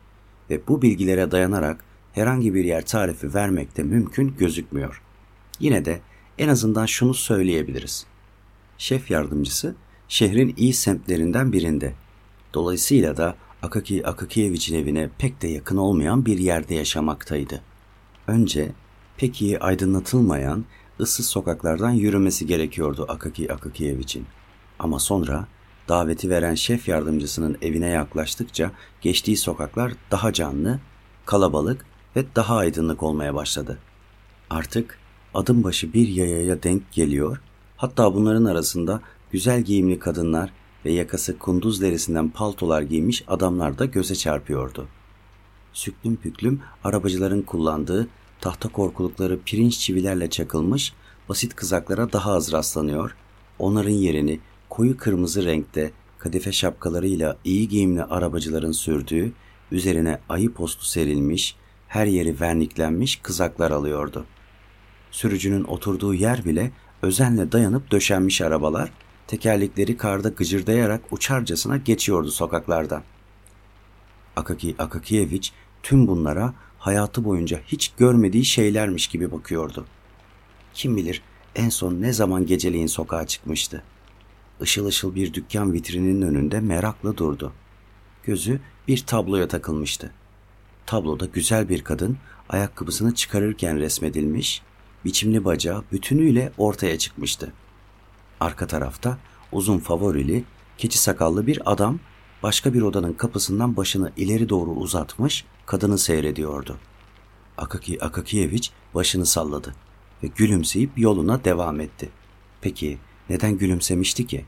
Ve 0.49 0.67
bu 0.67 0.81
bilgilere 0.81 1.31
dayanarak 1.31 1.90
herhangi 2.13 2.53
bir 2.53 2.65
yer 2.65 2.85
tarifi 2.85 3.33
vermek 3.33 3.77
de 3.77 3.83
mümkün 3.83 4.35
gözükmüyor. 4.37 5.01
Yine 5.59 5.85
de 5.85 6.01
en 6.37 6.47
azından 6.47 6.85
şunu 6.85 7.13
söyleyebiliriz. 7.13 8.05
şef 8.77 9.11
yardımcısı 9.11 9.75
şehrin 10.07 10.53
iyi 10.57 10.73
semtlerinden 10.73 11.53
birinde. 11.53 11.93
Dolayısıyla 12.53 13.17
da 13.17 13.35
Akaki 13.61 14.07
Akakiyevich'in 14.07 14.75
evine 14.75 15.09
pek 15.17 15.41
de 15.41 15.47
yakın 15.47 15.77
olmayan 15.77 16.25
bir 16.25 16.37
yerde 16.37 16.75
yaşamaktaydı. 16.75 17.61
Önce 18.27 18.71
pek 19.17 19.41
iyi 19.41 19.59
aydınlatılmayan 19.59 20.65
ıssız 20.99 21.25
sokaklardan 21.25 21.91
yürümesi 21.91 22.47
gerekiyordu 22.47 23.05
Akaki 23.09 23.53
Akakiyevich'in. 23.53 24.25
Ama 24.79 24.99
sonra 24.99 25.47
daveti 25.89 26.29
veren 26.29 26.55
şef 26.55 26.87
yardımcısının 26.87 27.57
evine 27.61 27.87
yaklaştıkça 27.87 28.71
geçtiği 29.01 29.37
sokaklar 29.37 29.93
daha 30.11 30.33
canlı, 30.33 30.79
kalabalık 31.25 31.85
ve 32.15 32.25
daha 32.35 32.55
aydınlık 32.55 33.03
olmaya 33.03 33.35
başladı. 33.35 33.77
Artık 34.49 34.99
adım 35.33 35.63
başı 35.63 35.93
bir 35.93 36.07
yayaya 36.07 36.63
denk 36.63 36.91
geliyor, 36.91 37.41
hatta 37.77 38.13
bunların 38.13 38.45
arasında 38.45 39.01
güzel 39.31 39.61
giyimli 39.61 39.99
kadınlar 39.99 40.51
ve 40.85 40.91
yakası 40.91 41.37
kunduz 41.39 41.81
derisinden 41.81 42.29
paltolar 42.29 42.81
giymiş 42.81 43.23
adamlar 43.27 43.79
da 43.79 43.85
göze 43.85 44.15
çarpıyordu. 44.15 44.87
Süklüm 45.73 46.15
püklüm 46.15 46.61
arabacıların 46.83 47.41
kullandığı 47.41 48.07
tahta 48.41 48.69
korkulukları 48.69 49.39
pirinç 49.45 49.79
çivilerle 49.79 50.29
çakılmış 50.29 50.93
basit 51.29 51.55
kızaklara 51.55 52.13
daha 52.13 52.31
az 52.31 52.51
rastlanıyor, 52.51 53.15
onların 53.59 53.91
yerini 53.91 54.39
koyu 54.69 54.97
kırmızı 54.97 55.45
renkte 55.45 55.91
kadife 56.19 56.51
şapkalarıyla 56.51 57.37
iyi 57.43 57.67
giyimli 57.67 58.03
arabacıların 58.03 58.71
sürdüğü, 58.71 59.33
üzerine 59.71 60.19
ayı 60.29 60.53
postu 60.53 60.85
serilmiş, 60.85 61.55
her 61.91 62.05
yeri 62.05 62.39
verniklenmiş 62.39 63.15
kızaklar 63.15 63.71
alıyordu. 63.71 64.25
Sürücünün 65.11 65.63
oturduğu 65.63 66.13
yer 66.13 66.45
bile 66.45 66.71
özenle 67.01 67.51
dayanıp 67.51 67.91
döşenmiş 67.91 68.41
arabalar, 68.41 68.91
tekerlekleri 69.27 69.97
karda 69.97 70.29
gıcırdayarak 70.29 71.01
uçarcasına 71.11 71.77
geçiyordu 71.77 72.31
sokaklardan. 72.31 73.03
Akaki 74.35 74.75
Akakiyeviç 74.79 75.53
tüm 75.83 76.07
bunlara 76.07 76.53
hayatı 76.79 77.25
boyunca 77.25 77.59
hiç 77.67 77.91
görmediği 77.97 78.45
şeylermiş 78.45 79.07
gibi 79.07 79.31
bakıyordu. 79.31 79.85
Kim 80.73 80.97
bilir 80.97 81.21
en 81.55 81.69
son 81.69 82.01
ne 82.01 82.13
zaman 82.13 82.45
geceleyin 82.45 82.87
sokağa 82.87 83.27
çıkmıştı. 83.27 83.83
Işıl 84.61 84.85
ışıl 84.85 85.15
bir 85.15 85.33
dükkan 85.33 85.73
vitrininin 85.73 86.21
önünde 86.21 86.59
merakla 86.59 87.17
durdu. 87.17 87.53
Gözü 88.23 88.59
bir 88.87 89.05
tabloya 89.05 89.47
takılmıştı. 89.47 90.11
Tabloda 90.91 91.25
güzel 91.25 91.69
bir 91.69 91.83
kadın 91.83 92.17
ayakkabısını 92.49 93.15
çıkarırken 93.15 93.79
resmedilmiş, 93.79 94.61
biçimli 95.05 95.45
bacağı 95.45 95.83
bütünüyle 95.91 96.51
ortaya 96.57 96.97
çıkmıştı. 96.97 97.53
Arka 98.39 98.67
tarafta 98.67 99.17
uzun 99.51 99.79
favorili, 99.79 100.43
keçi 100.77 100.97
sakallı 100.97 101.47
bir 101.47 101.71
adam 101.71 101.99
başka 102.43 102.73
bir 102.73 102.81
odanın 102.81 103.13
kapısından 103.13 103.77
başını 103.77 104.11
ileri 104.17 104.49
doğru 104.49 104.69
uzatmış 104.69 105.45
kadını 105.65 105.97
seyrediyordu. 105.97 106.77
Akaki 107.57 108.03
Akakiyeviç 108.03 108.71
başını 108.95 109.25
salladı 109.25 109.75
ve 110.23 110.27
gülümseyip 110.27 110.91
yoluna 110.97 111.43
devam 111.43 111.79
etti. 111.79 112.09
Peki 112.61 112.97
neden 113.29 113.57
gülümsemişti 113.57 114.27
ki? 114.27 114.45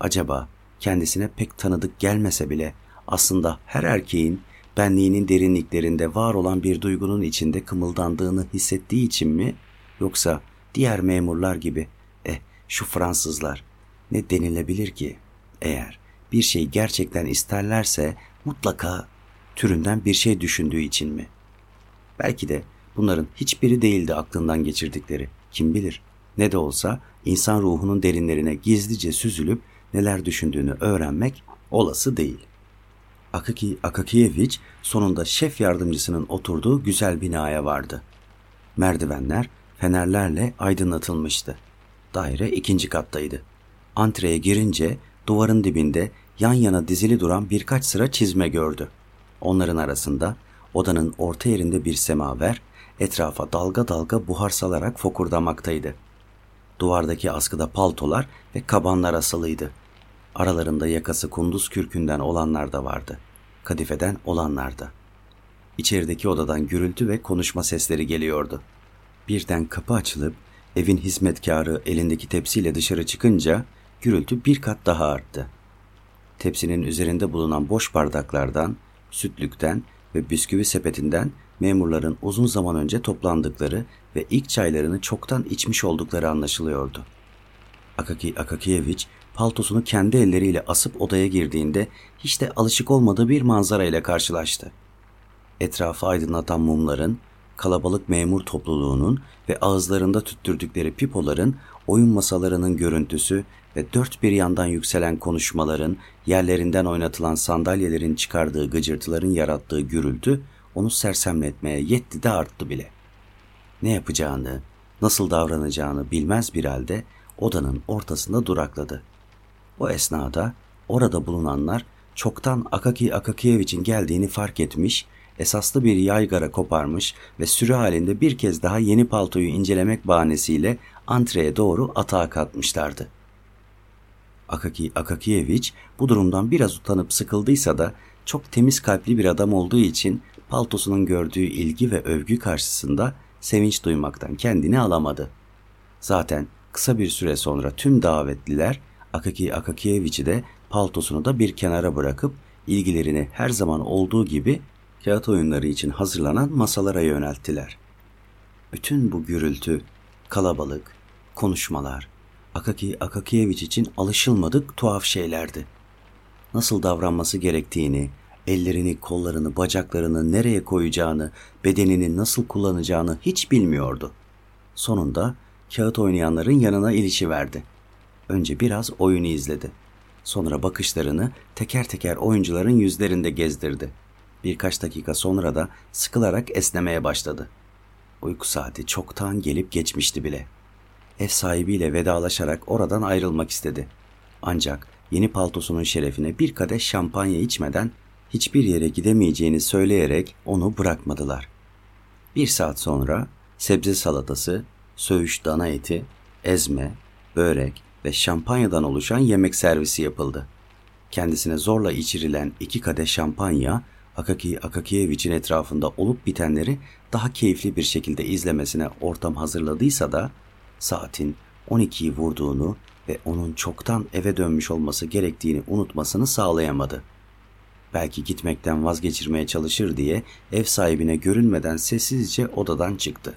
Acaba 0.00 0.48
kendisine 0.80 1.28
pek 1.36 1.58
tanıdık 1.58 1.98
gelmese 1.98 2.50
bile 2.50 2.74
aslında 3.06 3.58
her 3.66 3.84
erkeğin 3.84 4.40
benliğinin 4.76 5.28
derinliklerinde 5.28 6.14
var 6.14 6.34
olan 6.34 6.62
bir 6.62 6.80
duygunun 6.80 7.22
içinde 7.22 7.64
kımıldandığını 7.64 8.46
hissettiği 8.54 9.06
için 9.06 9.28
mi 9.28 9.54
yoksa 10.00 10.40
diğer 10.74 11.00
memurlar 11.00 11.54
gibi 11.54 11.88
eh 12.24 12.38
şu 12.68 12.84
Fransızlar 12.84 13.64
ne 14.12 14.30
denilebilir 14.30 14.90
ki 14.90 15.16
eğer 15.62 15.98
bir 16.32 16.42
şey 16.42 16.66
gerçekten 16.66 17.26
isterlerse 17.26 18.16
mutlaka 18.44 19.08
türünden 19.56 20.04
bir 20.04 20.14
şey 20.14 20.40
düşündüğü 20.40 20.80
için 20.80 21.12
mi? 21.12 21.26
Belki 22.18 22.48
de 22.48 22.62
bunların 22.96 23.26
hiçbiri 23.36 23.82
değildi 23.82 24.14
aklından 24.14 24.64
geçirdikleri. 24.64 25.28
Kim 25.52 25.74
bilir? 25.74 26.02
Ne 26.38 26.52
de 26.52 26.58
olsa 26.58 27.00
insan 27.24 27.62
ruhunun 27.62 28.02
derinlerine 28.02 28.54
gizlice 28.54 29.12
süzülüp 29.12 29.60
neler 29.94 30.24
düşündüğünü 30.24 30.76
öğrenmek 30.80 31.42
olası 31.70 32.16
değil. 32.16 32.38
Akaki 33.34 33.78
Akakiyeviç 33.82 34.60
sonunda 34.82 35.24
şef 35.24 35.60
yardımcısının 35.60 36.26
oturduğu 36.28 36.82
güzel 36.82 37.20
binaya 37.20 37.64
vardı. 37.64 38.02
Merdivenler 38.76 39.48
fenerlerle 39.78 40.54
aydınlatılmıştı. 40.58 41.58
Daire 42.14 42.50
ikinci 42.50 42.88
kattaydı. 42.88 43.42
Antreye 43.96 44.38
girince 44.38 44.98
duvarın 45.26 45.64
dibinde 45.64 46.10
yan 46.38 46.52
yana 46.52 46.88
dizili 46.88 47.20
duran 47.20 47.50
birkaç 47.50 47.84
sıra 47.84 48.10
çizme 48.10 48.48
gördü. 48.48 48.88
Onların 49.40 49.76
arasında 49.76 50.36
odanın 50.74 51.14
orta 51.18 51.48
yerinde 51.48 51.84
bir 51.84 51.94
semaver 51.94 52.62
etrafa 53.00 53.52
dalga 53.52 53.88
dalga 53.88 54.28
buhar 54.28 54.50
salarak 54.50 54.98
fokurdamaktaydı. 55.00 55.94
Duvardaki 56.78 57.30
askıda 57.30 57.70
paltolar 57.70 58.28
ve 58.54 58.62
kabanlar 58.66 59.14
asılıydı. 59.14 59.70
Aralarında 60.34 60.86
yakası 60.86 61.30
kunduz 61.30 61.68
kürkünden 61.68 62.18
olanlar 62.20 62.72
da 62.72 62.84
vardı. 62.84 63.18
Kadifeden 63.64 64.16
olanlar 64.24 64.78
da. 64.78 64.90
İçerideki 65.78 66.28
odadan 66.28 66.66
gürültü 66.66 67.08
ve 67.08 67.22
konuşma 67.22 67.62
sesleri 67.62 68.06
geliyordu. 68.06 68.62
Birden 69.28 69.64
kapı 69.64 69.94
açılıp 69.94 70.34
evin 70.76 70.96
hizmetkarı 70.96 71.82
elindeki 71.86 72.28
tepsiyle 72.28 72.74
dışarı 72.74 73.06
çıkınca 73.06 73.64
gürültü 74.00 74.44
bir 74.44 74.60
kat 74.60 74.78
daha 74.86 75.06
arttı. 75.06 75.46
Tepsinin 76.38 76.82
üzerinde 76.82 77.32
bulunan 77.32 77.68
boş 77.68 77.94
bardaklardan, 77.94 78.76
sütlükten 79.10 79.82
ve 80.14 80.30
bisküvi 80.30 80.64
sepetinden 80.64 81.32
memurların 81.60 82.18
uzun 82.22 82.46
zaman 82.46 82.76
önce 82.76 83.02
toplandıkları 83.02 83.84
ve 84.16 84.24
ilk 84.30 84.48
çaylarını 84.48 85.00
çoktan 85.00 85.44
içmiş 85.50 85.84
oldukları 85.84 86.30
anlaşılıyordu. 86.30 87.04
Akaki 87.98 88.34
Akakiyeviç 88.36 89.06
paltosunu 89.34 89.84
kendi 89.84 90.16
elleriyle 90.16 90.64
asıp 90.66 91.02
odaya 91.02 91.26
girdiğinde 91.26 91.88
hiç 92.18 92.40
de 92.40 92.50
alışık 92.56 92.90
olmadığı 92.90 93.28
bir 93.28 93.42
manzara 93.42 93.84
ile 93.84 94.02
karşılaştı. 94.02 94.72
Etrafı 95.60 96.06
aydınlatan 96.06 96.60
mumların, 96.60 97.18
kalabalık 97.56 98.08
memur 98.08 98.40
topluluğunun 98.40 99.20
ve 99.48 99.60
ağızlarında 99.60 100.20
tüttürdükleri 100.20 100.94
pipoların, 100.94 101.56
oyun 101.86 102.08
masalarının 102.08 102.76
görüntüsü 102.76 103.44
ve 103.76 103.92
dört 103.92 104.22
bir 104.22 104.32
yandan 104.32 104.66
yükselen 104.66 105.16
konuşmaların, 105.16 105.96
yerlerinden 106.26 106.84
oynatılan 106.84 107.34
sandalyelerin 107.34 108.14
çıkardığı 108.14 108.70
gıcırtıların 108.70 109.30
yarattığı 109.30 109.80
gürültü 109.80 110.40
onu 110.74 110.90
sersemletmeye 110.90 111.80
yetti 111.80 112.22
de 112.22 112.30
arttı 112.30 112.70
bile. 112.70 112.90
Ne 113.82 113.92
yapacağını, 113.92 114.60
nasıl 115.02 115.30
davranacağını 115.30 116.10
bilmez 116.10 116.54
bir 116.54 116.64
halde 116.64 117.04
odanın 117.38 117.82
ortasında 117.88 118.46
durakladı. 118.46 119.02
O 119.78 119.88
esnada 119.90 120.52
orada 120.88 121.26
bulunanlar 121.26 121.84
çoktan 122.14 122.66
Akaki 122.72 123.14
Akakiyevich'in 123.14 123.84
geldiğini 123.84 124.28
fark 124.28 124.60
etmiş, 124.60 125.06
esaslı 125.38 125.84
bir 125.84 125.96
yaygara 125.96 126.50
koparmış 126.50 127.14
ve 127.40 127.46
sürü 127.46 127.72
halinde 127.72 128.20
bir 128.20 128.38
kez 128.38 128.62
daha 128.62 128.78
yeni 128.78 129.04
paltoyu 129.04 129.48
incelemek 129.48 130.08
bahanesiyle 130.08 130.78
antreye 131.06 131.56
doğru 131.56 131.92
atağa 131.94 132.30
katmışlardı. 132.30 133.08
Akaki 134.48 134.92
Akakiyevich 134.94 135.70
bu 135.98 136.08
durumdan 136.08 136.50
biraz 136.50 136.76
utanıp 136.76 137.12
sıkıldıysa 137.12 137.78
da 137.78 137.92
çok 138.26 138.52
temiz 138.52 138.80
kalpli 138.80 139.18
bir 139.18 139.24
adam 139.24 139.52
olduğu 139.52 139.78
için 139.78 140.22
paltosunun 140.48 141.06
gördüğü 141.06 141.40
ilgi 141.40 141.90
ve 141.90 142.02
övgü 142.02 142.38
karşısında 142.38 143.14
sevinç 143.40 143.84
duymaktan 143.84 144.34
kendini 144.34 144.80
alamadı. 144.80 145.30
Zaten 146.00 146.46
kısa 146.72 146.98
bir 146.98 147.08
süre 147.08 147.36
sonra 147.36 147.70
tüm 147.70 148.02
davetliler 148.02 148.80
Akaki 149.14 149.54
Akakiyevich'i 149.54 150.26
de 150.26 150.44
paltosunu 150.70 151.24
da 151.24 151.38
bir 151.38 151.56
kenara 151.56 151.96
bırakıp 151.96 152.34
ilgilerini 152.66 153.28
her 153.32 153.48
zaman 153.48 153.80
olduğu 153.80 154.24
gibi 154.24 154.60
kağıt 155.04 155.28
oyunları 155.28 155.66
için 155.66 155.90
hazırlanan 155.90 156.52
masalara 156.52 157.00
yönelttiler. 157.00 157.78
Bütün 158.72 159.12
bu 159.12 159.24
gürültü, 159.24 159.80
kalabalık, 160.28 160.92
konuşmalar, 161.34 162.08
Akaki 162.54 162.96
Akakiyevich 163.00 163.62
için 163.62 163.88
alışılmadık 163.96 164.76
tuhaf 164.76 165.04
şeylerdi. 165.04 165.66
Nasıl 166.54 166.82
davranması 166.82 167.38
gerektiğini, 167.38 168.10
ellerini, 168.46 169.00
kollarını, 169.00 169.56
bacaklarını 169.56 170.32
nereye 170.32 170.64
koyacağını, 170.64 171.30
bedenini 171.64 172.16
nasıl 172.16 172.46
kullanacağını 172.46 173.18
hiç 173.22 173.50
bilmiyordu. 173.50 174.12
Sonunda 174.74 175.34
kağıt 175.76 175.98
oynayanların 175.98 176.60
yanına 176.60 176.92
ilişiverdi. 176.92 177.73
Önce 178.28 178.60
biraz 178.60 178.90
oyunu 178.98 179.26
izledi. 179.26 179.70
Sonra 180.24 180.62
bakışlarını 180.62 181.30
teker 181.54 181.84
teker 181.84 182.16
oyuncuların 182.16 182.78
yüzlerinde 182.78 183.30
gezdirdi. 183.30 183.90
Birkaç 184.44 184.82
dakika 184.82 185.14
sonra 185.14 185.54
da 185.54 185.68
sıkılarak 185.92 186.56
esnemeye 186.56 187.04
başladı. 187.04 187.48
Uyku 188.22 188.48
saati 188.48 188.86
çoktan 188.86 189.42
gelip 189.42 189.72
geçmişti 189.72 190.24
bile. 190.24 190.46
ev 191.20 191.28
sahibiyle 191.28 191.92
vedalaşarak 191.92 192.62
oradan 192.66 193.02
ayrılmak 193.02 193.50
istedi. 193.50 193.88
Ancak 194.42 194.86
yeni 195.10 195.28
paltosunun 195.28 195.82
şerefine 195.82 196.38
bir 196.38 196.54
kadeh 196.54 196.78
şampanya 196.78 197.38
içmeden 197.38 197.90
hiçbir 198.30 198.64
yere 198.64 198.88
gidemeyeceğini 198.88 199.60
söyleyerek 199.60 200.34
onu 200.46 200.78
bırakmadılar. 200.78 201.48
Bir 202.36 202.46
saat 202.46 202.80
sonra 202.80 203.28
sebze 203.58 203.94
salatası, 203.94 204.64
söğüş 204.96 205.44
dana 205.44 205.68
eti, 205.68 206.04
ezme, 206.44 206.92
börek 207.36 207.83
ve 208.04 208.12
şampanyadan 208.12 208.84
oluşan 208.84 209.18
yemek 209.18 209.54
servisi 209.54 210.02
yapıldı. 210.02 210.46
Kendisine 211.10 211.56
zorla 211.56 211.92
içirilen 211.92 212.52
iki 212.60 212.80
kadeh 212.80 213.06
şampanya, 213.06 213.82
Akaki 214.16 214.60
Akakiyevich'in 214.60 215.32
etrafında 215.32 215.88
olup 215.88 216.26
bitenleri 216.26 216.78
daha 217.12 217.32
keyifli 217.32 217.76
bir 217.76 217.82
şekilde 217.82 218.24
izlemesine 218.24 218.88
ortam 219.00 219.34
hazırladıysa 219.34 220.12
da 220.12 220.30
saatin 220.78 221.36
12'yi 221.70 222.16
vurduğunu 222.16 222.76
ve 223.08 223.18
onun 223.24 223.52
çoktan 223.52 224.06
eve 224.12 224.36
dönmüş 224.36 224.70
olması 224.70 225.06
gerektiğini 225.06 225.62
unutmasını 225.66 226.26
sağlayamadı. 226.26 227.02
Belki 227.94 228.24
gitmekten 228.24 228.84
vazgeçirmeye 228.84 229.46
çalışır 229.46 229.96
diye 229.96 230.22
ev 230.52 230.64
sahibine 230.64 231.16
görünmeden 231.16 231.76
sessizce 231.76 232.48
odadan 232.48 232.96
çıktı. 232.96 233.34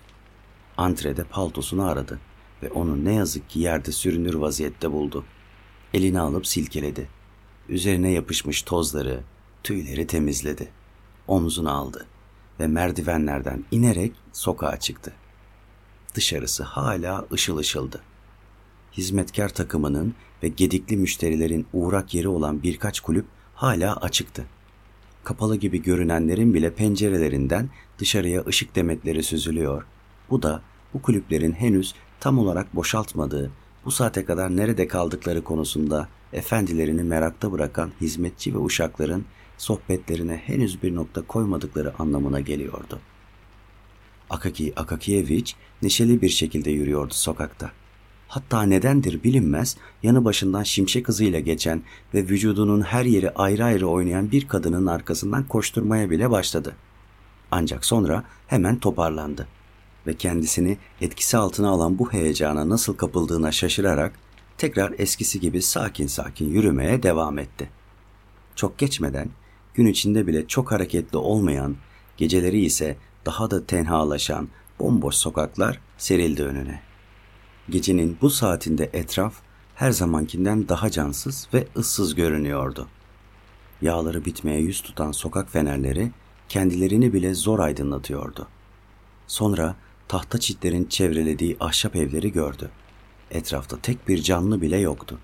Antrede 0.78 1.24
paltosunu 1.24 1.86
aradı 1.86 2.20
ve 2.64 2.70
onu 2.70 3.06
ne 3.06 3.14
yazık 3.14 3.50
ki 3.50 3.60
yerde 3.60 3.92
sürünür 3.92 4.34
vaziyette 4.34 4.92
buldu. 4.92 5.26
Elini 5.94 6.20
alıp 6.20 6.48
silkeledi. 6.48 7.10
Üzerine 7.70 8.12
yapışmış 8.12 8.62
tozları, 8.62 9.24
tüyleri 9.64 10.08
temizledi. 10.08 10.70
Omzunu 11.28 11.72
aldı 11.72 12.06
ve 12.60 12.68
merdivenlerden 12.68 13.66
inerek 13.72 14.14
sokağa 14.34 14.80
çıktı. 14.80 15.14
Dışarısı 16.16 16.64
hala 16.64 17.26
ışıl 17.32 17.58
ışıldı. 17.58 18.02
Hizmetkar 18.94 19.50
takımının 19.50 20.16
ve 20.44 20.48
gedikli 20.48 20.98
müşterilerin 20.98 21.68
uğrak 21.74 22.14
yeri 22.14 22.28
olan 22.28 22.64
birkaç 22.64 23.00
kulüp 23.00 23.26
hala 23.56 23.96
açıktı. 23.96 24.46
Kapalı 25.24 25.56
gibi 25.56 25.82
görünenlerin 25.82 26.54
bile 26.54 26.74
pencerelerinden 26.74 27.70
dışarıya 28.00 28.46
ışık 28.46 28.76
demetleri 28.76 29.24
süzülüyor. 29.24 29.86
Bu 30.30 30.42
da 30.42 30.62
bu 30.94 31.02
kulüplerin 31.02 31.52
henüz 31.52 31.96
tam 32.20 32.40
olarak 32.40 32.76
boşaltmadığı, 32.76 33.52
bu 33.86 33.92
saate 33.92 34.26
kadar 34.26 34.58
nerede 34.58 34.88
kaldıkları 34.88 35.44
konusunda 35.44 36.08
efendilerini 36.34 37.04
merakta 37.04 37.52
bırakan 37.52 37.92
hizmetçi 38.02 38.54
ve 38.54 38.58
uşakların 38.58 39.26
sohbetlerine 39.58 40.36
henüz 40.46 40.84
bir 40.84 40.96
nokta 40.96 41.22
koymadıkları 41.22 41.94
anlamına 42.00 42.40
geliyordu. 42.40 43.00
Akaki 44.30 44.74
Akakiyevich 44.76 45.54
neşeli 45.82 46.22
bir 46.22 46.30
şekilde 46.30 46.72
yürüyordu 46.72 47.14
sokakta. 47.14 47.72
Hatta 48.28 48.64
nedendir 48.64 49.24
bilinmez 49.24 49.78
yanı 50.04 50.26
başından 50.26 50.64
şimşek 50.64 51.08
hızıyla 51.08 51.40
geçen 51.40 51.82
ve 52.14 52.20
vücudunun 52.20 52.82
her 52.82 53.06
yeri 53.06 53.32
ayrı 53.32 53.64
ayrı 53.66 53.88
oynayan 53.88 54.32
bir 54.32 54.48
kadının 54.48 54.86
arkasından 54.86 55.44
koşturmaya 55.44 56.10
bile 56.10 56.32
başladı. 56.32 56.76
Ancak 57.52 57.86
sonra 57.86 58.24
hemen 58.48 58.80
toparlandı 58.80 59.48
ve 60.08 60.14
kendisini 60.14 60.78
etkisi 61.02 61.38
altına 61.38 61.70
alan 61.70 62.00
bu 62.00 62.14
heyecana 62.14 62.70
nasıl 62.70 62.98
kapıldığına 62.98 63.52
şaşırarak 63.52 64.14
tekrar 64.58 64.94
eskisi 64.98 65.40
gibi 65.40 65.62
sakin 65.62 66.08
sakin 66.08 66.50
yürümeye 66.50 67.04
devam 67.04 67.40
etti. 67.40 67.70
Çok 68.56 68.78
geçmeden 68.78 69.30
gün 69.74 69.86
içinde 69.86 70.28
bile 70.28 70.48
çok 70.48 70.72
hareketli 70.72 71.18
olmayan, 71.18 71.76
geceleri 72.18 72.60
ise 72.60 72.98
daha 73.26 73.52
da 73.52 73.66
tenhalaşan 73.66 74.50
bomboş 74.80 75.16
sokaklar 75.16 75.80
serildi 75.98 76.44
önüne. 76.44 76.82
Gecenin 77.70 78.18
bu 78.22 78.30
saatinde 78.30 78.90
etraf 78.94 79.34
her 79.76 79.92
zamankinden 79.92 80.70
daha 80.70 80.90
cansız 80.92 81.48
ve 81.54 81.68
ıssız 81.78 82.16
görünüyordu. 82.16 82.88
Yağları 83.82 84.26
bitmeye 84.26 84.60
yüz 84.60 84.82
tutan 84.82 85.12
sokak 85.12 85.50
fenerleri 85.52 86.12
kendilerini 86.50 87.14
bile 87.14 87.34
zor 87.34 87.60
aydınlatıyordu. 87.60 88.48
Sonra 89.28 89.76
tahta 90.08 90.38
çitlerin 90.38 90.86
çevrelediği 90.86 91.58
ahşap 91.60 91.96
evleri 91.96 92.32
gördü. 92.32 92.70
Etrafta 93.32 93.78
tek 93.78 94.08
bir 94.08 94.22
canlı 94.22 94.62
bile 94.62 94.78
yoktu. 94.78 95.20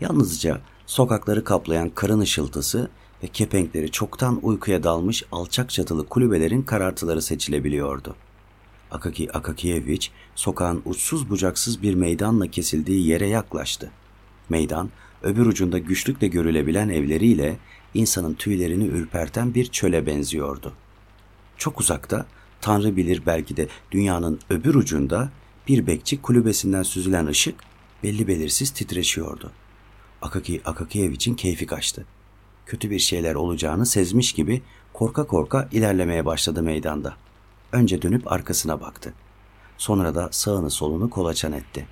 Yalnızca 0.00 0.60
sokakları 0.86 1.44
kaplayan 1.44 1.90
karın 1.90 2.20
ışıltısı 2.20 2.90
ve 3.22 3.26
kepenkleri 3.26 3.90
çoktan 3.90 4.40
uykuya 4.42 4.82
dalmış 4.82 5.24
alçak 5.32 5.70
çatılı 5.70 6.08
kulübelerin 6.08 6.62
karartıları 6.62 7.22
seçilebiliyordu. 7.22 8.16
Akaki 8.90 9.32
Akakiyevich 9.32 10.08
sokağın 10.34 10.82
uçsuz 10.84 11.30
bucaksız 11.30 11.82
bir 11.82 11.94
meydanla 11.94 12.46
kesildiği 12.46 13.06
yere 13.06 13.28
yaklaştı. 13.28 13.90
Meydan 14.48 14.90
öbür 15.22 15.46
ucunda 15.46 15.78
güçlükle 15.78 16.28
görülebilen 16.28 16.88
evleriyle 16.88 17.58
insanın 17.94 18.34
tüylerini 18.34 18.84
ürperten 18.86 19.54
bir 19.54 19.66
çöle 19.66 20.06
benziyordu. 20.06 20.72
Çok 21.56 21.80
uzakta, 21.80 22.26
Tanrı 22.60 22.96
bilir 22.96 23.22
belki 23.26 23.56
de 23.56 23.68
dünyanın 23.90 24.40
öbür 24.50 24.74
ucunda 24.74 25.30
bir 25.68 25.86
bekçi 25.86 26.22
kulübesinden 26.22 26.82
süzülen 26.82 27.26
ışık 27.26 27.60
belli 28.02 28.28
belirsiz 28.28 28.70
titreşiyordu. 28.70 29.52
Akaki 30.22 30.60
Akakiyevich'in 30.64 31.34
keyfi 31.34 31.66
kaçtı. 31.66 32.04
Kötü 32.66 32.90
bir 32.90 32.98
şeyler 32.98 33.34
olacağını 33.34 33.86
sezmiş 33.86 34.32
gibi 34.32 34.62
korka 34.92 35.26
korka 35.26 35.68
ilerlemeye 35.72 36.26
başladı 36.26 36.62
meydanda. 36.62 37.16
Önce 37.72 38.02
dönüp 38.02 38.32
arkasına 38.32 38.80
baktı. 38.80 39.14
Sonra 39.78 40.14
da 40.14 40.28
sağını 40.32 40.70
solunu 40.70 41.10
kolaçan 41.10 41.52
etti. 41.52 41.86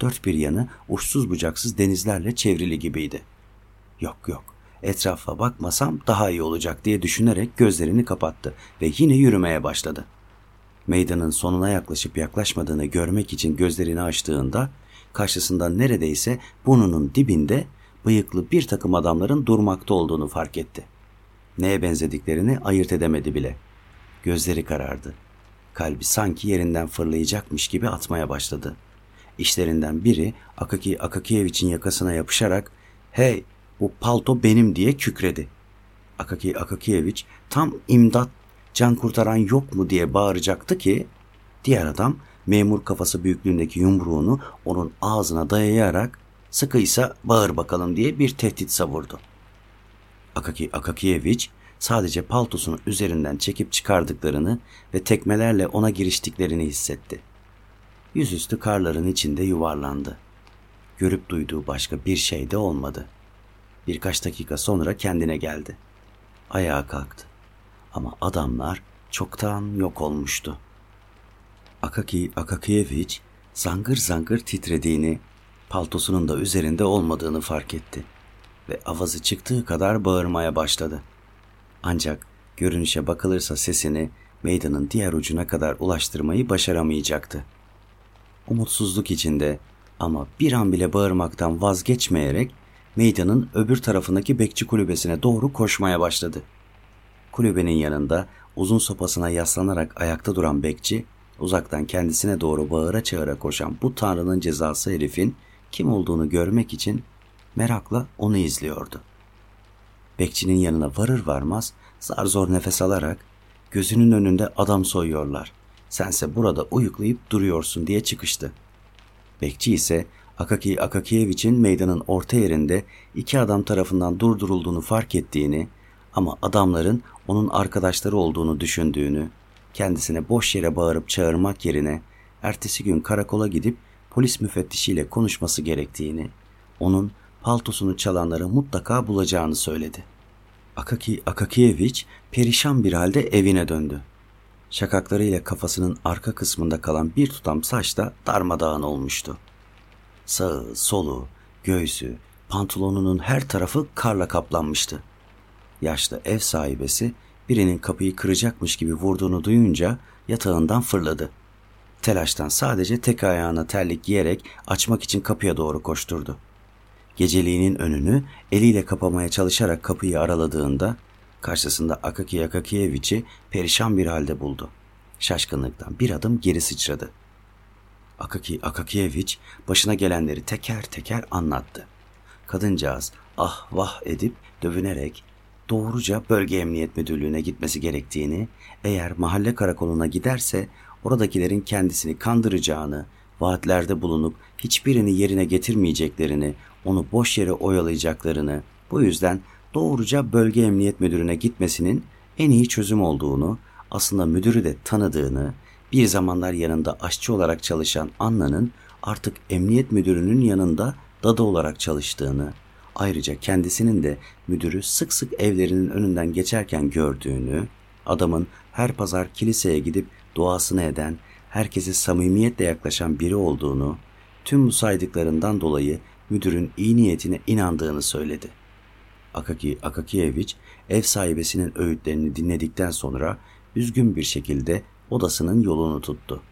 Dört 0.00 0.24
bir 0.24 0.34
yanı 0.34 0.68
uçsuz 0.88 1.30
bucaksız 1.30 1.78
denizlerle 1.78 2.34
çevrili 2.34 2.78
gibiydi. 2.78 3.22
Yok 4.00 4.16
yok, 4.26 4.44
etrafa 4.84 5.38
bakmasam 5.38 6.00
daha 6.06 6.30
iyi 6.30 6.42
olacak 6.42 6.84
diye 6.84 7.02
düşünerek 7.02 7.56
gözlerini 7.56 8.04
kapattı 8.04 8.54
ve 8.82 8.90
yine 8.98 9.14
yürümeye 9.14 9.64
başladı. 9.64 10.04
Meydanın 10.86 11.30
sonuna 11.30 11.68
yaklaşıp 11.68 12.16
yaklaşmadığını 12.16 12.84
görmek 12.84 13.32
için 13.32 13.56
gözlerini 13.56 14.02
açtığında 14.02 14.70
karşısında 15.12 15.68
neredeyse 15.68 16.38
burnunun 16.66 17.12
dibinde 17.14 17.64
bıyıklı 18.06 18.50
bir 18.50 18.66
takım 18.66 18.94
adamların 18.94 19.46
durmakta 19.46 19.94
olduğunu 19.94 20.28
fark 20.28 20.56
etti. 20.56 20.84
Neye 21.58 21.82
benzediklerini 21.82 22.58
ayırt 22.58 22.92
edemedi 22.92 23.34
bile. 23.34 23.56
Gözleri 24.22 24.64
karardı. 24.64 25.14
Kalbi 25.74 26.04
sanki 26.04 26.48
yerinden 26.48 26.86
fırlayacakmış 26.86 27.68
gibi 27.68 27.88
atmaya 27.88 28.28
başladı. 28.28 28.76
İşlerinden 29.38 30.04
biri 30.04 30.34
Akaki 30.58 31.02
Akakiyevich'in 31.02 31.68
yakasına 31.68 32.12
yapışarak 32.12 32.72
''Hey 33.12 33.44
bu 33.80 33.92
palto 34.00 34.42
benim'' 34.42 34.76
diye 34.76 34.92
kükredi. 34.92 35.48
Akaki 36.18 36.58
Akakiyevich 36.58 37.22
tam 37.50 37.74
imdat 37.88 38.28
can 38.74 38.94
kurtaran 38.94 39.36
yok 39.36 39.74
mu 39.74 39.90
diye 39.90 40.14
bağıracaktı 40.14 40.78
ki 40.78 41.06
diğer 41.64 41.86
adam 41.86 42.16
memur 42.46 42.84
kafası 42.84 43.24
büyüklüğündeki 43.24 43.80
yumruğunu 43.80 44.40
onun 44.64 44.92
ağzına 45.02 45.50
dayayarak 45.50 46.18
sıkıysa 46.50 47.14
bağır 47.24 47.56
bakalım 47.56 47.96
diye 47.96 48.18
bir 48.18 48.28
tehdit 48.28 48.70
savurdu. 48.70 49.20
Akaki 50.36 50.70
Akakiyevich 50.72 51.46
sadece 51.78 52.22
paltosunu 52.22 52.78
üzerinden 52.86 53.36
çekip 53.36 53.72
çıkardıklarını 53.72 54.58
ve 54.94 55.04
tekmelerle 55.04 55.66
ona 55.66 55.90
giriştiklerini 55.90 56.66
hissetti. 56.66 57.20
Yüzüstü 58.14 58.58
karların 58.58 59.06
içinde 59.06 59.42
yuvarlandı. 59.42 60.18
Görüp 60.98 61.28
duyduğu 61.28 61.66
başka 61.66 62.04
bir 62.04 62.16
şey 62.16 62.50
de 62.50 62.56
olmadı. 62.56 63.06
Birkaç 63.86 64.24
dakika 64.24 64.56
sonra 64.56 64.96
kendine 64.96 65.36
geldi. 65.36 65.76
Ayağa 66.50 66.86
kalktı. 66.86 67.26
Ama 67.94 68.14
adamlar 68.20 68.82
çoktan 69.10 69.76
yok 69.76 70.00
olmuştu. 70.00 70.58
Akaki 71.82 72.30
Akakiyevich 72.36 73.18
zangır 73.54 73.96
zangır 73.96 74.38
titrediğini, 74.38 75.20
paltosunun 75.68 76.28
da 76.28 76.36
üzerinde 76.36 76.84
olmadığını 76.84 77.40
fark 77.40 77.74
etti 77.74 78.04
ve 78.68 78.80
avazı 78.86 79.22
çıktığı 79.22 79.64
kadar 79.64 80.04
bağırmaya 80.04 80.56
başladı. 80.56 81.02
Ancak 81.82 82.26
görünüşe 82.56 83.06
bakılırsa 83.06 83.56
sesini 83.56 84.10
meydanın 84.42 84.90
diğer 84.90 85.12
ucuna 85.12 85.46
kadar 85.46 85.76
ulaştırmayı 85.78 86.48
başaramayacaktı. 86.48 87.44
Umutsuzluk 88.48 89.10
içinde 89.10 89.58
ama 89.98 90.26
bir 90.40 90.52
an 90.52 90.72
bile 90.72 90.92
bağırmaktan 90.92 91.62
vazgeçmeyerek 91.62 92.54
meydanın 92.96 93.50
öbür 93.54 93.76
tarafındaki 93.82 94.38
bekçi 94.38 94.66
kulübesine 94.66 95.22
doğru 95.22 95.52
koşmaya 95.52 96.00
başladı. 96.00 96.42
Kulübenin 97.32 97.76
yanında 97.76 98.26
uzun 98.56 98.78
sopasına 98.78 99.30
yaslanarak 99.30 100.00
ayakta 100.00 100.34
duran 100.34 100.62
bekçi, 100.62 101.04
uzaktan 101.38 101.84
kendisine 101.84 102.40
doğru 102.40 102.70
bağıra 102.70 103.04
çağıra 103.04 103.38
koşan 103.38 103.76
bu 103.82 103.94
tanrının 103.94 104.40
cezası 104.40 104.90
herifin 104.90 105.36
kim 105.72 105.92
olduğunu 105.92 106.28
görmek 106.28 106.72
için 106.72 107.02
merakla 107.56 108.06
onu 108.18 108.36
izliyordu. 108.36 109.00
Bekçinin 110.18 110.56
yanına 110.56 110.90
varır 110.96 111.26
varmaz 111.26 111.72
zar 112.00 112.26
zor 112.26 112.52
nefes 112.52 112.82
alarak 112.82 113.18
gözünün 113.70 114.12
önünde 114.12 114.52
adam 114.56 114.84
soyuyorlar. 114.84 115.52
Sense 115.88 116.34
burada 116.34 116.62
uyuklayıp 116.62 117.30
duruyorsun 117.30 117.86
diye 117.86 118.02
çıkıştı. 118.02 118.52
Bekçi 119.42 119.74
ise 119.74 120.06
Akaki 120.38 120.82
Akakiyevich'in 120.82 121.60
meydanın 121.60 122.02
orta 122.06 122.36
yerinde 122.36 122.84
iki 123.14 123.38
adam 123.38 123.62
tarafından 123.62 124.20
durdurulduğunu 124.20 124.80
fark 124.80 125.14
ettiğini 125.14 125.68
ama 126.14 126.36
adamların 126.42 127.02
onun 127.28 127.48
arkadaşları 127.48 128.16
olduğunu 128.16 128.60
düşündüğünü, 128.60 129.28
kendisine 129.74 130.28
boş 130.28 130.54
yere 130.54 130.76
bağırıp 130.76 131.08
çağırmak 131.08 131.64
yerine 131.64 132.02
ertesi 132.42 132.84
gün 132.84 133.00
karakola 133.00 133.48
gidip 133.48 133.76
polis 134.10 134.40
müfettişiyle 134.40 135.08
konuşması 135.08 135.62
gerektiğini, 135.62 136.30
onun 136.80 137.12
paltosunu 137.42 137.96
çalanları 137.96 138.48
mutlaka 138.48 139.06
bulacağını 139.06 139.56
söyledi. 139.56 140.04
Akaki 140.76 141.22
Akakiyevich 141.26 142.02
perişan 142.30 142.84
bir 142.84 142.92
halde 142.92 143.20
evine 143.20 143.68
döndü. 143.68 144.00
Şakaklarıyla 144.70 145.44
kafasının 145.44 145.96
arka 146.04 146.32
kısmında 146.32 146.80
kalan 146.80 147.12
bir 147.16 147.26
tutam 147.26 147.62
saç 147.64 147.96
da 147.96 148.12
darmadağın 148.26 148.82
olmuştu. 148.82 149.38
Sağı, 150.26 150.76
solu, 150.76 151.26
göğsü, 151.64 152.16
pantolonunun 152.48 153.18
her 153.18 153.48
tarafı 153.48 153.86
karla 153.94 154.28
kaplanmıştı. 154.28 155.02
Yaşlı 155.82 156.20
ev 156.24 156.38
sahibesi 156.38 157.12
birinin 157.48 157.78
kapıyı 157.78 158.16
kıracakmış 158.16 158.76
gibi 158.76 158.94
vurduğunu 158.94 159.44
duyunca 159.44 159.98
yatağından 160.28 160.82
fırladı. 160.82 161.30
Telaştan 162.02 162.48
sadece 162.48 163.00
tek 163.00 163.24
ayağına 163.24 163.66
terlik 163.66 164.04
giyerek 164.04 164.44
açmak 164.66 165.02
için 165.02 165.20
kapıya 165.20 165.56
doğru 165.56 165.82
koşturdu. 165.82 166.36
Geceliğinin 167.16 167.74
önünü 167.74 168.24
eliyle 168.52 168.84
kapamaya 168.84 169.28
çalışarak 169.28 169.82
kapıyı 169.82 170.20
araladığında 170.20 170.96
karşısında 171.40 171.94
Akaki 172.02 172.44
Akakiyeviç'i 172.44 173.24
perişan 173.50 173.98
bir 173.98 174.06
halde 174.06 174.40
buldu. 174.40 174.68
Şaşkınlıktan 175.18 175.98
bir 175.98 176.10
adım 176.10 176.40
geri 176.40 176.60
sıçradı. 176.60 177.10
Akaki 178.18 178.58
Akakiyeviç 178.62 179.38
başına 179.68 179.94
gelenleri 179.94 180.42
teker 180.42 180.82
teker 180.82 181.24
anlattı. 181.30 181.86
Kadıncağız 182.46 183.12
ah 183.38 183.66
vah 183.72 184.00
edip 184.04 184.34
dövünerek 184.62 185.24
doğruca 185.70 186.22
bölge 186.30 186.58
emniyet 186.58 186.96
müdürlüğüne 186.96 187.40
gitmesi 187.40 187.80
gerektiğini, 187.80 188.48
eğer 188.84 189.12
mahalle 189.18 189.54
karakoluna 189.54 190.06
giderse 190.06 190.68
oradakilerin 191.04 191.60
kendisini 191.60 192.18
kandıracağını, 192.18 193.06
vaatlerde 193.40 194.02
bulunup 194.02 194.34
hiçbirini 194.58 195.12
yerine 195.18 195.44
getirmeyeceklerini, 195.44 196.54
onu 196.84 197.06
boş 197.12 197.38
yere 197.38 197.52
oyalayacaklarını, 197.52 198.62
bu 198.90 199.02
yüzden 199.02 199.40
doğruca 199.74 200.32
bölge 200.32 200.62
emniyet 200.62 201.00
müdürüne 201.00 201.34
gitmesinin 201.34 202.04
en 202.38 202.50
iyi 202.50 202.68
çözüm 202.68 203.02
olduğunu, 203.02 203.58
aslında 203.90 204.26
müdürü 204.26 204.64
de 204.64 204.76
tanıdığını, 204.84 205.54
bir 205.94 206.06
zamanlar 206.06 206.52
yanında 206.52 206.96
aşçı 207.00 207.34
olarak 207.34 207.62
çalışan 207.62 208.10
Anna'nın 208.18 208.72
artık 209.02 209.36
emniyet 209.50 209.92
müdürünün 209.92 210.40
yanında 210.40 210.94
dadı 211.22 211.42
olarak 211.42 211.80
çalıştığını, 211.80 212.52
ayrıca 212.94 213.34
kendisinin 213.34 214.02
de 214.02 214.18
müdürü 214.48 214.82
sık 214.82 215.12
sık 215.12 215.40
evlerinin 215.40 215.90
önünden 215.90 216.32
geçerken 216.32 216.90
gördüğünü, 216.90 217.68
adamın 218.06 218.46
her 218.72 218.92
pazar 218.92 219.28
kiliseye 219.34 219.78
gidip 219.78 220.06
duasını 220.34 220.82
eden, 220.82 221.18
herkese 221.50 221.92
samimiyetle 221.92 222.64
yaklaşan 222.64 223.20
biri 223.20 223.36
olduğunu, 223.36 223.96
tüm 224.44 224.66
bu 224.66 224.72
saydıklarından 224.72 225.60
dolayı 225.60 225.98
müdürün 226.30 226.70
iyi 226.76 226.96
niyetine 226.96 227.40
inandığını 227.46 228.02
söyledi. 228.02 228.48
Akaki 229.34 229.78
Akakiyevich 229.82 230.54
ev 230.90 231.02
sahibesinin 231.02 231.78
öğütlerini 231.78 232.36
dinledikten 232.36 232.90
sonra 232.90 233.38
üzgün 233.76 234.16
bir 234.16 234.22
şekilde 234.22 234.82
odasının 235.10 235.62
yolunu 235.62 236.00
tuttu. 236.00 236.42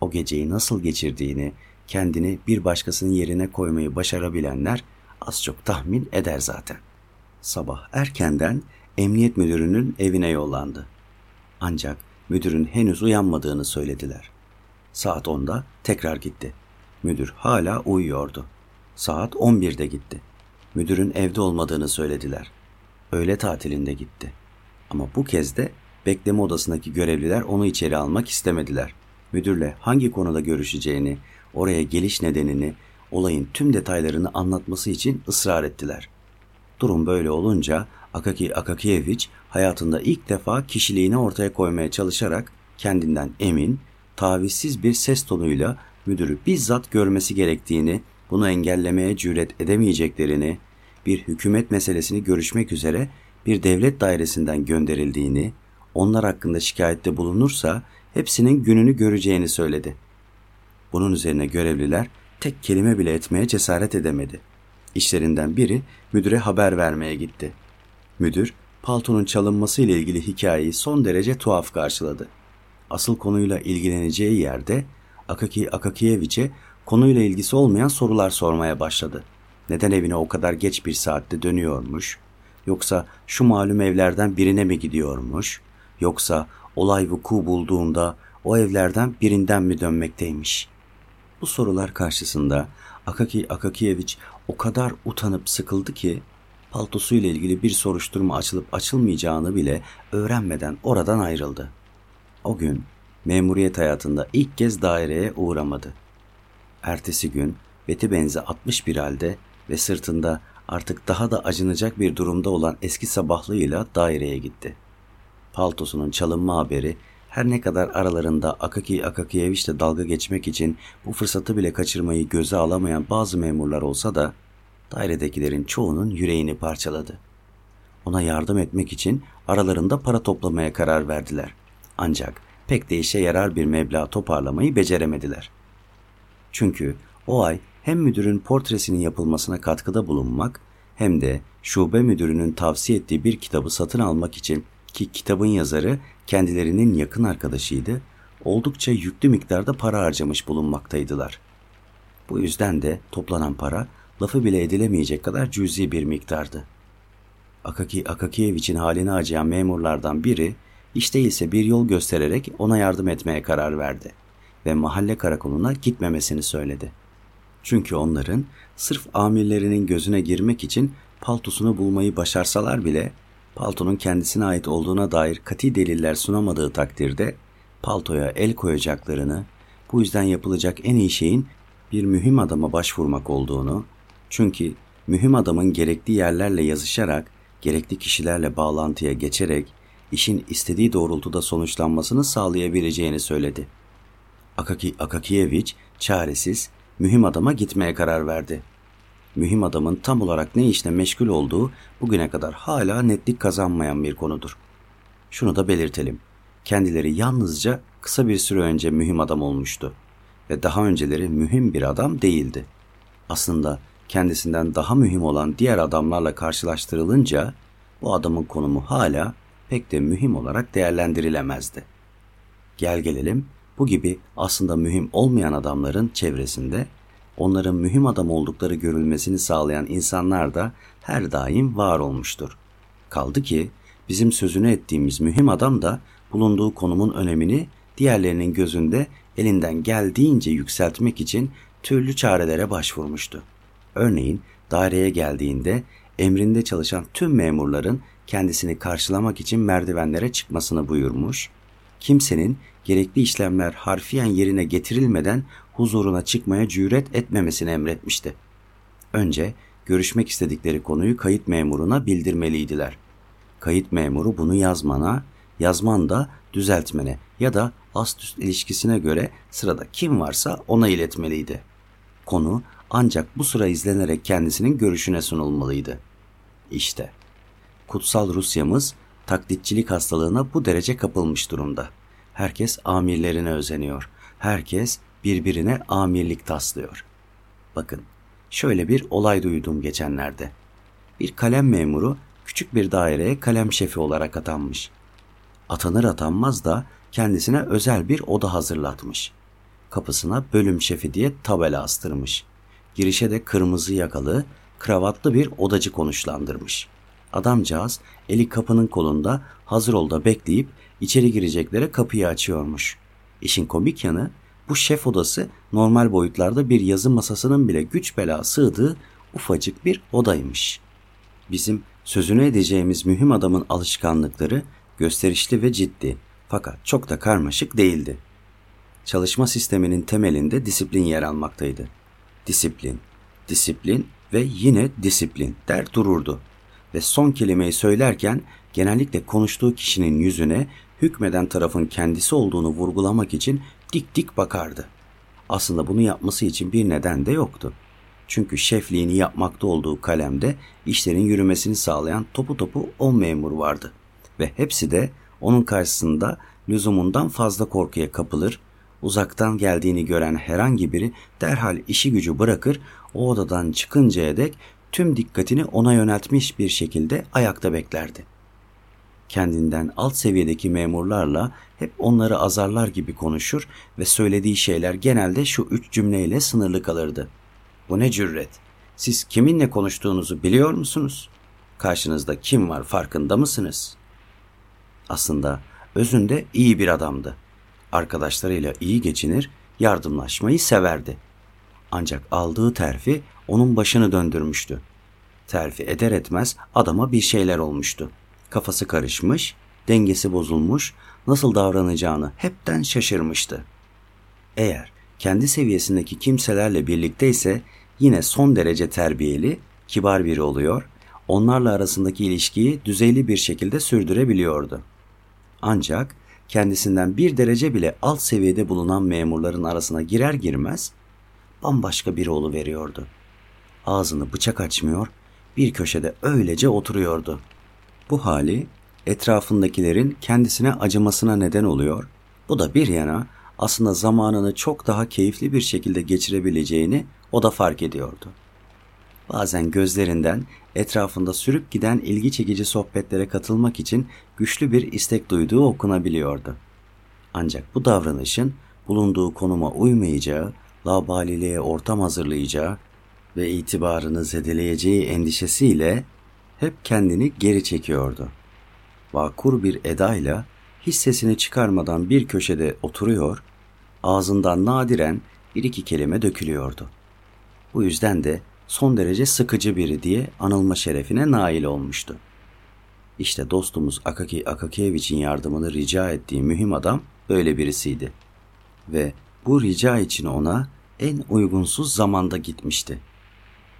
O 0.00 0.10
geceyi 0.10 0.50
nasıl 0.50 0.82
geçirdiğini, 0.82 1.52
kendini 1.86 2.38
bir 2.46 2.64
başkasının 2.64 3.10
yerine 3.10 3.52
koymayı 3.52 3.96
başarabilenler 3.96 4.84
az 5.20 5.42
çok 5.42 5.64
tahmin 5.64 6.08
eder 6.12 6.38
zaten. 6.38 6.76
Sabah 7.40 7.88
erkenden 7.92 8.62
emniyet 8.98 9.36
müdürünün 9.36 9.96
evine 9.98 10.28
yollandı. 10.28 10.86
Ancak 11.60 11.96
müdürün 12.28 12.64
henüz 12.64 13.02
uyanmadığını 13.02 13.64
söylediler. 13.64 14.30
Saat 14.92 15.26
10'da 15.26 15.64
tekrar 15.82 16.16
gitti. 16.16 16.52
Müdür 17.02 17.34
hala 17.36 17.80
uyuyordu. 17.80 18.46
Saat 18.96 19.34
11'de 19.34 19.86
gitti. 19.86 20.20
Müdürün 20.74 21.12
evde 21.14 21.40
olmadığını 21.40 21.88
söylediler. 21.88 22.50
Öğle 23.12 23.36
tatilinde 23.36 23.92
gitti. 23.92 24.32
Ama 24.90 25.08
bu 25.16 25.24
kez 25.24 25.56
de 25.56 25.72
bekleme 26.06 26.40
odasındaki 26.40 26.92
görevliler 26.92 27.42
onu 27.42 27.66
içeri 27.66 27.96
almak 27.96 28.28
istemediler. 28.28 28.94
Müdürle 29.32 29.74
hangi 29.80 30.10
konuda 30.10 30.40
görüşeceğini, 30.40 31.18
oraya 31.54 31.82
geliş 31.82 32.22
nedenini, 32.22 32.74
olayın 33.10 33.48
tüm 33.54 33.72
detaylarını 33.72 34.30
anlatması 34.34 34.90
için 34.90 35.22
ısrar 35.28 35.64
ettiler. 35.64 36.08
Durum 36.80 37.06
böyle 37.06 37.30
olunca 37.30 37.86
Akaki 38.14 38.56
Akakiyevich 38.56 39.26
hayatında 39.48 40.00
ilk 40.00 40.28
defa 40.28 40.66
kişiliğini 40.66 41.16
ortaya 41.16 41.52
koymaya 41.52 41.90
çalışarak 41.90 42.52
kendinden 42.78 43.30
emin, 43.40 43.80
tavizsiz 44.16 44.82
bir 44.82 44.92
ses 44.92 45.22
tonuyla 45.22 45.76
müdürü 46.06 46.38
bizzat 46.46 46.90
görmesi 46.90 47.34
gerektiğini, 47.34 48.00
bunu 48.30 48.48
engellemeye 48.48 49.16
cüret 49.16 49.60
edemeyeceklerini, 49.60 50.58
bir 51.06 51.18
hükümet 51.18 51.70
meselesini 51.70 52.24
görüşmek 52.24 52.72
üzere 52.72 53.08
bir 53.46 53.62
devlet 53.62 54.00
dairesinden 54.00 54.64
gönderildiğini, 54.64 55.52
onlar 55.94 56.24
hakkında 56.24 56.60
şikayette 56.60 57.16
bulunursa 57.16 57.82
hepsinin 58.14 58.64
gününü 58.64 58.96
göreceğini 58.96 59.48
söyledi. 59.48 59.96
Bunun 60.92 61.12
üzerine 61.12 61.46
görevliler 61.46 62.06
tek 62.40 62.62
kelime 62.62 62.98
bile 62.98 63.12
etmeye 63.12 63.46
cesaret 63.46 63.94
edemedi. 63.94 64.40
İşlerinden 64.94 65.56
biri 65.56 65.82
müdüre 66.12 66.38
haber 66.38 66.76
vermeye 66.76 67.14
gitti. 67.14 67.52
Müdür, 68.18 68.54
paltonun 68.82 69.24
çalınması 69.24 69.82
ile 69.82 69.92
ilgili 69.92 70.26
hikayeyi 70.26 70.72
son 70.72 71.04
derece 71.04 71.38
tuhaf 71.38 71.72
karşıladı. 71.72 72.28
Asıl 72.90 73.16
konuyla 73.16 73.58
ilgileneceği 73.58 74.40
yerde 74.40 74.84
Akaki 75.28 75.70
Akakiyeviç'e 75.70 76.50
konuyla 76.86 77.22
ilgisi 77.22 77.56
olmayan 77.56 77.88
sorular 77.88 78.30
sormaya 78.30 78.80
başladı. 78.80 79.24
Neden 79.70 79.90
evine 79.90 80.16
o 80.16 80.28
kadar 80.28 80.52
geç 80.52 80.86
bir 80.86 80.92
saatte 80.92 81.42
dönüyormuş? 81.42 82.18
Yoksa 82.66 83.06
şu 83.26 83.44
malum 83.44 83.80
evlerden 83.80 84.36
birine 84.36 84.64
mi 84.64 84.78
gidiyormuş? 84.78 85.60
Yoksa 86.00 86.46
olay 86.76 87.10
vuku 87.10 87.46
bulduğunda 87.46 88.16
o 88.44 88.56
evlerden 88.56 89.14
birinden 89.20 89.62
mi 89.62 89.80
dönmekteymiş? 89.80 90.68
Bu 91.40 91.46
sorular 91.46 91.94
karşısında 91.94 92.68
Akaki 93.06 93.52
Akakiyeviç 93.52 94.18
o 94.48 94.56
kadar 94.56 94.92
utanıp 95.04 95.48
sıkıldı 95.48 95.94
ki 95.94 96.22
paltosuyla 96.70 97.28
ilgili 97.28 97.62
bir 97.62 97.70
soruşturma 97.70 98.36
açılıp 98.36 98.74
açılmayacağını 98.74 99.54
bile 99.56 99.82
öğrenmeden 100.12 100.78
oradan 100.82 101.18
ayrıldı. 101.18 101.70
O 102.44 102.58
gün 102.58 102.84
memuriyet 103.24 103.78
hayatında 103.78 104.28
ilk 104.32 104.58
kez 104.58 104.82
daireye 104.82 105.32
uğramadı. 105.36 105.94
Ertesi 106.82 107.30
gün 107.30 107.56
beti 107.88 108.10
benzi 108.10 108.40
atmış 108.40 108.86
bir 108.86 108.96
halde 108.96 109.36
ve 109.70 109.76
sırtında 109.76 110.40
artık 110.68 111.08
daha 111.08 111.30
da 111.30 111.44
acınacak 111.44 112.00
bir 112.00 112.16
durumda 112.16 112.50
olan 112.50 112.76
eski 112.82 113.06
sabahlığıyla 113.06 113.86
daireye 113.94 114.38
gitti. 114.38 114.76
Paltosunun 115.54 116.10
çalınma 116.10 116.56
haberi 116.56 116.96
her 117.28 117.50
ne 117.50 117.60
kadar 117.60 117.88
aralarında 117.88 118.52
Akaki 118.52 119.06
Akakiyeviç'le 119.06 119.68
dalga 119.80 120.04
geçmek 120.04 120.48
için 120.48 120.76
bu 121.06 121.12
fırsatı 121.12 121.56
bile 121.56 121.72
kaçırmayı 121.72 122.28
göze 122.28 122.56
alamayan 122.56 123.06
bazı 123.10 123.38
memurlar 123.38 123.82
olsa 123.82 124.14
da 124.14 124.32
dairedekilerin 124.92 125.64
çoğunun 125.64 126.10
yüreğini 126.10 126.54
parçaladı. 126.54 127.18
Ona 128.04 128.22
yardım 128.22 128.58
etmek 128.58 128.92
için 128.92 129.22
aralarında 129.48 130.00
para 130.00 130.22
toplamaya 130.22 130.72
karar 130.72 131.08
verdiler. 131.08 131.54
Ancak 131.98 132.40
pek 132.66 132.90
de 132.90 132.98
işe 132.98 133.18
yarar 133.18 133.56
bir 133.56 133.64
meblağ 133.64 134.06
toparlamayı 134.06 134.76
beceremediler. 134.76 135.50
Çünkü 136.52 136.96
o 137.26 137.42
ay 137.42 137.58
hem 137.82 137.98
müdürün 137.98 138.38
portresinin 138.38 138.98
yapılmasına 138.98 139.60
katkıda 139.60 140.06
bulunmak 140.06 140.60
hem 140.96 141.20
de 141.20 141.40
şube 141.62 142.02
müdürünün 142.02 142.52
tavsiye 142.52 142.98
ettiği 142.98 143.24
bir 143.24 143.40
kitabı 143.40 143.70
satın 143.70 144.00
almak 144.00 144.36
için 144.36 144.64
ki 144.94 145.12
kitabın 145.12 145.46
yazarı 145.46 145.98
kendilerinin 146.26 146.94
yakın 146.94 147.24
arkadaşıydı, 147.24 148.00
oldukça 148.44 148.92
yüklü 148.92 149.28
miktarda 149.28 149.72
para 149.72 150.00
harcamış 150.00 150.48
bulunmaktaydılar. 150.48 151.40
Bu 152.28 152.40
yüzden 152.40 152.82
de 152.82 153.00
toplanan 153.12 153.54
para 153.54 153.88
lafı 154.22 154.44
bile 154.44 154.62
edilemeyecek 154.62 155.22
kadar 155.22 155.50
cüzi 155.50 155.92
bir 155.92 156.04
miktardı. 156.04 156.64
Akaki 157.64 158.08
Akakiyevich'in 158.08 158.76
halini 158.76 159.12
acıyan 159.12 159.46
memurlardan 159.46 160.24
biri 160.24 160.54
hiç 160.94 161.14
değilse 161.14 161.52
bir 161.52 161.64
yol 161.64 161.88
göstererek 161.88 162.52
ona 162.58 162.78
yardım 162.78 163.08
etmeye 163.08 163.42
karar 163.42 163.78
verdi 163.78 164.12
ve 164.66 164.74
mahalle 164.74 165.18
karakoluna 165.18 165.72
gitmemesini 165.72 166.42
söyledi. 166.42 166.92
Çünkü 167.62 167.96
onların 167.96 168.44
sırf 168.76 169.06
amirlerinin 169.14 169.86
gözüne 169.86 170.20
girmek 170.20 170.64
için 170.64 170.92
paltosunu 171.20 171.78
bulmayı 171.78 172.16
başarsalar 172.16 172.84
bile 172.84 173.12
paltonun 173.54 173.96
kendisine 173.96 174.44
ait 174.44 174.68
olduğuna 174.68 175.12
dair 175.12 175.40
kati 175.44 175.74
deliller 175.74 176.14
sunamadığı 176.14 176.70
takdirde 176.70 177.34
paltoya 177.82 178.30
el 178.30 178.54
koyacaklarını, 178.54 179.44
bu 179.92 180.00
yüzden 180.00 180.22
yapılacak 180.22 180.78
en 180.84 180.96
iyi 180.96 181.10
şeyin 181.10 181.46
bir 181.92 182.04
mühim 182.04 182.38
adama 182.38 182.72
başvurmak 182.72 183.30
olduğunu, 183.30 183.84
çünkü 184.30 184.72
mühim 185.06 185.34
adamın 185.34 185.72
gerekli 185.72 186.12
yerlerle 186.12 186.62
yazışarak, 186.62 187.30
gerekli 187.60 187.98
kişilerle 187.98 188.56
bağlantıya 188.56 189.12
geçerek 189.12 189.72
işin 190.12 190.44
istediği 190.48 190.92
doğrultuda 190.92 191.42
sonuçlanmasını 191.42 192.24
sağlayabileceğini 192.24 193.20
söyledi. 193.20 193.66
Akaki 194.58 194.94
Akakiyeviç 194.98 195.76
çaresiz 195.98 196.70
mühim 196.98 197.24
adama 197.24 197.52
gitmeye 197.52 197.94
karar 197.94 198.26
verdi. 198.26 198.62
Mühim 199.36 199.64
adamın 199.64 199.96
tam 199.96 200.20
olarak 200.20 200.56
ne 200.56 200.66
işle 200.66 200.90
meşgul 200.90 201.26
olduğu 201.26 201.70
bugüne 202.00 202.30
kadar 202.30 202.54
hala 202.54 203.02
netlik 203.02 203.40
kazanmayan 203.40 204.04
bir 204.04 204.14
konudur. 204.14 204.56
Şunu 205.30 205.56
da 205.56 205.68
belirtelim. 205.68 206.20
Kendileri 206.64 207.14
yalnızca 207.14 207.80
kısa 208.00 208.28
bir 208.28 208.38
süre 208.38 208.60
önce 208.60 208.90
mühim 208.90 209.20
adam 209.20 209.42
olmuştu 209.42 209.92
ve 210.50 210.62
daha 210.62 210.84
önceleri 210.84 211.28
mühim 211.28 211.74
bir 211.74 211.82
adam 211.82 212.22
değildi. 212.22 212.64
Aslında 213.28 213.78
kendisinden 214.08 214.74
daha 214.74 214.94
mühim 214.94 215.22
olan 215.22 215.54
diğer 215.58 215.78
adamlarla 215.78 216.34
karşılaştırılınca 216.34 217.54
bu 218.02 218.14
adamın 218.14 218.42
konumu 218.42 218.80
hala 218.80 219.34
pek 219.68 219.92
de 219.92 220.00
mühim 220.00 220.36
olarak 220.36 220.74
değerlendirilemezdi. 220.74 221.84
Gel 222.76 223.00
gelelim 223.00 223.46
bu 223.78 223.86
gibi 223.86 224.18
aslında 224.36 224.76
mühim 224.76 225.10
olmayan 225.12 225.52
adamların 225.52 226.10
çevresinde 226.14 226.86
onların 227.36 227.74
mühim 227.74 228.06
adam 228.06 228.30
oldukları 228.30 228.74
görülmesini 228.74 229.38
sağlayan 229.38 229.86
insanlar 229.88 230.54
da 230.54 230.72
her 231.02 231.32
daim 231.32 231.76
var 231.76 231.98
olmuştur. 231.98 232.56
Kaldı 233.10 233.42
ki 233.42 233.70
bizim 234.08 234.32
sözünü 234.32 234.70
ettiğimiz 234.70 235.20
mühim 235.20 235.48
adam 235.48 235.82
da 235.82 236.00
bulunduğu 236.32 236.74
konumun 236.74 237.12
önemini 237.12 237.66
diğerlerinin 237.98 238.54
gözünde 238.54 239.06
elinden 239.36 239.82
geldiğince 239.82 240.50
yükseltmek 240.50 241.20
için 241.20 241.50
türlü 241.82 242.16
çarelere 242.16 242.70
başvurmuştu. 242.70 243.42
Örneğin 243.94 244.40
daireye 244.70 245.10
geldiğinde 245.10 245.82
emrinde 246.18 246.64
çalışan 246.64 247.04
tüm 247.14 247.34
memurların 247.34 248.00
kendisini 248.26 248.78
karşılamak 248.78 249.40
için 249.40 249.60
merdivenlere 249.60 250.32
çıkmasını 250.32 250.88
buyurmuş, 250.88 251.50
kimsenin 252.00 252.58
gerekli 252.84 253.22
işlemler 253.22 253.72
harfiyen 253.72 254.24
yerine 254.24 254.64
getirilmeden 254.64 255.44
huzuruna 255.72 256.24
çıkmaya 256.24 256.68
cüret 256.68 257.16
etmemesini 257.16 257.70
emretmişti. 257.70 258.34
Önce 259.12 259.54
görüşmek 259.86 260.28
istedikleri 260.28 260.82
konuyu 260.82 261.16
kayıt 261.16 261.48
memuruna 261.48 262.06
bildirmeliydiler. 262.06 262.96
Kayıt 263.60 263.92
memuru 263.92 264.38
bunu 264.38 264.54
yazmana, 264.54 265.24
yazman 265.60 266.08
da 266.08 266.28
düzeltmene 266.52 267.18
ya 267.40 267.54
da 267.54 267.72
ast 267.94 268.22
üst 268.22 268.38
ilişkisine 268.38 268.98
göre 268.98 269.30
sırada 269.50 269.86
kim 269.92 270.20
varsa 270.20 270.60
ona 270.68 270.88
iletmeliydi. 270.88 271.60
Konu 272.26 272.62
ancak 272.90 273.38
bu 273.38 273.44
sıra 273.44 273.66
izlenerek 273.66 274.24
kendisinin 274.24 274.78
görüşüne 274.78 275.22
sunulmalıydı. 275.22 275.98
İşte 276.70 277.10
kutsal 277.88 278.34
Rusya'mız 278.34 278.94
taklitçilik 279.26 279.90
hastalığına 279.90 280.54
bu 280.54 280.64
derece 280.64 280.96
kapılmış 280.96 281.50
durumda. 281.50 281.88
Herkes 282.34 282.78
amirlerine 282.84 283.50
özeniyor. 283.50 284.08
Herkes 284.38 284.98
birbirine 285.24 285.80
amirlik 285.88 286.46
taslıyor. 286.46 287.04
Bakın, 287.76 288.02
şöyle 288.50 288.88
bir 288.88 289.06
olay 289.10 289.42
duydum 289.42 289.82
geçenlerde. 289.82 290.50
Bir 291.20 291.36
kalem 291.36 291.68
memuru 291.68 292.16
küçük 292.46 292.74
bir 292.74 292.90
daireye 292.90 293.40
kalem 293.40 293.72
şefi 293.72 294.00
olarak 294.00 294.36
atanmış. 294.36 294.90
Atanır 295.68 296.04
atanmaz 296.04 296.64
da 296.64 296.84
kendisine 297.12 297.60
özel 297.60 298.08
bir 298.08 298.22
oda 298.26 298.54
hazırlatmış. 298.54 299.32
Kapısına 299.90 300.44
bölüm 300.52 300.82
şefi 300.82 301.14
diye 301.14 301.32
tabela 301.42 301.82
astırmış. 301.82 302.44
Girişe 302.94 303.30
de 303.30 303.44
kırmızı 303.44 303.94
yakalı, 303.94 304.44
kravatlı 304.78 305.34
bir 305.34 305.50
odacı 305.58 305.92
konuşlandırmış. 305.92 306.88
Adamcağız 307.32 308.00
eli 308.28 308.48
kapının 308.48 308.86
kolunda 308.86 309.42
hazır 309.66 309.94
ol 309.94 310.10
da 310.10 310.24
bekleyip 310.24 310.68
içeri 311.04 311.32
gireceklere 311.32 311.90
kapıyı 311.90 312.28
açıyormuş. 312.28 312.98
İşin 313.40 313.66
komik 313.66 314.04
yanı 314.04 314.30
bu 314.68 314.76
şef 314.76 315.06
odası 315.06 315.48
normal 315.72 316.12
boyutlarda 316.12 316.68
bir 316.68 316.80
yazı 316.80 317.10
masasının 317.10 317.68
bile 317.68 317.82
güç 317.82 318.16
bela 318.16 318.44
sığdığı 318.44 318.96
ufacık 319.34 319.84
bir 319.84 320.02
odaymış. 320.12 320.80
Bizim 321.50 321.82
sözünü 322.04 322.44
edeceğimiz 322.44 323.06
mühim 323.06 323.32
adamın 323.32 323.66
alışkanlıkları 323.68 324.62
gösterişli 324.98 325.62
ve 325.62 325.72
ciddi 325.72 326.16
fakat 326.48 326.78
çok 326.84 327.08
da 327.08 327.18
karmaşık 327.18 327.76
değildi. 327.76 328.16
Çalışma 329.04 329.46
sisteminin 329.46 330.02
temelinde 330.02 330.66
disiplin 330.66 331.04
yer 331.04 331.22
almaktaydı. 331.22 331.88
Disiplin, 332.46 333.00
disiplin 333.48 334.06
ve 334.32 334.46
yine 334.54 334.88
disiplin 335.02 335.56
der 335.68 335.92
dururdu. 335.92 336.40
Ve 336.94 337.00
son 337.00 337.32
kelimeyi 337.32 337.72
söylerken 337.72 338.42
genellikle 338.74 339.26
konuştuğu 339.26 339.74
kişinin 339.74 340.18
yüzüne 340.18 340.66
hükmeden 341.02 341.46
tarafın 341.46 341.86
kendisi 341.86 342.34
olduğunu 342.34 342.68
vurgulamak 342.68 343.34
için 343.34 343.60
dik 343.92 344.14
dik 344.14 344.36
bakardı. 344.36 344.88
Aslında 345.48 345.86
bunu 345.86 346.00
yapması 346.00 346.44
için 346.46 346.72
bir 346.72 346.88
neden 346.88 347.26
de 347.26 347.32
yoktu. 347.32 347.72
Çünkü 348.28 348.58
şefliğini 348.58 349.16
yapmakta 349.16 349.66
olduğu 349.66 350.00
kalemde 350.00 350.54
işlerin 350.86 351.20
yürümesini 351.20 351.76
sağlayan 351.76 352.26
topu 352.34 352.56
topu 352.56 352.90
on 352.98 353.16
memur 353.16 353.52
vardı. 353.52 353.92
Ve 354.40 354.50
hepsi 354.56 354.90
de 354.90 355.10
onun 355.40 355.62
karşısında 355.62 356.38
lüzumundan 356.68 357.28
fazla 357.28 357.64
korkuya 357.64 358.12
kapılır, 358.12 358.60
uzaktan 359.02 359.58
geldiğini 359.58 360.04
gören 360.06 360.36
herhangi 360.36 360.92
biri 360.92 361.12
derhal 361.40 361.78
işi 361.88 362.12
gücü 362.12 362.38
bırakır, 362.38 362.80
o 363.14 363.28
odadan 363.28 363.72
çıkıncaya 363.72 364.36
dek 364.36 364.54
tüm 364.92 365.16
dikkatini 365.16 365.64
ona 365.64 365.92
yöneltmiş 365.94 366.58
bir 366.58 366.68
şekilde 366.68 367.24
ayakta 367.32 367.72
beklerdi. 367.72 368.33
Kendinden 369.28 369.92
alt 369.96 370.16
seviyedeki 370.16 370.70
memurlarla 370.70 371.52
hep 371.78 371.92
onları 371.98 372.38
azarlar 372.38 372.88
gibi 372.88 373.14
konuşur 373.14 373.68
ve 373.98 374.04
söylediği 374.04 374.56
şeyler 374.56 374.94
genelde 374.94 375.44
şu 375.44 375.62
üç 375.70 375.90
cümleyle 375.92 376.40
sınırlı 376.40 376.82
kalırdı. 376.82 377.28
Bu 377.88 377.98
ne 377.98 378.10
cüret? 378.10 378.48
Siz 378.96 379.24
kiminle 379.24 379.70
konuştuğunuzu 379.70 380.42
biliyor 380.42 380.70
musunuz? 380.70 381.28
Karşınızda 381.78 382.40
kim 382.40 382.68
var 382.68 382.82
farkında 382.82 383.36
mısınız? 383.36 383.96
Aslında 385.08 385.60
özünde 385.94 386.44
iyi 386.54 386.78
bir 386.78 386.88
adamdı. 386.88 387.36
Arkadaşlarıyla 387.92 388.72
iyi 388.80 389.00
geçinir, 389.00 389.50
yardımlaşmayı 389.80 390.58
severdi. 390.60 391.16
Ancak 391.92 392.22
aldığı 392.30 392.74
terfi 392.74 393.22
onun 393.48 393.76
başını 393.76 394.12
döndürmüştü. 394.12 394.80
Terfi 395.46 395.82
eder 395.82 396.12
etmez 396.12 396.56
adama 396.74 397.12
bir 397.12 397.20
şeyler 397.20 397.58
olmuştu. 397.58 398.10
Kafası 398.50 398.86
karışmış, 398.86 399.54
dengesi 399.88 400.32
bozulmuş, 400.32 400.94
nasıl 401.26 401.54
davranacağını 401.54 402.32
hepten 402.36 402.82
şaşırmıştı. 402.82 403.64
Eğer 404.56 404.92
kendi 405.18 405.48
seviyesindeki 405.48 406.18
kimselerle 406.18 406.86
birlikteyse 406.86 407.62
yine 408.00 408.22
son 408.22 408.56
derece 408.56 408.90
terbiyeli, 408.90 409.58
kibar 409.88 410.24
biri 410.24 410.42
oluyor, 410.42 410.88
onlarla 411.28 411.72
arasındaki 411.72 412.24
ilişkiyi 412.24 412.80
düzeyli 412.84 413.28
bir 413.28 413.36
şekilde 413.36 413.80
sürdürebiliyordu. 413.80 414.80
Ancak 415.62 416.16
kendisinden 416.48 417.16
bir 417.16 417.36
derece 417.36 417.74
bile 417.74 417.96
alt 418.02 418.20
seviyede 418.20 418.68
bulunan 418.68 419.02
memurların 419.02 419.64
arasına 419.64 420.02
girer 420.02 420.34
girmez 420.34 420.92
bambaşka 421.62 422.16
bir 422.16 422.26
veriyordu. 422.52 423.06
Ağzını 423.86 424.32
bıçak 424.32 424.60
açmıyor, 424.60 425.08
bir 425.56 425.72
köşede 425.72 426.14
öylece 426.22 426.68
oturuyordu. 426.68 427.40
Bu 428.14 428.24
hali 428.24 428.66
etrafındakilerin 429.06 430.16
kendisine 430.20 430.72
acımasına 430.72 431.36
neden 431.36 431.64
oluyor. 431.64 432.08
Bu 432.48 432.58
da 432.58 432.74
bir 432.74 432.88
yana 432.88 433.26
aslında 433.58 433.94
zamanını 433.94 434.54
çok 434.54 434.86
daha 434.86 435.08
keyifli 435.08 435.52
bir 435.52 435.60
şekilde 435.60 436.02
geçirebileceğini 436.02 437.06
o 437.32 437.42
da 437.42 437.50
fark 437.50 437.82
ediyordu. 437.82 438.26
Bazen 439.32 439.70
gözlerinden 439.70 440.44
etrafında 440.74 441.32
sürüp 441.32 441.70
giden 441.70 441.98
ilgi 441.98 442.32
çekici 442.32 442.64
sohbetlere 442.64 443.28
katılmak 443.28 443.80
için 443.80 444.06
güçlü 444.36 444.72
bir 444.72 444.92
istek 444.92 445.30
duyduğu 445.30 445.66
okunabiliyordu. 445.66 446.56
Ancak 447.34 447.74
bu 447.74 447.84
davranışın 447.84 448.54
bulunduğu 448.88 449.34
konuma 449.34 449.70
uymayacağı, 449.70 450.52
laubaliliğe 450.86 451.60
ortam 451.60 452.00
hazırlayacağı 452.00 452.78
ve 453.36 453.50
itibarını 453.50 454.24
zedeleyeceği 454.24 455.04
endişesiyle 455.04 456.04
hep 456.64 456.84
kendini 456.84 457.32
geri 457.38 457.64
çekiyordu. 457.64 458.28
Vakur 459.12 459.62
bir 459.62 459.80
edayla 459.84 460.44
hiç 460.80 460.94
sesini 460.94 461.36
çıkarmadan 461.36 462.10
bir 462.10 462.26
köşede 462.26 462.76
oturuyor, 462.82 463.42
ağzından 464.02 464.64
nadiren 464.64 465.20
bir 465.54 465.64
iki 465.64 465.82
kelime 465.82 466.22
dökülüyordu. 466.22 466.88
Bu 467.74 467.82
yüzden 467.82 468.24
de 468.24 468.40
son 468.68 468.96
derece 468.96 469.26
sıkıcı 469.26 469.76
biri 469.76 470.02
diye 470.02 470.30
anılma 470.40 470.74
şerefine 470.74 471.30
nail 471.30 471.64
olmuştu. 471.64 472.16
İşte 473.18 473.50
dostumuz 473.50 474.00
Akaki 474.04 474.48
Akakiyevich'in 474.48 475.16
yardımını 475.16 475.72
rica 475.72 476.10
ettiği 476.10 476.42
mühim 476.42 476.72
adam 476.72 477.02
böyle 477.28 477.58
birisiydi. 477.58 478.12
Ve 478.88 479.12
bu 479.46 479.62
rica 479.62 479.98
için 479.98 480.26
ona 480.26 480.68
en 481.00 481.24
uygunsuz 481.30 481.94
zamanda 481.94 482.36
gitmişti. 482.36 482.98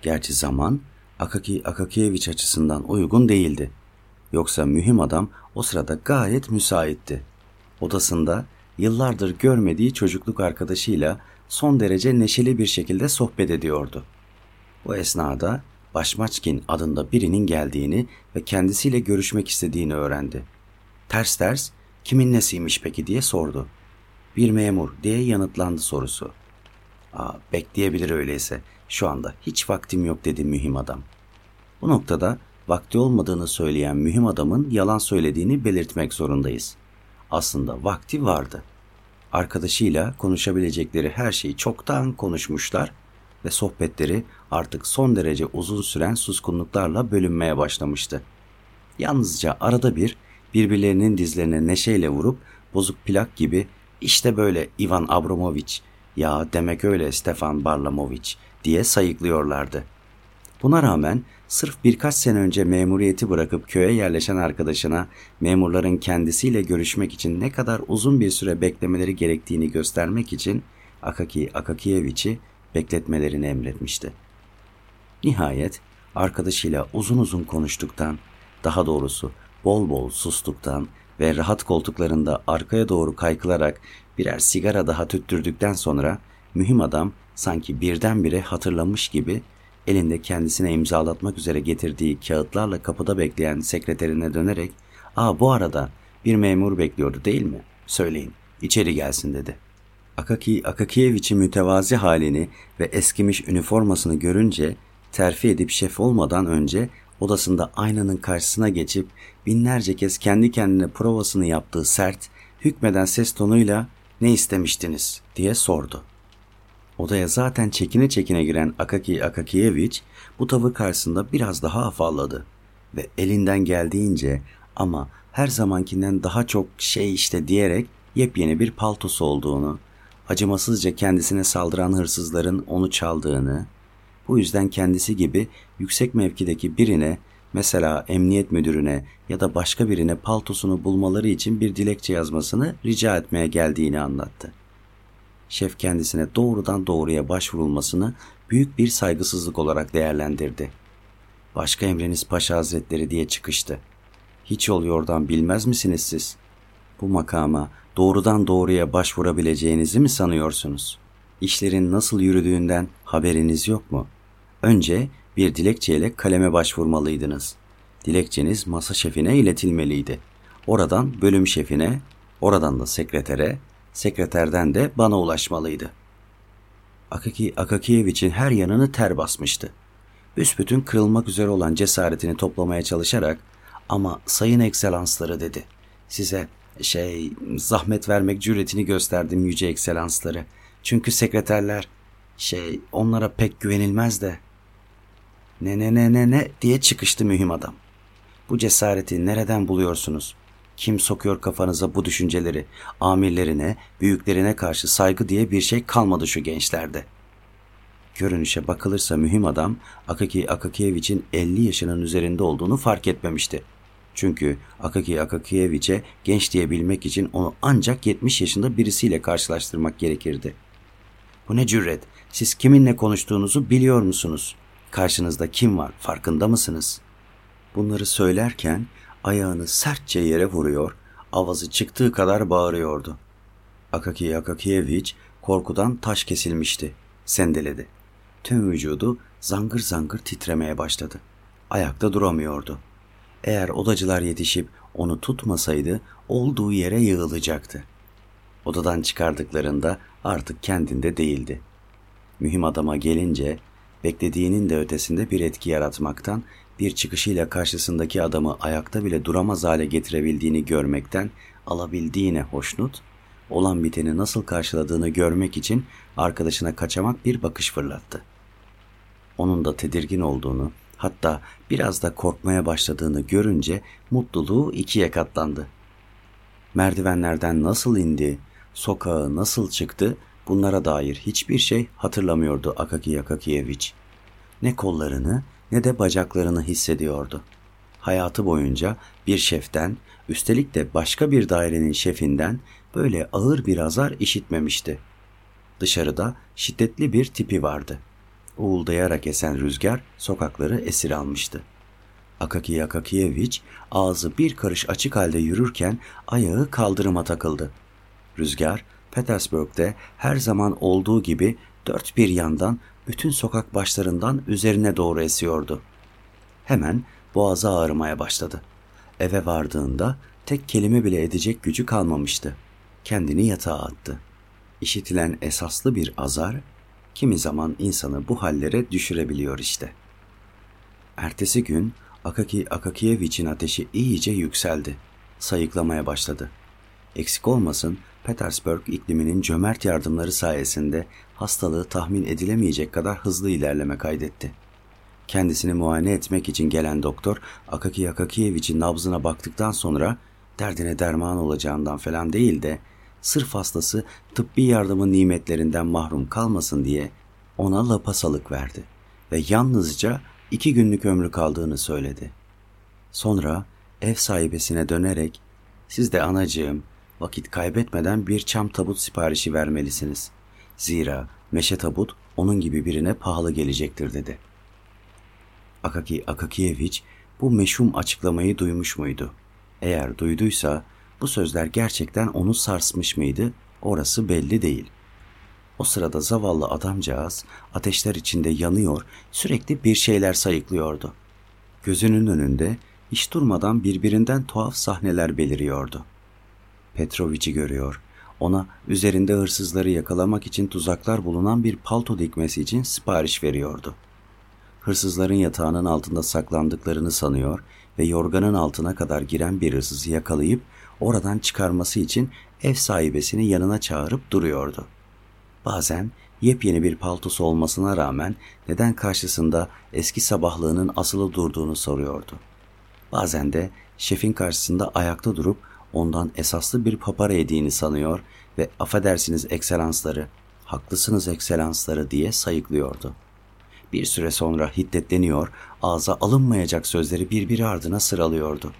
Gerçi 0.03 0.33
zaman 0.33 0.81
Akaki 1.19 1.63
Akakiyeviç 1.65 2.29
açısından 2.29 2.91
uygun 2.91 3.29
değildi. 3.29 3.71
Yoksa 4.33 4.67
mühim 4.67 5.01
adam 5.01 5.29
o 5.55 5.63
sırada 5.63 5.99
gayet 6.05 6.51
müsaitti. 6.51 7.23
Odasında 7.81 8.45
yıllardır 8.79 9.39
görmediği 9.39 9.95
çocukluk 9.95 10.41
arkadaşıyla 10.41 11.21
son 11.49 11.81
derece 11.81 12.19
neşeli 12.19 12.59
bir 12.59 12.67
şekilde 12.67 13.09
sohbet 13.09 13.51
ediyordu. 13.51 14.05
Bu 14.85 14.97
esnada 14.97 15.63
Başmaçkin 15.95 16.65
adında 16.69 17.13
birinin 17.13 17.47
geldiğini 17.47 18.07
ve 18.37 18.45
kendisiyle 18.45 18.99
görüşmek 18.99 19.49
istediğini 19.49 19.95
öğrendi. 19.95 20.43
Ters 21.09 21.37
ters 21.37 21.71
kimin 22.05 22.33
nesiymiş 22.33 22.81
peki 22.81 23.07
diye 23.07 23.23
sordu. 23.23 23.67
Bir 24.37 24.51
memur 24.51 24.91
diye 25.03 25.25
yanıtlandı 25.25 25.81
sorusu. 25.81 26.31
Aa, 27.13 27.33
bekleyebilir 27.53 28.11
öyleyse. 28.11 28.61
Şu 28.95 29.09
anda 29.09 29.35
hiç 29.43 29.71
vaktim 29.71 30.05
yok 30.05 30.25
dedi 30.25 30.45
mühim 30.45 30.77
adam. 30.77 31.01
Bu 31.83 31.89
noktada 31.89 32.39
vakti 32.69 32.99
olmadığını 32.99 33.47
söyleyen 33.47 33.97
mühim 33.97 34.27
adamın 34.27 34.71
yalan 34.71 34.99
söylediğini 34.99 35.65
belirtmek 35.65 36.15
zorundayız. 36.15 36.77
Aslında 37.31 37.85
vakti 37.85 38.25
vardı. 38.25 38.63
Arkadaşıyla 39.33 40.15
konuşabilecekleri 40.19 41.11
her 41.11 41.33
şeyi 41.33 41.57
çoktan 41.57 42.13
konuşmuşlar 42.13 42.93
ve 43.45 43.51
sohbetleri 43.51 44.25
artık 44.51 44.87
son 44.87 45.17
derece 45.17 45.47
uzun 45.47 45.83
süren 45.83 46.15
suskunluklarla 46.15 47.11
bölünmeye 47.11 47.57
başlamıştı. 47.57 48.23
Yalnızca 48.99 49.57
arada 49.61 49.97
bir 49.97 50.17
birbirlerinin 50.55 51.19
dizlerine 51.19 51.67
neşeyle 51.67 52.09
vurup 52.09 52.39
bozuk 52.75 53.05
plak 53.05 53.37
gibi 53.37 53.67
işte 54.01 54.37
böyle 54.37 54.69
Ivan 54.81 55.07
Abramovich 55.09 55.81
ya 56.17 56.49
demek 56.53 56.85
öyle 56.85 57.13
Stefan 57.13 57.65
Barlamovich 57.65 58.37
diye 58.65 58.85
sayıklıyorlardı. 58.85 59.85
Buna 60.63 60.83
rağmen 60.83 61.23
sırf 61.49 61.85
birkaç 61.85 62.15
sene 62.15 62.39
önce 62.39 62.65
memuriyeti 62.65 63.31
bırakıp 63.31 63.69
köye 63.69 63.93
yerleşen 63.93 64.37
arkadaşına 64.37 65.09
memurların 65.41 65.97
kendisiyle 65.97 66.63
görüşmek 66.63 67.13
için 67.13 67.41
ne 67.41 67.51
kadar 67.51 67.81
uzun 67.89 68.21
bir 68.21 68.31
süre 68.31 68.61
beklemeleri 68.61 69.17
gerektiğini 69.17 69.71
göstermek 69.71 70.33
için 70.33 70.63
Akaki 71.03 71.51
Akakiyeviç'i 71.55 72.39
bekletmelerini 72.75 73.47
emretmişti. 73.47 74.13
Nihayet 75.25 75.81
arkadaşıyla 76.15 76.87
uzun 76.93 77.19
uzun 77.19 77.45
konuştuktan, 77.45 78.19
daha 78.65 78.87
doğrusu 78.87 79.31
bol 79.65 79.89
bol 79.89 80.11
sustuktan 80.11 80.89
ve 81.21 81.37
rahat 81.37 81.63
koltuklarında 81.63 82.43
arkaya 82.47 82.89
doğru 82.89 83.17
kaykılarak 83.17 83.81
birer 84.19 84.39
sigara 84.39 84.87
daha 84.87 85.09
tüttürdükten 85.09 85.73
sonra 85.73 86.19
mühim 86.55 86.81
adam 86.81 87.13
sanki 87.35 87.81
birdenbire 87.81 88.41
hatırlamış 88.41 89.09
gibi 89.09 89.43
elinde 89.87 90.23
kendisine 90.23 90.73
imzalatmak 90.73 91.39
üzere 91.39 91.61
getirdiği 91.61 92.21
kağıtlarla 92.21 92.83
kapıda 92.83 93.19
bekleyen 93.19 93.61
sekreterine 93.61 94.35
dönerek 94.35 94.73
''Aa 95.17 95.41
bu 95.41 95.53
arada 95.53 95.91
bir 96.25 96.37
memur 96.37 96.79
bekliyordu 96.79 97.21
değil 97.25 97.43
mi? 97.43 97.63
Söyleyin, 97.87 98.33
içeri 98.63 98.95
gelsin.'' 98.95 99.35
dedi. 99.35 99.57
Akaki 100.17 100.63
Akakiyeviç'in 100.65 101.39
mütevazi 101.39 101.97
halini 101.97 102.49
ve 102.81 102.85
eskimiş 102.85 103.49
üniformasını 103.49 104.15
görünce 104.15 104.77
terfi 105.13 105.49
edip 105.49 105.71
şef 105.71 106.01
olmadan 106.01 106.47
önce 106.47 106.89
odasında 107.21 107.71
aynanın 107.77 108.17
karşısına 108.17 108.69
geçip 108.69 109.07
binlerce 109.47 109.97
kez 109.97 110.19
kendi 110.19 110.51
kendine 110.51 110.89
provasını 110.89 111.47
yaptığı 111.47 111.85
sert, 111.85 112.29
hükmeden 112.61 113.05
ses 113.05 113.33
tonuyla 113.33 113.89
ne 114.21 114.33
istemiştiniz 114.33 115.21
diye 115.37 115.55
sordu. 115.55 116.03
Odaya 116.99 117.29
zaten 117.29 117.71
çekine 117.71 118.09
çekine 118.09 118.45
giren 118.45 118.75
Akaki 118.79 119.25
Akakiyeviç 119.25 120.03
bu 120.39 120.47
tavır 120.47 120.75
karşısında 120.75 121.33
biraz 121.33 121.63
daha 121.63 121.87
afalladı 121.87 122.47
ve 122.97 123.07
elinden 123.19 123.65
geldiğince 123.65 124.43
ama 124.77 125.09
her 125.33 125.47
zamankinden 125.47 126.23
daha 126.23 126.47
çok 126.47 126.67
şey 126.79 127.15
işte 127.15 127.49
diyerek 127.49 127.87
yepyeni 128.15 128.61
bir 128.61 128.71
paltosu 128.71 129.25
olduğunu, 129.25 129.79
acımasızca 130.29 130.97
kendisine 130.97 131.45
saldıran 131.45 131.93
hırsızların 131.93 132.65
onu 132.69 132.91
çaldığını, 132.91 133.67
bu 134.29 134.39
yüzden 134.39 134.69
kendisi 134.69 135.17
gibi 135.17 135.49
yüksek 135.79 136.15
mevkideki 136.15 136.77
birine 136.77 137.19
mesela 137.53 138.05
emniyet 138.09 138.53
müdürüne 138.53 139.05
ya 139.29 139.41
da 139.41 139.55
başka 139.55 139.89
birine 139.89 140.15
paltosunu 140.15 140.85
bulmaları 140.85 141.29
için 141.29 141.61
bir 141.61 141.77
dilekçe 141.77 142.13
yazmasını 142.13 142.75
rica 142.85 143.17
etmeye 143.17 143.47
geldiğini 143.47 144.01
anlattı. 144.01 144.53
Şef 145.49 145.79
kendisine 145.79 146.27
doğrudan 146.35 146.87
doğruya 146.87 147.29
başvurulmasını 147.29 148.15
büyük 148.51 148.79
bir 148.79 148.89
saygısızlık 148.89 149.59
olarak 149.59 149.95
değerlendirdi. 149.95 150.71
Başka 151.55 151.87
emriniz 151.87 152.25
paşa 152.25 152.57
hazretleri 152.57 153.11
diye 153.11 153.29
çıkıştı. 153.29 153.81
Hiç 154.45 154.69
yol 154.69 154.85
yordan 154.85 155.29
bilmez 155.29 155.67
misiniz 155.67 156.03
siz? 156.03 156.37
Bu 157.01 157.09
makama 157.09 157.71
doğrudan 157.97 158.47
doğruya 158.47 158.93
başvurabileceğinizi 158.93 160.01
mi 160.01 160.09
sanıyorsunuz? 160.09 160.99
İşlerin 161.41 161.93
nasıl 161.93 162.21
yürüdüğünden 162.21 162.89
haberiniz 163.05 163.69
yok 163.69 163.93
mu? 163.93 164.07
Önce 164.63 165.09
bir 165.37 165.55
dilekçeyle 165.55 166.15
kaleme 166.15 166.53
başvurmalıydınız. 166.53 167.57
Dilekçeniz 168.05 168.67
masa 168.67 168.95
şefine 168.95 169.37
iletilmeliydi. 169.37 170.21
Oradan 170.67 171.23
bölüm 171.23 171.47
şefine, 171.47 172.01
oradan 172.41 172.81
da 172.81 172.87
sekretere, 172.87 173.59
sekreterden 173.95 174.75
de 174.75 174.91
bana 174.97 175.19
ulaşmalıydı. 175.19 175.91
Akaki 177.11 177.53
Akakiyeviç'in 177.57 178.31
her 178.31 178.51
yanını 178.51 178.93
ter 178.93 179.17
basmıştı. 179.17 179.73
Büsbütün 180.37 180.81
kırılmak 180.81 181.29
üzere 181.29 181.49
olan 181.49 181.75
cesaretini 181.75 182.37
toplamaya 182.37 182.83
çalışarak 182.83 183.39
ama 183.89 184.21
sayın 184.27 184.61
ekselansları 184.61 185.41
dedi. 185.41 185.65
Size 186.09 186.49
şey 186.83 187.33
zahmet 187.57 188.09
vermek 188.09 188.43
cüretini 188.43 188.85
gösterdim 188.85 189.45
yüce 189.47 189.67
ekselansları. 189.67 190.45
Çünkü 190.83 191.11
sekreterler 191.11 191.89
şey 192.37 192.81
onlara 192.93 193.33
pek 193.33 193.61
güvenilmez 193.61 194.21
de. 194.23 194.39
Ne 195.61 195.79
ne 195.79 195.95
ne 195.95 196.13
ne 196.13 196.31
ne 196.31 196.49
diye 196.63 196.81
çıkıştı 196.81 197.25
mühim 197.25 197.51
adam. 197.51 197.75
Bu 198.49 198.59
cesareti 198.59 199.27
nereden 199.27 199.69
buluyorsunuz? 199.69 200.35
Kim 200.77 201.01
sokuyor 201.01 201.41
kafanıza 201.41 201.95
bu 201.95 202.05
düşünceleri? 202.05 202.67
Amirlerine, 203.01 203.77
büyüklerine 204.01 204.57
karşı 204.57 204.89
saygı 204.89 205.29
diye 205.29 205.51
bir 205.51 205.61
şey 205.61 205.85
kalmadı 205.85 206.27
şu 206.27 206.41
gençlerde. 206.41 207.05
Görünüşe 208.15 208.67
bakılırsa 208.67 209.17
mühim 209.17 209.45
adam 209.45 209.77
Akaki 210.09 210.51
Akakiyeviç'in 210.51 211.25
50 211.33 211.63
yaşının 211.63 212.03
üzerinde 212.03 212.43
olduğunu 212.43 212.77
fark 212.77 213.07
etmemişti. 213.07 213.63
Çünkü 214.15 214.57
Akaki 214.81 215.21
Akakiyeviç'e 215.21 216.03
genç 216.25 216.53
diyebilmek 216.53 217.07
için 217.07 217.31
onu 217.33 217.55
ancak 217.63 218.07
70 218.07 218.41
yaşında 218.41 218.77
birisiyle 218.77 219.23
karşılaştırmak 219.23 219.99
gerekirdi. 219.99 220.55
Bu 221.49 221.57
ne 221.57 221.67
cüret? 221.67 222.03
Siz 222.31 222.55
kiminle 222.55 222.97
konuştuğunuzu 222.97 223.71
biliyor 223.71 224.03
musunuz? 224.03 224.57
Karşınızda 224.91 225.51
kim 225.51 225.79
var? 225.79 225.93
Farkında 225.99 226.49
mısınız? 226.49 227.01
Bunları 227.75 228.07
söylerken 228.07 228.87
ayağını 229.25 229.67
sertçe 229.67 230.21
yere 230.21 230.47
vuruyor, 230.47 230.97
avazı 231.33 231.71
çıktığı 231.71 232.13
kadar 232.13 232.51
bağırıyordu. 232.51 233.17
Akaki 233.93 234.37
Akakiyeviç 234.37 235.17
korkudan 235.43 235.97
taş 235.97 236.25
kesilmişti. 236.25 236.95
Sendeledi. 237.25 237.87
Tüm 238.45 238.71
vücudu 238.71 239.19
zangır 239.41 239.79
zangır 239.79 240.19
titremeye 240.19 240.79
başladı. 240.79 241.21
Ayakta 241.71 242.13
duramıyordu. 242.13 242.79
Eğer 243.45 243.69
odacılar 243.69 244.21
yetişip 244.21 244.69
onu 244.95 245.21
tutmasaydı 245.21 246.01
olduğu 246.29 246.73
yere 246.73 247.01
yığılacaktı. 247.01 247.85
Odadan 248.65 249.03
çıkardıklarında 249.03 249.99
artık 250.25 250.63
kendinde 250.63 251.17
değildi. 251.17 251.61
Mühim 252.41 252.65
adama 252.65 252.97
gelince 252.97 253.59
beklediğinin 254.05 254.71
de 254.71 254.79
ötesinde 254.79 255.31
bir 255.31 255.41
etki 255.41 255.71
yaratmaktan, 255.71 256.43
bir 256.79 256.91
çıkışıyla 256.91 257.49
karşısındaki 257.49 258.23
adamı 258.23 258.57
ayakta 258.61 259.05
bile 259.05 259.25
duramaz 259.25 259.65
hale 259.65 259.87
getirebildiğini 259.87 260.65
görmekten 260.65 261.31
alabildiğine 261.67 262.43
hoşnut, 262.43 263.01
olan 263.51 263.85
biteni 263.85 264.17
nasıl 264.17 264.43
karşıladığını 264.43 265.09
görmek 265.09 265.57
için 265.57 265.85
arkadaşına 266.17 266.77
kaçamak 266.77 267.25
bir 267.25 267.43
bakış 267.43 267.73
fırlattı. 267.73 268.23
Onun 269.39 269.65
da 269.65 269.77
tedirgin 269.77 270.21
olduğunu, 270.21 270.73
hatta 270.97 271.41
biraz 271.71 272.03
da 272.03 272.15
korkmaya 272.15 272.67
başladığını 272.67 273.21
görünce 273.21 273.81
mutluluğu 274.11 274.73
ikiye 274.73 275.11
katlandı. 275.11 275.67
Merdivenlerden 276.75 277.63
nasıl 277.63 277.97
indi, 277.97 278.39
sokağı 278.75 279.37
nasıl 279.37 279.71
çıktı 279.71 280.17
bunlara 280.49 280.85
dair 280.85 281.15
hiçbir 281.15 281.59
şey 281.59 281.87
hatırlamıyordu 281.97 282.75
Akaki 282.77 283.11
Yakakiyeviç. 283.11 283.95
Ne 284.63 284.77
kollarını 284.77 285.43
ne 285.75 285.85
de 285.85 285.99
bacaklarını 285.99 286.63
hissediyordu. 286.63 287.43
Hayatı 288.01 288.45
boyunca 288.45 288.97
bir 289.27 289.39
şeften, 289.39 289.97
üstelik 290.29 290.75
de 290.75 290.95
başka 290.95 291.31
bir 291.31 291.49
dairenin 291.49 291.93
şefinden 291.93 292.61
böyle 292.95 293.29
ağır 293.33 293.67
bir 293.67 293.79
azar 293.79 294.15
işitmemişti. 294.21 294.99
Dışarıda 295.81 296.37
şiddetli 296.57 297.13
bir 297.13 297.25
tipi 297.25 297.63
vardı. 297.63 297.99
Uğuldayarak 298.59 299.27
esen 299.27 299.61
rüzgar 299.61 300.01
sokakları 300.19 300.81
esir 300.81 301.11
almıştı. 301.11 301.63
Akaki 302.41 302.85
Akakiyeviç 302.85 303.63
ağzı 303.91 304.39
bir 304.39 304.57
karış 304.57 304.91
açık 304.91 305.17
halde 305.17 305.39
yürürken 305.39 305.99
ayağı 306.27 306.71
kaldırıma 306.71 307.25
takıldı. 307.25 307.71
Rüzgar 308.39 308.85
Petersburg'de 309.11 309.95
her 310.19 310.37
zaman 310.37 310.77
olduğu 310.81 311.23
gibi 311.23 311.57
dört 311.87 312.17
bir 312.17 312.29
yandan 312.29 312.79
bütün 313.09 313.31
sokak 313.31 313.75
başlarından 313.75 314.43
üzerine 314.47 314.97
doğru 314.97 315.23
esiyordu. 315.23 315.83
Hemen 316.65 317.05
boğazı 317.35 317.71
ağrımaya 317.71 318.19
başladı. 318.19 318.63
Eve 319.21 319.47
vardığında 319.47 320.17
tek 320.47 320.69
kelime 320.69 321.05
bile 321.05 321.23
edecek 321.23 321.63
gücü 321.63 321.87
kalmamıştı. 321.87 322.57
Kendini 323.05 323.47
yatağa 323.47 323.79
attı. 323.79 324.19
İşitilen 324.81 325.39
esaslı 325.43 325.95
bir 325.95 326.15
azar, 326.17 326.57
kimi 327.15 327.39
zaman 327.39 327.77
insanı 327.79 328.29
bu 328.29 328.43
hallere 328.43 328.91
düşürebiliyor 328.91 329.59
işte. 329.59 329.93
Ertesi 331.17 331.65
gün 331.65 331.93
Akaki 332.25 332.67
Akakiyevich'in 332.71 333.47
ateşi 333.47 333.89
iyice 333.93 334.33
yükseldi. 334.33 334.97
Sayıklamaya 335.39 336.07
başladı. 336.07 336.51
Eksik 337.17 337.49
olmasın 337.49 337.99
Petersburg 338.25 338.83
ikliminin 338.87 339.41
cömert 339.41 339.85
yardımları 339.85 340.33
sayesinde 340.33 341.07
hastalığı 341.37 341.85
tahmin 341.85 342.25
edilemeyecek 342.25 342.93
kadar 342.93 343.19
hızlı 343.19 343.51
ilerleme 343.51 343.99
kaydetti. 343.99 344.53
Kendisini 345.29 345.75
muayene 345.75 346.13
etmek 346.13 346.49
için 346.49 346.71
gelen 346.71 347.03
doktor 347.03 347.37
Akaki 347.69 348.11
Akakiyevich'in 348.11 348.81
nabzına 348.81 349.25
baktıktan 349.25 349.73
sonra 349.73 350.17
derdine 350.59 350.99
derman 350.99 351.37
olacağından 351.37 351.99
falan 351.99 352.33
değil 352.33 352.63
de 352.63 352.79
sırf 353.23 353.55
hastası 353.55 354.05
tıbbi 354.35 354.63
yardımın 354.63 355.13
nimetlerinden 355.13 355.87
mahrum 355.87 356.29
kalmasın 356.29 356.85
diye 356.85 357.11
ona 357.59 357.89
lapasalık 357.89 358.53
verdi 358.53 358.85
ve 359.33 359.43
yalnızca 359.49 360.21
iki 360.51 360.75
günlük 360.75 361.05
ömrü 361.05 361.31
kaldığını 361.31 361.79
söyledi. 361.79 362.31
Sonra 363.13 363.65
ev 364.03 364.15
sahibesine 364.15 364.89
dönerek 364.89 365.41
siz 365.89 366.13
de 366.13 366.23
anacığım 366.23 366.83
vakit 367.21 367.51
kaybetmeden 367.51 368.27
bir 368.27 368.41
çam 368.41 368.69
tabut 368.69 368.99
siparişi 368.99 369.55
vermelisiniz. 369.55 370.31
Zira 370.77 371.29
meşe 371.53 371.77
tabut 371.77 372.17
onun 372.37 372.61
gibi 372.61 372.85
birine 372.85 373.15
pahalı 373.15 373.51
gelecektir 373.51 374.13
dedi. 374.13 374.39
Akaki 375.83 376.25
Akakiyeviç 376.27 377.03
bu 377.41 377.51
meşhum 377.51 377.97
açıklamayı 377.97 378.59
duymuş 378.59 378.99
muydu? 378.99 379.33
Eğer 379.83 380.19
duyduysa 380.19 380.85
bu 381.21 381.29
sözler 381.29 381.67
gerçekten 381.67 382.27
onu 382.27 382.55
sarsmış 382.55 383.17
mıydı? 383.17 383.53
Orası 383.83 384.29
belli 384.29 384.63
değil. 384.63 384.91
O 385.79 385.85
sırada 385.85 386.21
zavallı 386.21 386.67
adamcağız 386.67 387.45
ateşler 387.75 388.15
içinde 388.15 388.51
yanıyor, 388.51 389.07
sürekli 389.33 389.85
bir 389.85 389.95
şeyler 389.95 390.33
sayıklıyordu. 390.33 391.13
Gözünün 391.83 392.27
önünde 392.27 392.77
hiç 393.13 393.33
durmadan 393.33 393.85
birbirinden 393.85 394.45
tuhaf 394.45 394.75
sahneler 394.75 395.39
beliriyordu. 395.39 396.05
Petroviç'i 396.95 397.53
görüyor. 397.53 398.01
Ona 398.41 398.67
üzerinde 398.89 399.33
hırsızları 399.33 399.91
yakalamak 399.91 400.47
için 400.47 400.67
tuzaklar 400.67 401.25
bulunan 401.25 401.65
bir 401.65 401.77
palto 401.77 402.19
dikmesi 402.19 402.61
için 402.61 402.83
sipariş 402.83 403.43
veriyordu. 403.43 403.95
Hırsızların 404.81 405.35
yatağının 405.35 405.85
altında 405.85 406.23
saklandıklarını 406.23 407.11
sanıyor 407.11 407.65
ve 407.99 408.05
yorganın 408.05 408.55
altına 408.55 408.95
kadar 408.95 409.23
giren 409.23 409.61
bir 409.61 409.75
hırsızı 409.75 410.11
yakalayıp 410.11 410.63
oradan 411.01 411.39
çıkarması 411.39 412.01
için 412.01 412.31
ev 412.63 412.75
sahibesini 412.75 413.47
yanına 413.47 413.81
çağırıp 413.81 414.31
duruyordu. 414.31 414.85
Bazen 415.65 416.11
yepyeni 416.41 416.83
bir 416.83 416.97
paltosu 416.97 417.45
olmasına 417.45 417.97
rağmen 417.97 418.37
neden 418.69 418.93
karşısında 418.93 419.69
eski 419.93 420.21
sabahlığının 420.21 420.91
asılı 420.97 421.33
durduğunu 421.33 421.77
soruyordu. 421.77 422.33
Bazen 423.13 423.53
de 423.53 423.71
şefin 423.99 424.33
karşısında 424.33 424.91
ayakta 424.95 425.37
durup 425.37 425.57
ondan 425.95 426.31
esaslı 426.37 426.85
bir 426.85 426.97
papara 426.97 427.33
yediğini 427.33 427.71
sanıyor 427.71 428.21
ve 428.59 428.71
affedersiniz 428.81 429.47
ekselansları, 429.51 430.29
haklısınız 430.65 431.29
ekselansları 431.29 432.11
diye 432.11 432.33
sayıklıyordu. 432.33 433.13
Bir 433.93 434.05
süre 434.05 434.31
sonra 434.31 434.71
hiddetleniyor, 434.77 435.53
ağza 435.83 436.19
alınmayacak 436.21 436.87
sözleri 436.87 437.31
birbiri 437.31 437.67
ardına 437.67 438.01
sıralıyordu. 438.01 438.73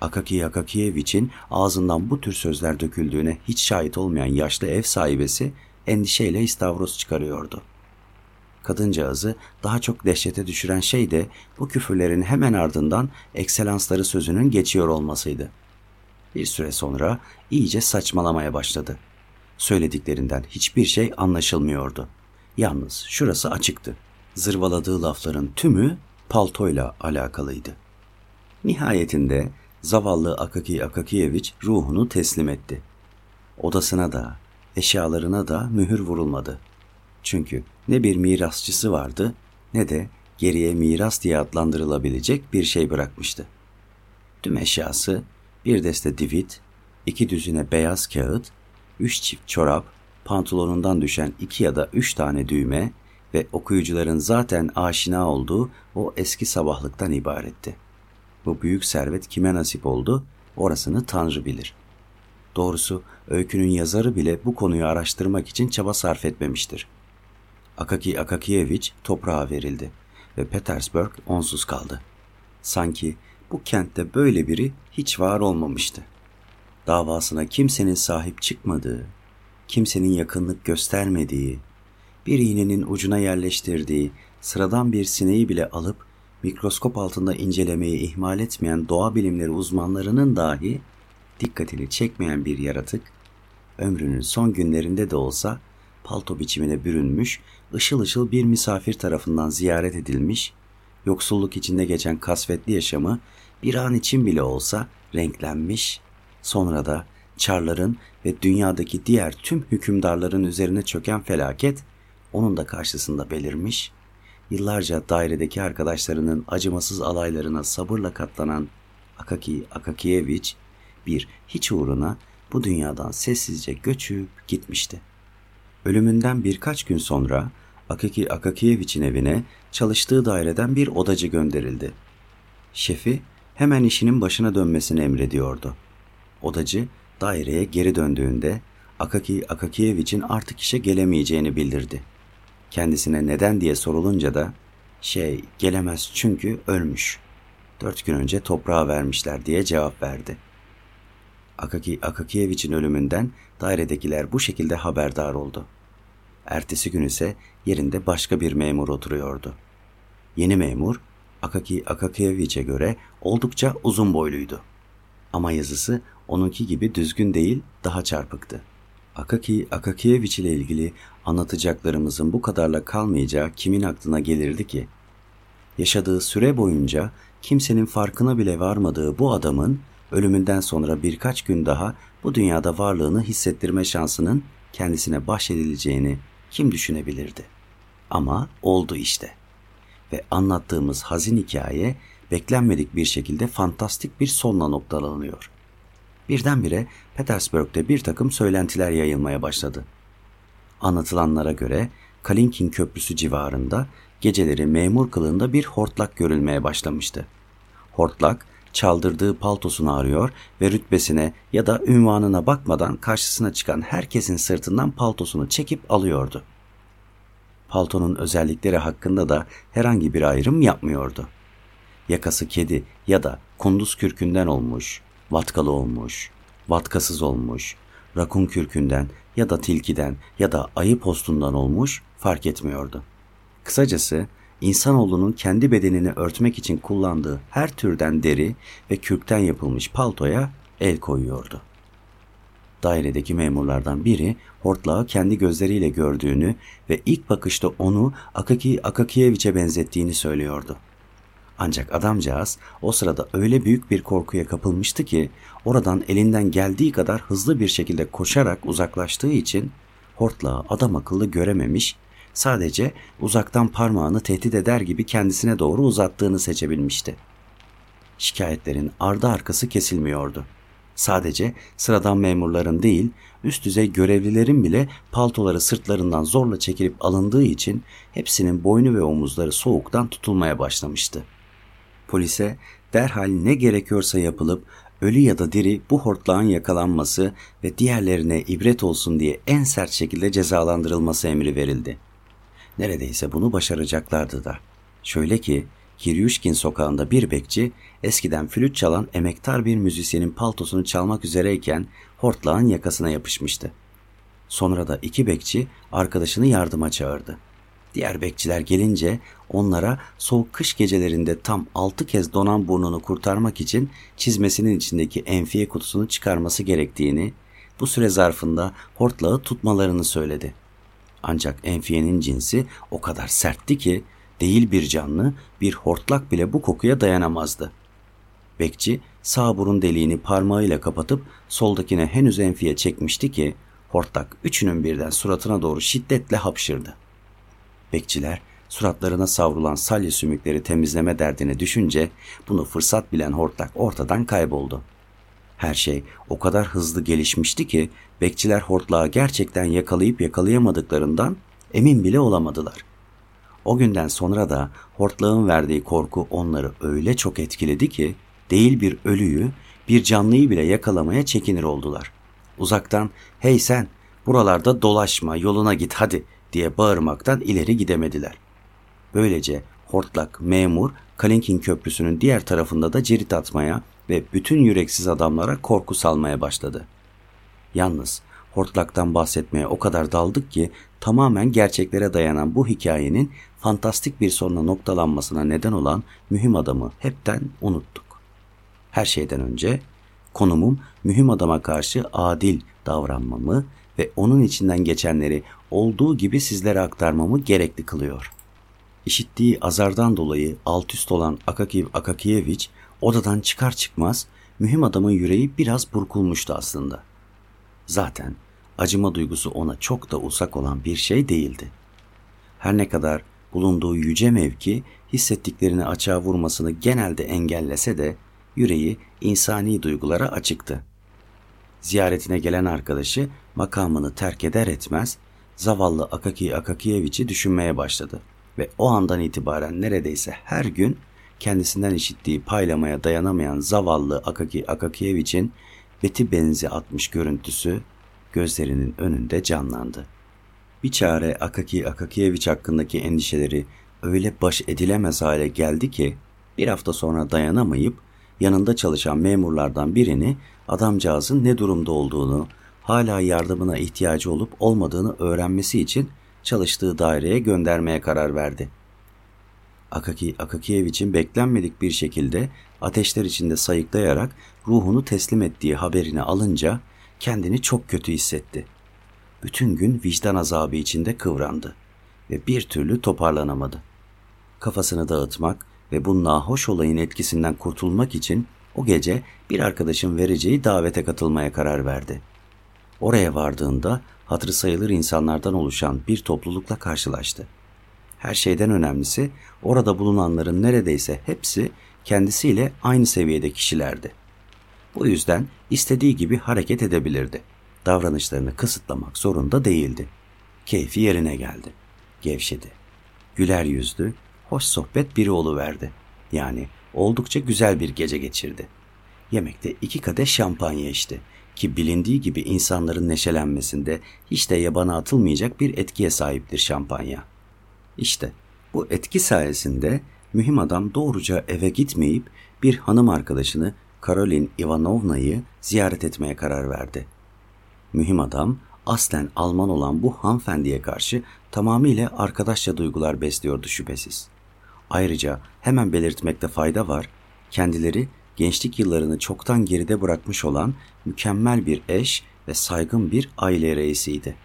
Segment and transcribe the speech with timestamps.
[0.00, 5.52] Akaki Akakiyeviç'in ağzından bu tür sözler döküldüğüne hiç şahit olmayan yaşlı ev sahibesi
[5.86, 7.62] endişeyle istavros çıkarıyordu.
[8.62, 11.26] Kadıncağızı daha çok dehşete düşüren şey de
[11.58, 15.50] bu küfürlerin hemen ardından ekselansları sözünün geçiyor olmasıydı.
[16.36, 17.18] Bir süre sonra
[17.50, 18.98] iyice saçmalamaya başladı.
[19.58, 22.08] Söylediklerinden hiçbir şey anlaşılmıyordu.
[22.56, 23.96] Yalnız şurası açıktı.
[24.34, 25.98] Zırvaladığı lafların tümü
[26.28, 27.76] paltoyla alakalıydı.
[28.64, 29.48] Nihayetinde
[29.82, 32.82] zavallı Akaki Akakiyeviç ruhunu teslim etti.
[33.58, 34.36] Odasına da,
[34.76, 36.58] eşyalarına da mühür vurulmadı.
[37.22, 39.34] Çünkü ne bir mirasçısı vardı
[39.74, 40.08] ne de
[40.38, 43.46] geriye miras diye adlandırılabilecek bir şey bırakmıştı.
[44.42, 45.22] Tüm eşyası
[45.66, 46.60] bir deste divit,
[47.06, 48.50] iki düzine beyaz kağıt,
[49.00, 49.84] üç çift çorap,
[50.24, 52.92] pantolonundan düşen iki ya da üç tane düğme
[53.34, 57.76] ve okuyucuların zaten aşina olduğu o eski sabahlıktan ibaretti.
[58.44, 60.24] Bu büyük servet kime nasip oldu
[60.56, 61.74] orasını Tanrı bilir.
[62.56, 66.88] Doğrusu öykünün yazarı bile bu konuyu araştırmak için çaba sarf etmemiştir.
[67.78, 69.90] Akaki Akakiyeviç toprağa verildi
[70.38, 72.00] ve Petersburg onsuz kaldı.
[72.62, 73.16] Sanki
[73.50, 76.02] bu kentte böyle biri hiç var olmamıştı.
[76.86, 79.06] Davasına kimsenin sahip çıkmadığı,
[79.68, 81.58] kimsenin yakınlık göstermediği,
[82.26, 85.96] bir iğnenin ucuna yerleştirdiği sıradan bir sineği bile alıp
[86.42, 90.80] mikroskop altında incelemeyi ihmal etmeyen doğa bilimleri uzmanlarının dahi
[91.40, 93.02] dikkatini çekmeyen bir yaratık,
[93.78, 95.60] ömrünün son günlerinde de olsa
[96.04, 97.40] palto biçimine bürünmüş,
[97.74, 100.52] ışıl ışıl bir misafir tarafından ziyaret edilmiş,
[101.06, 103.20] yoksulluk içinde geçen kasvetli yaşamı
[103.62, 106.00] bir an için bile olsa renklenmiş,
[106.42, 107.06] sonra da
[107.36, 111.84] Çarların ve dünyadaki diğer tüm hükümdarların üzerine çöken felaket
[112.32, 113.92] onun da karşısında belirmiş,
[114.50, 118.68] yıllarca dairedeki arkadaşlarının acımasız alaylarına sabırla katlanan
[119.18, 120.56] Akaki Akakiyeviç
[121.06, 122.16] bir hiç uğruna
[122.52, 125.00] bu dünyadan sessizce göçüp gitmişti.
[125.84, 127.50] Ölümünden birkaç gün sonra
[127.88, 131.92] Akaki Akakiyeviç'in evine çalıştığı daireden bir odacı gönderildi.
[132.72, 133.22] Şefi
[133.56, 135.74] hemen işinin başına dönmesini emrediyordu.
[136.42, 136.88] Odacı
[137.20, 138.60] daireye geri döndüğünde
[138.98, 142.02] Akaki Akakiyeviç'in artık işe gelemeyeceğini bildirdi.
[142.70, 144.52] Kendisine neden diye sorulunca da
[145.00, 147.18] şey gelemez çünkü ölmüş.
[147.80, 150.36] Dört gün önce toprağa vermişler diye cevap verdi.
[151.58, 153.30] Akaki Akakiyeviç'in ölümünden
[153.60, 155.64] dairedekiler bu şekilde haberdar oldu.
[156.46, 159.54] Ertesi gün ise yerinde başka bir memur oturuyordu.
[160.36, 161.00] Yeni memur
[161.46, 164.60] Akaki Akakiyeviç'e göre oldukça uzun boyluydu.
[165.32, 168.62] Ama yazısı onunki gibi düzgün değil, daha çarpıktı.
[169.16, 170.92] Akaki Akakiyeviç ile ilgili
[171.24, 174.88] anlatacaklarımızın bu kadarla kalmayacağı kimin aklına gelirdi ki?
[175.78, 177.10] Yaşadığı süre boyunca
[177.42, 179.80] kimsenin farkına bile varmadığı bu adamın
[180.12, 181.94] ölümünden sonra birkaç gün daha
[182.24, 184.42] bu dünyada varlığını hissettirme şansının
[184.72, 186.18] kendisine bahşedileceğini
[186.50, 187.44] kim düşünebilirdi?
[188.10, 189.45] Ama oldu işte.
[190.12, 191.96] Ve anlattığımız hazin hikaye
[192.30, 195.50] beklenmedik bir şekilde fantastik bir sonla noktalanıyor.
[196.28, 199.84] Birdenbire Petersburg'da bir takım söylentiler yayılmaya başladı.
[200.80, 201.88] Anlatılanlara göre
[202.22, 203.86] Kalinkin Köprüsü civarında
[204.20, 207.26] geceleri memur kılığında bir hortlak görülmeye başlamıştı.
[207.92, 210.30] Hortlak çaldırdığı paltosunu arıyor
[210.60, 216.42] ve rütbesine ya da ünvanına bakmadan karşısına çıkan herkesin sırtından paltosunu çekip alıyordu.
[217.68, 221.28] Paltonun özellikleri hakkında da herhangi bir ayrım yapmıyordu.
[222.08, 226.30] Yakası kedi ya da kunduz kürkünden olmuş, vatkalı olmuş,
[226.68, 227.76] vatkasız olmuş,
[228.16, 233.02] rakun kürkünden ya da tilkiden ya da ayı postundan olmuş fark etmiyordu.
[233.64, 234.26] Kısacası
[234.60, 238.54] insanoğlunun kendi bedenini örtmek için kullandığı her türden deri
[238.90, 241.62] ve kürkten yapılmış paltoya el koyuyordu.
[242.86, 246.54] Dairedeki memurlardan biri hortlağı kendi gözleriyle gördüğünü
[246.90, 250.76] ve ilk bakışta onu Akaki Akakiyeviç'e benzettiğini söylüyordu.
[251.58, 255.30] Ancak adamcağız o sırada öyle büyük bir korkuya kapılmıştı ki
[255.64, 259.70] oradan elinden geldiği kadar hızlı bir şekilde koşarak uzaklaştığı için
[260.16, 261.96] hortlağı adam akıllı görememiş
[262.34, 267.16] sadece uzaktan parmağını tehdit eder gibi kendisine doğru uzattığını seçebilmişti.
[268.18, 270.44] Şikayetlerin ardı arkası kesilmiyordu.
[270.96, 273.10] Sadece sıradan memurların değil,
[273.44, 277.82] üst düzey görevlilerin bile paltoları sırtlarından zorla çekilip alındığı için
[278.12, 281.24] hepsinin boynu ve omuzları soğuktan tutulmaya başlamıştı.
[282.08, 282.56] Polise
[282.92, 284.64] derhal ne gerekiyorsa yapılıp
[285.00, 290.32] ölü ya da diri bu hortlağın yakalanması ve diğerlerine ibret olsun diye en sert şekilde
[290.32, 291.98] cezalandırılması emri verildi.
[292.78, 294.58] Neredeyse bunu başaracaklardı da.
[295.02, 295.66] Şöyle ki
[295.98, 301.86] Kiryushkin sokağında bir bekçi eskiden flüt çalan emektar bir müzisyenin paltosunu çalmak üzereyken
[302.18, 303.72] hortlağın yakasına yapışmıştı.
[304.48, 307.38] Sonra da iki bekçi arkadaşını yardıma çağırdı.
[307.94, 314.76] Diğer bekçiler gelince onlara soğuk kış gecelerinde tam altı kez donan burnunu kurtarmak için çizmesinin
[314.76, 317.32] içindeki enfiye kutusunu çıkarması gerektiğini,
[317.80, 320.54] bu süre zarfında hortlağı tutmalarını söyledi.
[321.22, 324.04] Ancak enfiyenin cinsi o kadar sertti ki
[324.40, 327.72] değil bir canlı, bir hortlak bile bu kokuya dayanamazdı.
[328.60, 333.54] Bekçi sağ burun deliğini parmağıyla kapatıp soldakine henüz enfiye çekmişti ki
[333.88, 336.96] hortlak üçünün birden suratına doğru şiddetle hapşırdı.
[337.92, 342.10] Bekçiler suratlarına savrulan salya sümükleri temizleme derdine düşünce
[342.48, 344.82] bunu fırsat bilen hortlak ortadan kayboldu.
[345.56, 347.90] Her şey o kadar hızlı gelişmişti ki
[348.20, 351.36] bekçiler hortlağı gerçekten yakalayıp yakalayamadıklarından
[351.74, 352.85] emin bile olamadılar.
[353.66, 358.14] O günden sonra da hortlağın verdiği korku onları öyle çok etkiledi ki
[358.50, 359.50] değil bir ölüyü
[359.88, 362.12] bir canlıyı bile yakalamaya çekinir oldular.
[362.58, 363.10] Uzaktan
[363.40, 363.88] hey sen
[364.26, 368.38] buralarda dolaşma yoluna git hadi diye bağırmaktan ileri gidemediler.
[369.14, 375.94] Böylece hortlak memur Kalinkin Köprüsü'nün diğer tarafında da cirit atmaya ve bütün yüreksiz adamlara korku
[375.94, 376.86] salmaya başladı.
[377.74, 378.22] Yalnız
[378.52, 380.70] hortlaktan bahsetmeye o kadar daldık ki
[381.00, 383.32] tamamen gerçeklere dayanan bu hikayenin
[383.66, 388.04] fantastik bir sonla noktalanmasına neden olan mühim adamı hepten unuttuk.
[388.90, 389.80] Her şeyden önce
[390.32, 393.64] konumum mühim adama karşı adil davranmamı
[393.98, 398.32] ve onun içinden geçenleri olduğu gibi sizlere aktarmamı gerekli kılıyor.
[399.06, 402.70] İşittiği azardan dolayı alt üst olan Akakiv Akakiyeviç
[403.00, 404.26] odadan çıkar çıkmaz
[404.58, 407.02] mühim adamın yüreği biraz burkulmuştu aslında.
[407.86, 408.34] Zaten
[408.78, 411.70] acıma duygusu ona çok da uzak olan bir şey değildi.
[412.58, 413.22] Her ne kadar
[413.56, 418.16] bulunduğu yüce mevki hissettiklerini açığa vurmasını genelde engellese de
[418.56, 420.84] yüreği insani duygulara açıktı.
[421.80, 425.18] Ziyaretine gelen arkadaşı makamını terk eder etmez
[425.56, 428.20] zavallı Akaki Akakiyeviç'i düşünmeye başladı
[428.58, 430.96] ve o andan itibaren neredeyse her gün
[431.40, 435.52] kendisinden işittiği paylamaya dayanamayan zavallı Akaki Akakiyeviç'in
[436.02, 437.80] beti benzi atmış görüntüsü
[438.32, 440.15] gözlerinin önünde canlandı.
[440.82, 443.66] Bir çare Akaki Akakiyeviç hakkındaki endişeleri
[444.02, 446.16] öyle baş edilemez hale geldi ki
[446.58, 447.94] bir hafta sonra dayanamayıp
[448.40, 450.36] yanında çalışan memurlardan birini
[450.68, 452.48] adamcağızın ne durumda olduğunu,
[452.82, 456.08] hala yardımına ihtiyacı olup olmadığını öğrenmesi için
[456.42, 458.68] çalıştığı daireye göndermeye karar verdi.
[459.90, 462.48] Akaki Akakiyevich'in beklenmedik bir şekilde
[462.80, 464.30] ateşler içinde sayıklayarak
[464.68, 466.80] ruhunu teslim ettiği haberini alınca
[467.20, 468.66] kendini çok kötü hissetti.
[469.46, 471.74] Bütün gün vicdan azabı içinde kıvrandı
[472.30, 473.82] ve bir türlü toparlanamadı.
[474.60, 481.04] Kafasını dağıtmak ve bu nahoş olayın etkisinden kurtulmak için o gece bir arkadaşın vereceği davete
[481.04, 482.20] katılmaya karar verdi.
[483.00, 487.46] Oraya vardığında hatırı sayılır insanlardan oluşan bir toplulukla karşılaştı.
[488.18, 489.30] Her şeyden önemlisi
[489.62, 491.70] orada bulunanların neredeyse hepsi
[492.04, 494.12] kendisiyle aynı seviyede kişilerdi.
[494.94, 497.42] Bu yüzden istediği gibi hareket edebilirdi.
[497.86, 500.08] Davranışlarını kısıtlamak zorunda değildi.
[500.66, 501.72] Keyfi yerine geldi.
[502.22, 502.70] Gevşedi.
[503.36, 504.14] Güler yüzlü,
[504.48, 505.92] hoş sohbet biri verdi.
[506.32, 508.68] Yani oldukça güzel bir gece geçirdi.
[509.32, 511.20] Yemekte iki kadeh şampanya içti
[511.56, 514.00] ki bilindiği gibi insanların neşelenmesinde
[514.30, 517.24] hiç de yabana atılmayacak bir etkiye sahiptir şampanya.
[517.98, 518.32] İşte
[518.74, 520.00] bu etki sayesinde
[520.32, 522.30] mühim adam doğruca eve gitmeyip
[522.62, 527.15] bir hanım arkadaşını Karolin Ivanovna'yı ziyaret etmeye karar verdi.
[527.92, 534.28] Mühim adam aslen Alman olan bu hanımefendiye karşı tamamıyla arkadaşça duygular besliyordu şüphesiz.
[534.90, 537.08] Ayrıca hemen belirtmekte fayda var,
[537.50, 544.36] kendileri gençlik yıllarını çoktan geride bırakmış olan mükemmel bir eş ve saygın bir aile reisiydi.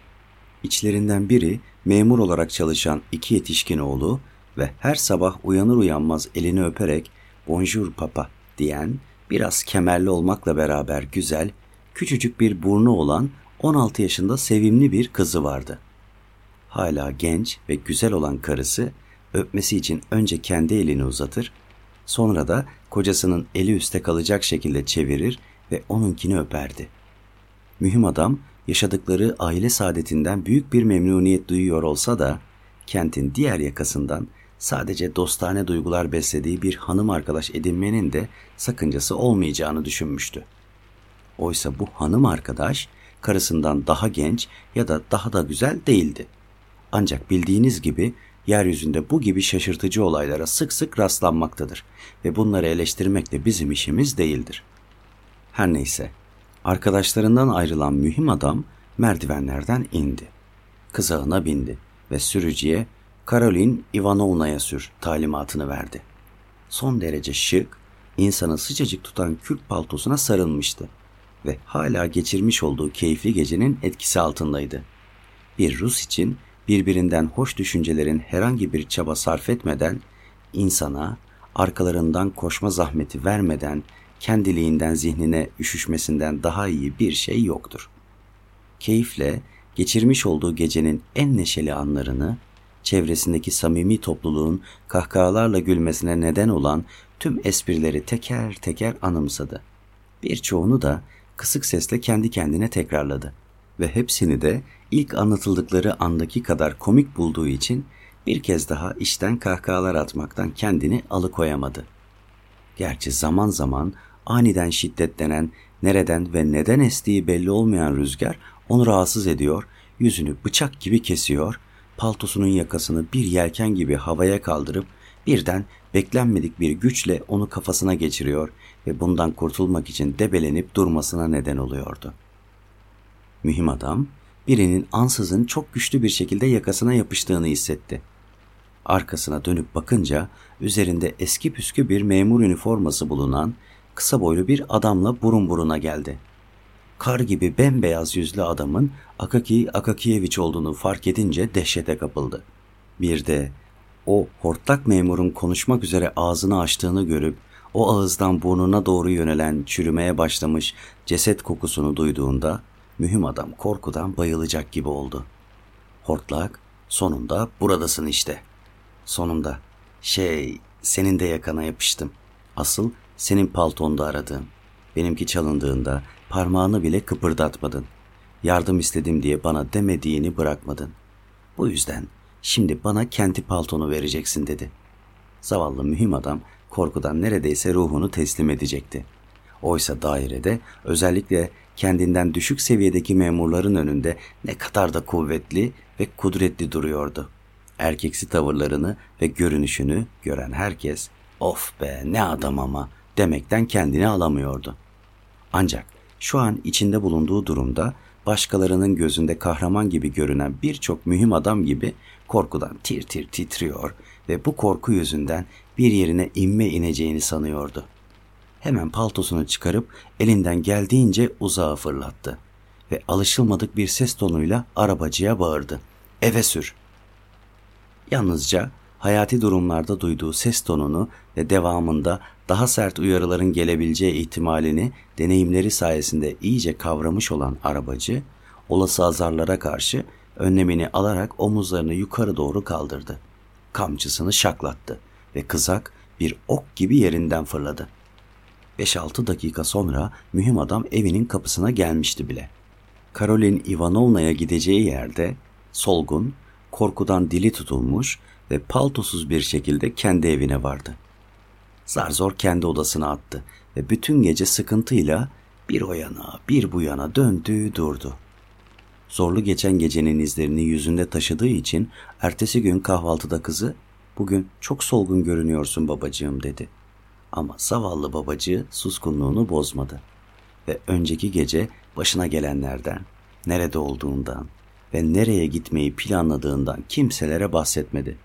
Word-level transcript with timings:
İçlerinden 0.62 1.28
biri 1.28 1.60
memur 1.84 2.18
olarak 2.18 2.50
çalışan 2.50 3.02
iki 3.12 3.34
yetişkin 3.34 3.78
oğlu 3.78 4.20
ve 4.58 4.70
her 4.78 4.94
sabah 4.94 5.36
uyanır 5.44 5.76
uyanmaz 5.76 6.28
elini 6.34 6.64
öperek 6.64 7.10
bonjour 7.48 7.92
papa 7.92 8.28
diyen 8.58 8.98
biraz 9.30 9.62
kemerli 9.62 10.10
olmakla 10.10 10.56
beraber 10.56 11.02
güzel, 11.02 11.50
küçücük 11.94 12.40
bir 12.40 12.62
burnu 12.62 12.90
olan 12.90 13.30
16 13.60 14.02
yaşında 14.02 14.36
sevimli 14.36 14.92
bir 14.92 15.08
kızı 15.08 15.44
vardı. 15.44 15.78
Hala 16.68 17.10
genç 17.10 17.58
ve 17.68 17.74
güzel 17.74 18.12
olan 18.12 18.38
karısı 18.38 18.92
öpmesi 19.34 19.76
için 19.76 20.02
önce 20.10 20.42
kendi 20.42 20.74
elini 20.74 21.04
uzatır, 21.04 21.52
sonra 22.06 22.48
da 22.48 22.66
kocasının 22.90 23.46
eli 23.54 23.76
üste 23.76 24.02
kalacak 24.02 24.44
şekilde 24.44 24.86
çevirir 24.86 25.38
ve 25.72 25.82
onunkini 25.88 26.38
öperdi. 26.38 26.88
Mühim 27.80 28.04
adam 28.04 28.38
yaşadıkları 28.68 29.36
aile 29.38 29.70
saadetinden 29.70 30.46
büyük 30.46 30.72
bir 30.72 30.82
memnuniyet 30.82 31.48
duyuyor 31.48 31.82
olsa 31.82 32.18
da 32.18 32.40
kentin 32.86 33.32
diğer 33.34 33.58
yakasından 33.58 34.28
sadece 34.58 35.16
dostane 35.16 35.66
duygular 35.66 36.12
beslediği 36.12 36.62
bir 36.62 36.74
hanım 36.74 37.10
arkadaş 37.10 37.50
edinmenin 37.50 38.12
de 38.12 38.28
sakıncası 38.56 39.16
olmayacağını 39.16 39.84
düşünmüştü. 39.84 40.44
Oysa 41.38 41.78
bu 41.78 41.86
hanım 41.94 42.26
arkadaş 42.26 42.88
karısından 43.20 43.86
daha 43.86 44.08
genç 44.08 44.48
ya 44.74 44.88
da 44.88 45.00
daha 45.10 45.32
da 45.32 45.42
güzel 45.42 45.80
değildi. 45.86 46.26
Ancak 46.92 47.30
bildiğiniz 47.30 47.82
gibi 47.82 48.14
yeryüzünde 48.46 49.10
bu 49.10 49.20
gibi 49.20 49.42
şaşırtıcı 49.42 50.04
olaylara 50.04 50.46
sık 50.46 50.72
sık 50.72 50.98
rastlanmaktadır 50.98 51.84
ve 52.24 52.36
bunları 52.36 52.66
eleştirmek 52.66 53.32
de 53.32 53.44
bizim 53.44 53.70
işimiz 53.70 54.18
değildir. 54.18 54.62
Her 55.52 55.72
neyse, 55.72 56.10
arkadaşlarından 56.64 57.48
ayrılan 57.48 57.94
mühim 57.94 58.28
adam 58.28 58.64
merdivenlerden 58.98 59.86
indi. 59.92 60.28
Kızağına 60.92 61.44
bindi 61.44 61.78
ve 62.10 62.18
sürücüye 62.18 62.86
Karolin 63.26 63.84
Ivanovna'ya 63.94 64.60
sür 64.60 64.90
talimatını 65.00 65.68
verdi. 65.68 66.02
Son 66.68 67.00
derece 67.00 67.32
şık, 67.32 67.78
insanı 68.16 68.58
sıcacık 68.58 69.04
tutan 69.04 69.38
kürk 69.42 69.68
paltosuna 69.68 70.16
sarılmıştı 70.16 70.88
ve 71.46 71.56
hala 71.64 72.06
geçirmiş 72.06 72.62
olduğu 72.62 72.92
keyifli 72.92 73.34
gecenin 73.34 73.78
etkisi 73.82 74.20
altındaydı. 74.20 74.84
Bir 75.58 75.78
Rus 75.78 76.04
için 76.04 76.36
birbirinden 76.68 77.26
hoş 77.26 77.56
düşüncelerin 77.56 78.18
herhangi 78.18 78.72
bir 78.72 78.88
çaba 78.88 79.14
sarf 79.14 79.48
etmeden, 79.50 80.00
insana 80.52 81.16
arkalarından 81.54 82.30
koşma 82.30 82.70
zahmeti 82.70 83.24
vermeden 83.24 83.82
kendiliğinden 84.20 84.94
zihnine 84.94 85.48
üşüşmesinden 85.60 86.42
daha 86.42 86.68
iyi 86.68 86.98
bir 86.98 87.12
şey 87.12 87.44
yoktur. 87.44 87.90
Keyifle 88.80 89.40
geçirmiş 89.74 90.26
olduğu 90.26 90.56
gecenin 90.56 91.02
en 91.16 91.36
neşeli 91.36 91.74
anlarını, 91.74 92.36
çevresindeki 92.82 93.50
samimi 93.50 94.00
topluluğun 94.00 94.62
kahkahalarla 94.88 95.58
gülmesine 95.58 96.20
neden 96.20 96.48
olan 96.48 96.84
tüm 97.20 97.40
esprileri 97.44 98.04
teker 98.04 98.54
teker 98.54 98.94
anımsadı. 99.02 99.62
Birçoğunu 100.22 100.82
da 100.82 101.02
kısık 101.36 101.64
sesle 101.64 102.00
kendi 102.00 102.30
kendine 102.30 102.70
tekrarladı 102.70 103.32
ve 103.80 103.88
hepsini 103.88 104.40
de 104.42 104.62
ilk 104.90 105.14
anlatıldıkları 105.14 106.02
andaki 106.02 106.42
kadar 106.42 106.78
komik 106.78 107.16
bulduğu 107.16 107.46
için 107.46 107.84
bir 108.26 108.42
kez 108.42 108.68
daha 108.68 108.92
işten 108.92 109.36
kahkahalar 109.36 109.94
atmaktan 109.94 110.50
kendini 110.50 111.02
alıkoyamadı. 111.10 111.84
Gerçi 112.76 113.10
zaman 113.12 113.48
zaman 113.48 113.92
aniden 114.26 114.70
şiddetlenen, 114.70 115.50
nereden 115.82 116.34
ve 116.34 116.52
neden 116.52 116.80
estiği 116.80 117.26
belli 117.26 117.50
olmayan 117.50 117.96
rüzgar 117.96 118.38
onu 118.68 118.86
rahatsız 118.86 119.26
ediyor, 119.26 119.66
yüzünü 119.98 120.36
bıçak 120.44 120.80
gibi 120.80 121.02
kesiyor, 121.02 121.60
paltosunun 121.96 122.46
yakasını 122.46 123.04
bir 123.12 123.24
yelken 123.24 123.74
gibi 123.74 123.94
havaya 123.94 124.42
kaldırıp 124.42 124.86
birden 125.26 125.64
beklenmedik 125.94 126.60
bir 126.60 126.70
güçle 126.70 127.22
onu 127.28 127.48
kafasına 127.48 127.94
geçiriyor 127.94 128.48
ve 128.86 129.00
bundan 129.00 129.30
kurtulmak 129.30 129.90
için 129.90 130.16
debelenip 130.18 130.74
durmasına 130.74 131.28
neden 131.28 131.56
oluyordu. 131.56 132.14
Mühim 133.44 133.68
adam 133.68 134.06
birinin 134.48 134.86
ansızın 134.92 135.44
çok 135.44 135.74
güçlü 135.74 136.02
bir 136.02 136.08
şekilde 136.08 136.46
yakasına 136.46 136.94
yapıştığını 136.94 137.46
hissetti. 137.46 138.02
Arkasına 138.84 139.44
dönüp 139.44 139.74
bakınca 139.74 140.28
üzerinde 140.60 141.14
eski 141.18 141.52
püskü 141.52 141.88
bir 141.88 142.02
memur 142.02 142.40
üniforması 142.40 143.08
bulunan 143.08 143.54
kısa 143.94 144.20
boylu 144.20 144.48
bir 144.48 144.64
adamla 144.68 145.22
burun 145.22 145.48
buruna 145.48 145.78
geldi. 145.78 146.18
Kar 146.98 147.20
gibi 147.20 147.58
bembeyaz 147.58 148.16
yüzlü 148.16 148.42
adamın 148.42 148.90
Akaki 149.18 149.68
Akakiyevich 149.74 150.38
olduğunu 150.38 150.72
fark 150.72 151.06
edince 151.06 151.54
dehşete 151.54 151.98
kapıldı. 151.98 152.42
Bir 153.00 153.26
de 153.26 153.52
o 154.06 154.26
hortlak 154.40 154.86
memurun 154.86 155.30
konuşmak 155.30 155.84
üzere 155.84 156.12
ağzını 156.16 156.60
açtığını 156.60 157.02
görüp 157.02 157.36
o 157.74 157.92
ağızdan 157.92 158.42
burnuna 158.42 158.86
doğru 158.86 159.10
yönelen 159.10 159.62
çürümeye 159.66 160.18
başlamış 160.18 160.74
ceset 161.06 161.42
kokusunu 161.42 161.96
duyduğunda 161.96 162.62
mühim 162.98 163.24
adam 163.24 163.50
korkudan 163.58 164.16
bayılacak 164.16 164.72
gibi 164.72 164.88
oldu. 164.88 165.24
Hortlak, 166.02 166.60
sonunda 166.88 167.48
buradasın 167.60 168.06
işte. 168.06 168.42
Sonunda, 169.04 169.58
şey, 170.02 170.58
senin 170.82 171.18
de 171.18 171.24
yakana 171.24 171.62
yapıştım. 171.62 172.12
Asıl 172.56 172.90
senin 173.16 173.46
paltonda 173.46 174.06
aradığım. 174.06 174.46
Benimki 174.96 175.26
çalındığında 175.26 176.02
parmağını 176.28 176.82
bile 176.82 177.00
kıpırdatmadın. 177.00 177.84
Yardım 178.42 178.78
istedim 178.78 179.22
diye 179.22 179.44
bana 179.44 179.72
demediğini 179.72 180.36
bırakmadın. 180.36 180.90
Bu 181.58 181.68
yüzden 181.68 182.06
şimdi 182.42 182.84
bana 182.84 183.10
kenti 183.10 183.42
paltonu 183.42 183.90
vereceksin 183.90 184.46
dedi. 184.46 184.70
Zavallı 185.40 185.84
mühim 185.84 186.14
adam 186.14 186.40
korkudan 186.72 187.22
neredeyse 187.22 187.74
ruhunu 187.74 188.10
teslim 188.10 188.50
edecekti. 188.50 189.04
Oysa 189.62 190.02
dairede 190.02 190.58
özellikle 190.84 191.50
kendinden 191.76 192.34
düşük 192.34 192.60
seviyedeki 192.60 193.14
memurların 193.14 193.74
önünde 193.74 194.16
ne 194.44 194.54
kadar 194.54 194.94
da 194.94 195.00
kuvvetli 195.00 195.72
ve 196.00 196.06
kudretli 196.16 196.72
duruyordu. 196.72 197.28
Erkeksi 197.78 198.28
tavırlarını 198.28 198.96
ve 199.22 199.26
görünüşünü 199.26 200.06
gören 200.22 200.52
herkes 200.52 201.08
of 201.40 201.80
be 201.80 202.02
ne 202.04 202.22
adam 202.22 202.58
ama 202.58 202.88
demekten 203.18 203.66
kendini 203.66 204.08
alamıyordu. 204.08 204.76
Ancak 205.52 205.86
şu 206.20 206.38
an 206.38 206.60
içinde 206.64 207.02
bulunduğu 207.02 207.46
durumda 207.46 207.94
başkalarının 208.26 208.94
gözünde 208.96 209.38
kahraman 209.38 209.90
gibi 209.90 210.12
görünen 210.12 210.54
birçok 210.62 211.06
mühim 211.06 211.32
adam 211.32 211.64
gibi 211.64 211.94
korkudan 212.28 212.76
tir 212.84 213.02
tir 213.02 213.28
titriyor 213.28 213.94
ve 214.28 214.44
bu 214.44 214.56
korku 214.56 214.92
yüzünden 214.92 215.46
bir 215.78 215.92
yerine 215.92 216.30
inme 216.34 216.66
ineceğini 216.66 217.20
sanıyordu. 217.20 217.84
Hemen 218.60 218.90
paltosunu 218.90 219.46
çıkarıp 219.46 219.88
elinden 220.20 220.62
geldiğince 220.62 221.32
uzağa 221.40 221.76
fırlattı 221.76 222.38
ve 222.92 223.02
alışılmadık 223.08 223.76
bir 223.76 223.86
ses 223.86 224.14
tonuyla 224.14 224.64
arabacıya 224.76 225.38
bağırdı. 225.38 225.80
Eve 226.22 226.42
sür. 226.42 226.74
Yalnızca 228.10 228.70
hayati 228.98 229.40
durumlarda 229.40 230.00
duyduğu 230.00 230.32
ses 230.32 230.60
tonunu 230.60 231.08
ve 231.36 231.50
devamında 231.50 232.20
daha 232.48 232.66
sert 232.66 232.98
uyarıların 232.98 233.52
gelebileceği 233.52 234.14
ihtimalini 234.14 234.92
deneyimleri 235.18 235.70
sayesinde 235.70 236.36
iyice 236.42 236.76
kavramış 236.76 237.32
olan 237.32 237.56
arabacı, 237.64 238.22
olası 238.68 239.04
azarlara 239.04 239.58
karşı 239.58 240.04
önlemini 240.36 240.88
alarak 240.88 241.40
omuzlarını 241.40 241.94
yukarı 241.94 242.36
doğru 242.36 242.64
kaldırdı. 242.64 243.18
Kamçısını 243.72 244.32
şaklattı 244.32 245.00
ve 245.36 245.42
kızak 245.42 245.92
bir 246.20 246.36
ok 246.48 246.76
gibi 246.76 246.98
yerinden 246.98 247.44
fırladı. 247.44 247.88
5-6 248.78 249.26
dakika 249.26 249.64
sonra 249.64 250.12
mühim 250.32 250.58
adam 250.58 250.84
evinin 250.92 251.24
kapısına 251.24 251.70
gelmişti 251.70 252.28
bile. 252.28 252.50
Karolin 253.12 253.62
Ivanovna'ya 253.66 254.32
gideceği 254.32 254.84
yerde 254.84 255.34
solgun, 255.72 256.34
korkudan 256.70 257.30
dili 257.30 257.52
tutulmuş 257.52 258.18
ve 258.50 258.58
paltosuz 258.58 259.30
bir 259.30 259.40
şekilde 259.40 259.94
kendi 259.94 260.26
evine 260.28 260.62
vardı. 260.62 260.96
Zar 261.86 262.10
zor 262.10 262.34
kendi 262.34 262.66
odasına 262.66 263.10
attı 263.10 263.44
ve 263.76 263.90
bütün 263.90 264.22
gece 264.22 264.46
sıkıntıyla 264.46 265.28
bir 265.68 265.82
o 265.82 265.92
yana 265.92 266.40
bir 266.48 266.72
bu 266.72 266.82
yana 266.82 267.14
döndü 267.14 267.74
durdu. 267.74 268.14
Zorlu 269.08 269.44
geçen 269.44 269.78
gecenin 269.78 270.18
izlerini 270.18 270.62
yüzünde 270.62 271.10
taşıdığı 271.10 271.48
için 271.48 271.88
ertesi 272.20 272.62
gün 272.62 272.78
kahvaltıda 272.78 273.42
kızı 273.42 273.74
bugün 274.18 274.48
çok 274.60 274.84
solgun 274.84 275.24
görünüyorsun 275.24 275.88
babacığım 275.88 276.42
dedi. 276.42 276.68
Ama 277.32 277.54
zavallı 277.58 278.12
babacığı 278.12 278.66
suskunluğunu 278.70 279.48
bozmadı 279.48 280.00
ve 280.68 280.78
önceki 280.86 281.30
gece 281.30 281.68
başına 281.96 282.26
gelenlerden, 282.26 283.00
nerede 283.46 283.78
olduğundan 283.78 284.46
ve 284.94 285.12
nereye 285.12 285.46
gitmeyi 285.46 285.94
planladığından 285.94 286.84
kimselere 286.88 287.52
bahsetmedi. 287.52 288.16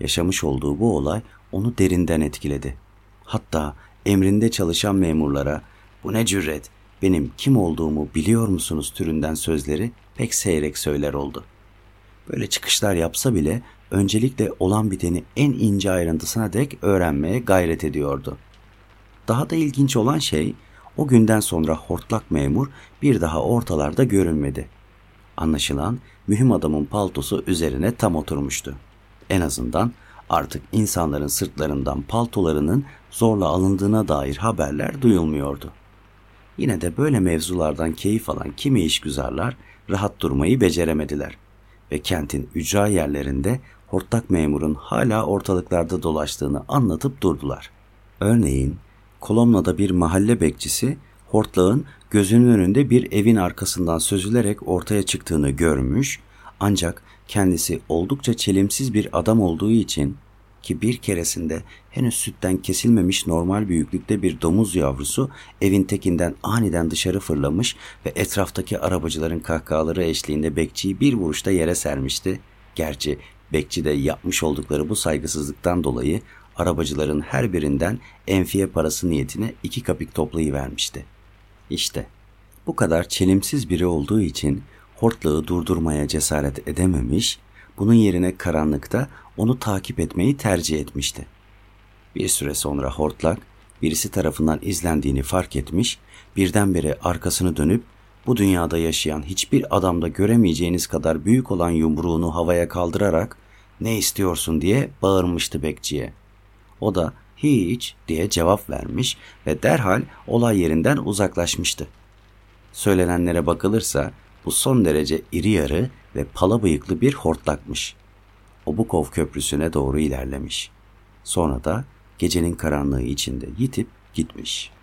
Yaşamış 0.00 0.44
olduğu 0.44 0.80
bu 0.80 0.96
olay 0.96 1.22
onu 1.52 1.78
derinden 1.78 2.20
etkiledi. 2.20 2.76
Hatta 3.24 3.76
emrinde 4.06 4.50
çalışan 4.50 4.96
memurlara 4.96 5.62
bu 6.04 6.12
ne 6.12 6.26
cüret, 6.26 6.70
benim 7.02 7.32
kim 7.36 7.56
olduğumu 7.56 8.08
biliyor 8.14 8.48
musunuz 8.48 8.92
türünden 8.94 9.34
sözleri 9.34 9.92
pek 10.16 10.34
seyrek 10.34 10.78
söyler 10.78 11.14
oldu. 11.14 11.44
Böyle 12.32 12.46
çıkışlar 12.46 12.94
yapsa 12.94 13.34
bile 13.34 13.62
öncelikle 13.90 14.52
olan 14.58 14.90
biteni 14.90 15.24
en 15.36 15.52
ince 15.52 15.90
ayrıntısına 15.90 16.52
dek 16.52 16.78
öğrenmeye 16.82 17.38
gayret 17.38 17.84
ediyordu. 17.84 18.36
Daha 19.28 19.50
da 19.50 19.56
ilginç 19.56 19.96
olan 19.96 20.18
şey 20.18 20.54
o 20.96 21.06
günden 21.06 21.40
sonra 21.40 21.76
hortlak 21.76 22.30
memur 22.30 22.68
bir 23.02 23.20
daha 23.20 23.42
ortalarda 23.42 24.04
görünmedi. 24.04 24.68
Anlaşılan 25.36 25.98
mühim 26.26 26.52
adamın 26.52 26.84
paltosu 26.84 27.44
üzerine 27.46 27.94
tam 27.94 28.16
oturmuştu. 28.16 28.74
En 29.30 29.40
azından 29.40 29.92
artık 30.30 30.62
insanların 30.72 31.26
sırtlarından 31.26 32.02
paltolarının 32.02 32.84
zorla 33.10 33.46
alındığına 33.46 34.08
dair 34.08 34.36
haberler 34.36 35.02
duyulmuyordu. 35.02 35.72
Yine 36.58 36.80
de 36.80 36.96
böyle 36.96 37.20
mevzulardan 37.20 37.92
keyif 37.92 38.30
alan 38.30 38.52
kimi 38.56 38.80
işgüzarlar 38.80 39.56
rahat 39.90 40.20
durmayı 40.20 40.60
beceremediler 40.60 41.36
ve 41.92 41.98
kentin 41.98 42.48
ücra 42.54 42.86
yerlerinde 42.86 43.60
hortlak 43.86 44.30
memurun 44.30 44.74
hala 44.74 45.26
ortalıklarda 45.26 46.02
dolaştığını 46.02 46.64
anlatıp 46.68 47.20
durdular. 47.20 47.70
Örneğin 48.20 48.76
Kolomna'da 49.20 49.78
bir 49.78 49.90
mahalle 49.90 50.40
bekçisi 50.40 50.98
hortlağın 51.28 51.84
gözünün 52.10 52.50
önünde 52.50 52.90
bir 52.90 53.12
evin 53.12 53.36
arkasından 53.36 53.98
sözülerek 53.98 54.68
ortaya 54.68 55.02
çıktığını 55.02 55.50
görmüş 55.50 56.20
ancak 56.60 57.02
kendisi 57.28 57.80
oldukça 57.88 58.34
çelimsiz 58.34 58.94
bir 58.94 59.08
adam 59.12 59.40
olduğu 59.40 59.70
için 59.70 60.16
ki 60.62 60.82
bir 60.82 60.96
keresinde 60.96 61.62
henüz 61.90 62.14
sütten 62.14 62.56
kesilmemiş 62.56 63.26
normal 63.26 63.68
büyüklükte 63.68 64.22
bir 64.22 64.40
domuz 64.40 64.76
yavrusu 64.76 65.30
evin 65.60 65.84
tekinden 65.84 66.34
aniden 66.42 66.90
dışarı 66.90 67.20
fırlamış 67.20 67.76
ve 68.06 68.12
etraftaki 68.16 68.78
arabacıların 68.78 69.40
kahkahaları 69.40 70.04
eşliğinde 70.04 70.56
bekçiyi 70.56 71.00
bir 71.00 71.14
vuruşta 71.14 71.50
yere 71.50 71.74
sermişti. 71.74 72.40
Gerçi 72.74 73.18
bekçi 73.52 73.84
de 73.84 73.90
yapmış 73.90 74.42
oldukları 74.42 74.88
bu 74.88 74.96
saygısızlıktan 74.96 75.84
dolayı 75.84 76.20
arabacıların 76.56 77.20
her 77.20 77.52
birinden 77.52 77.98
enfiye 78.26 78.66
parası 78.66 79.10
niyetine 79.10 79.52
iki 79.62 79.82
kapik 79.82 80.14
toplayıvermişti. 80.14 81.04
İşte 81.70 82.06
bu 82.66 82.76
kadar 82.76 83.08
çelimsiz 83.08 83.70
biri 83.70 83.86
olduğu 83.86 84.20
için 84.20 84.62
hortlağı 84.96 85.46
durdurmaya 85.46 86.08
cesaret 86.08 86.68
edememiş, 86.68 87.38
bunun 87.78 87.94
yerine 87.94 88.36
karanlıkta 88.36 89.08
onu 89.36 89.58
takip 89.58 90.00
etmeyi 90.00 90.36
tercih 90.36 90.80
etmişti. 90.80 91.26
Bir 92.14 92.28
süre 92.28 92.54
sonra 92.54 92.90
hortlak 92.90 93.38
birisi 93.82 94.10
tarafından 94.10 94.58
izlendiğini 94.62 95.22
fark 95.22 95.56
etmiş, 95.56 95.98
birdenbire 96.36 96.98
arkasını 97.02 97.56
dönüp 97.56 97.82
bu 98.26 98.36
dünyada 98.36 98.78
yaşayan 98.78 99.22
hiçbir 99.22 99.76
adamda 99.76 100.08
göremeyeceğiniz 100.08 100.86
kadar 100.86 101.24
büyük 101.24 101.50
olan 101.50 101.70
yumruğunu 101.70 102.34
havaya 102.34 102.68
kaldırarak 102.68 103.36
ne 103.80 103.98
istiyorsun 103.98 104.60
diye 104.60 104.90
bağırmıştı 105.02 105.62
bekçiye. 105.62 106.12
O 106.80 106.94
da 106.94 107.12
hiç 107.36 107.94
diye 108.08 108.30
cevap 108.30 108.70
vermiş 108.70 109.16
ve 109.46 109.62
derhal 109.62 110.02
olay 110.26 110.60
yerinden 110.60 110.96
uzaklaşmıştı. 110.96 111.86
Söylenenlere 112.72 113.46
bakılırsa 113.46 114.12
bu 114.44 114.50
son 114.50 114.84
derece 114.84 115.22
iri 115.32 115.48
yarı 115.48 115.90
ve 116.16 116.24
pala 116.34 116.62
bıyıklı 116.62 117.00
bir 117.00 117.14
hortlakmış. 117.14 117.94
Obukov 118.66 119.04
Köprüsü'ne 119.04 119.72
doğru 119.72 119.98
ilerlemiş. 119.98 120.70
Sonra 121.24 121.64
da 121.64 121.84
gecenin 122.18 122.54
karanlığı 122.54 123.02
içinde 123.02 123.46
yitip 123.58 123.88
gitmiş.'' 124.14 124.75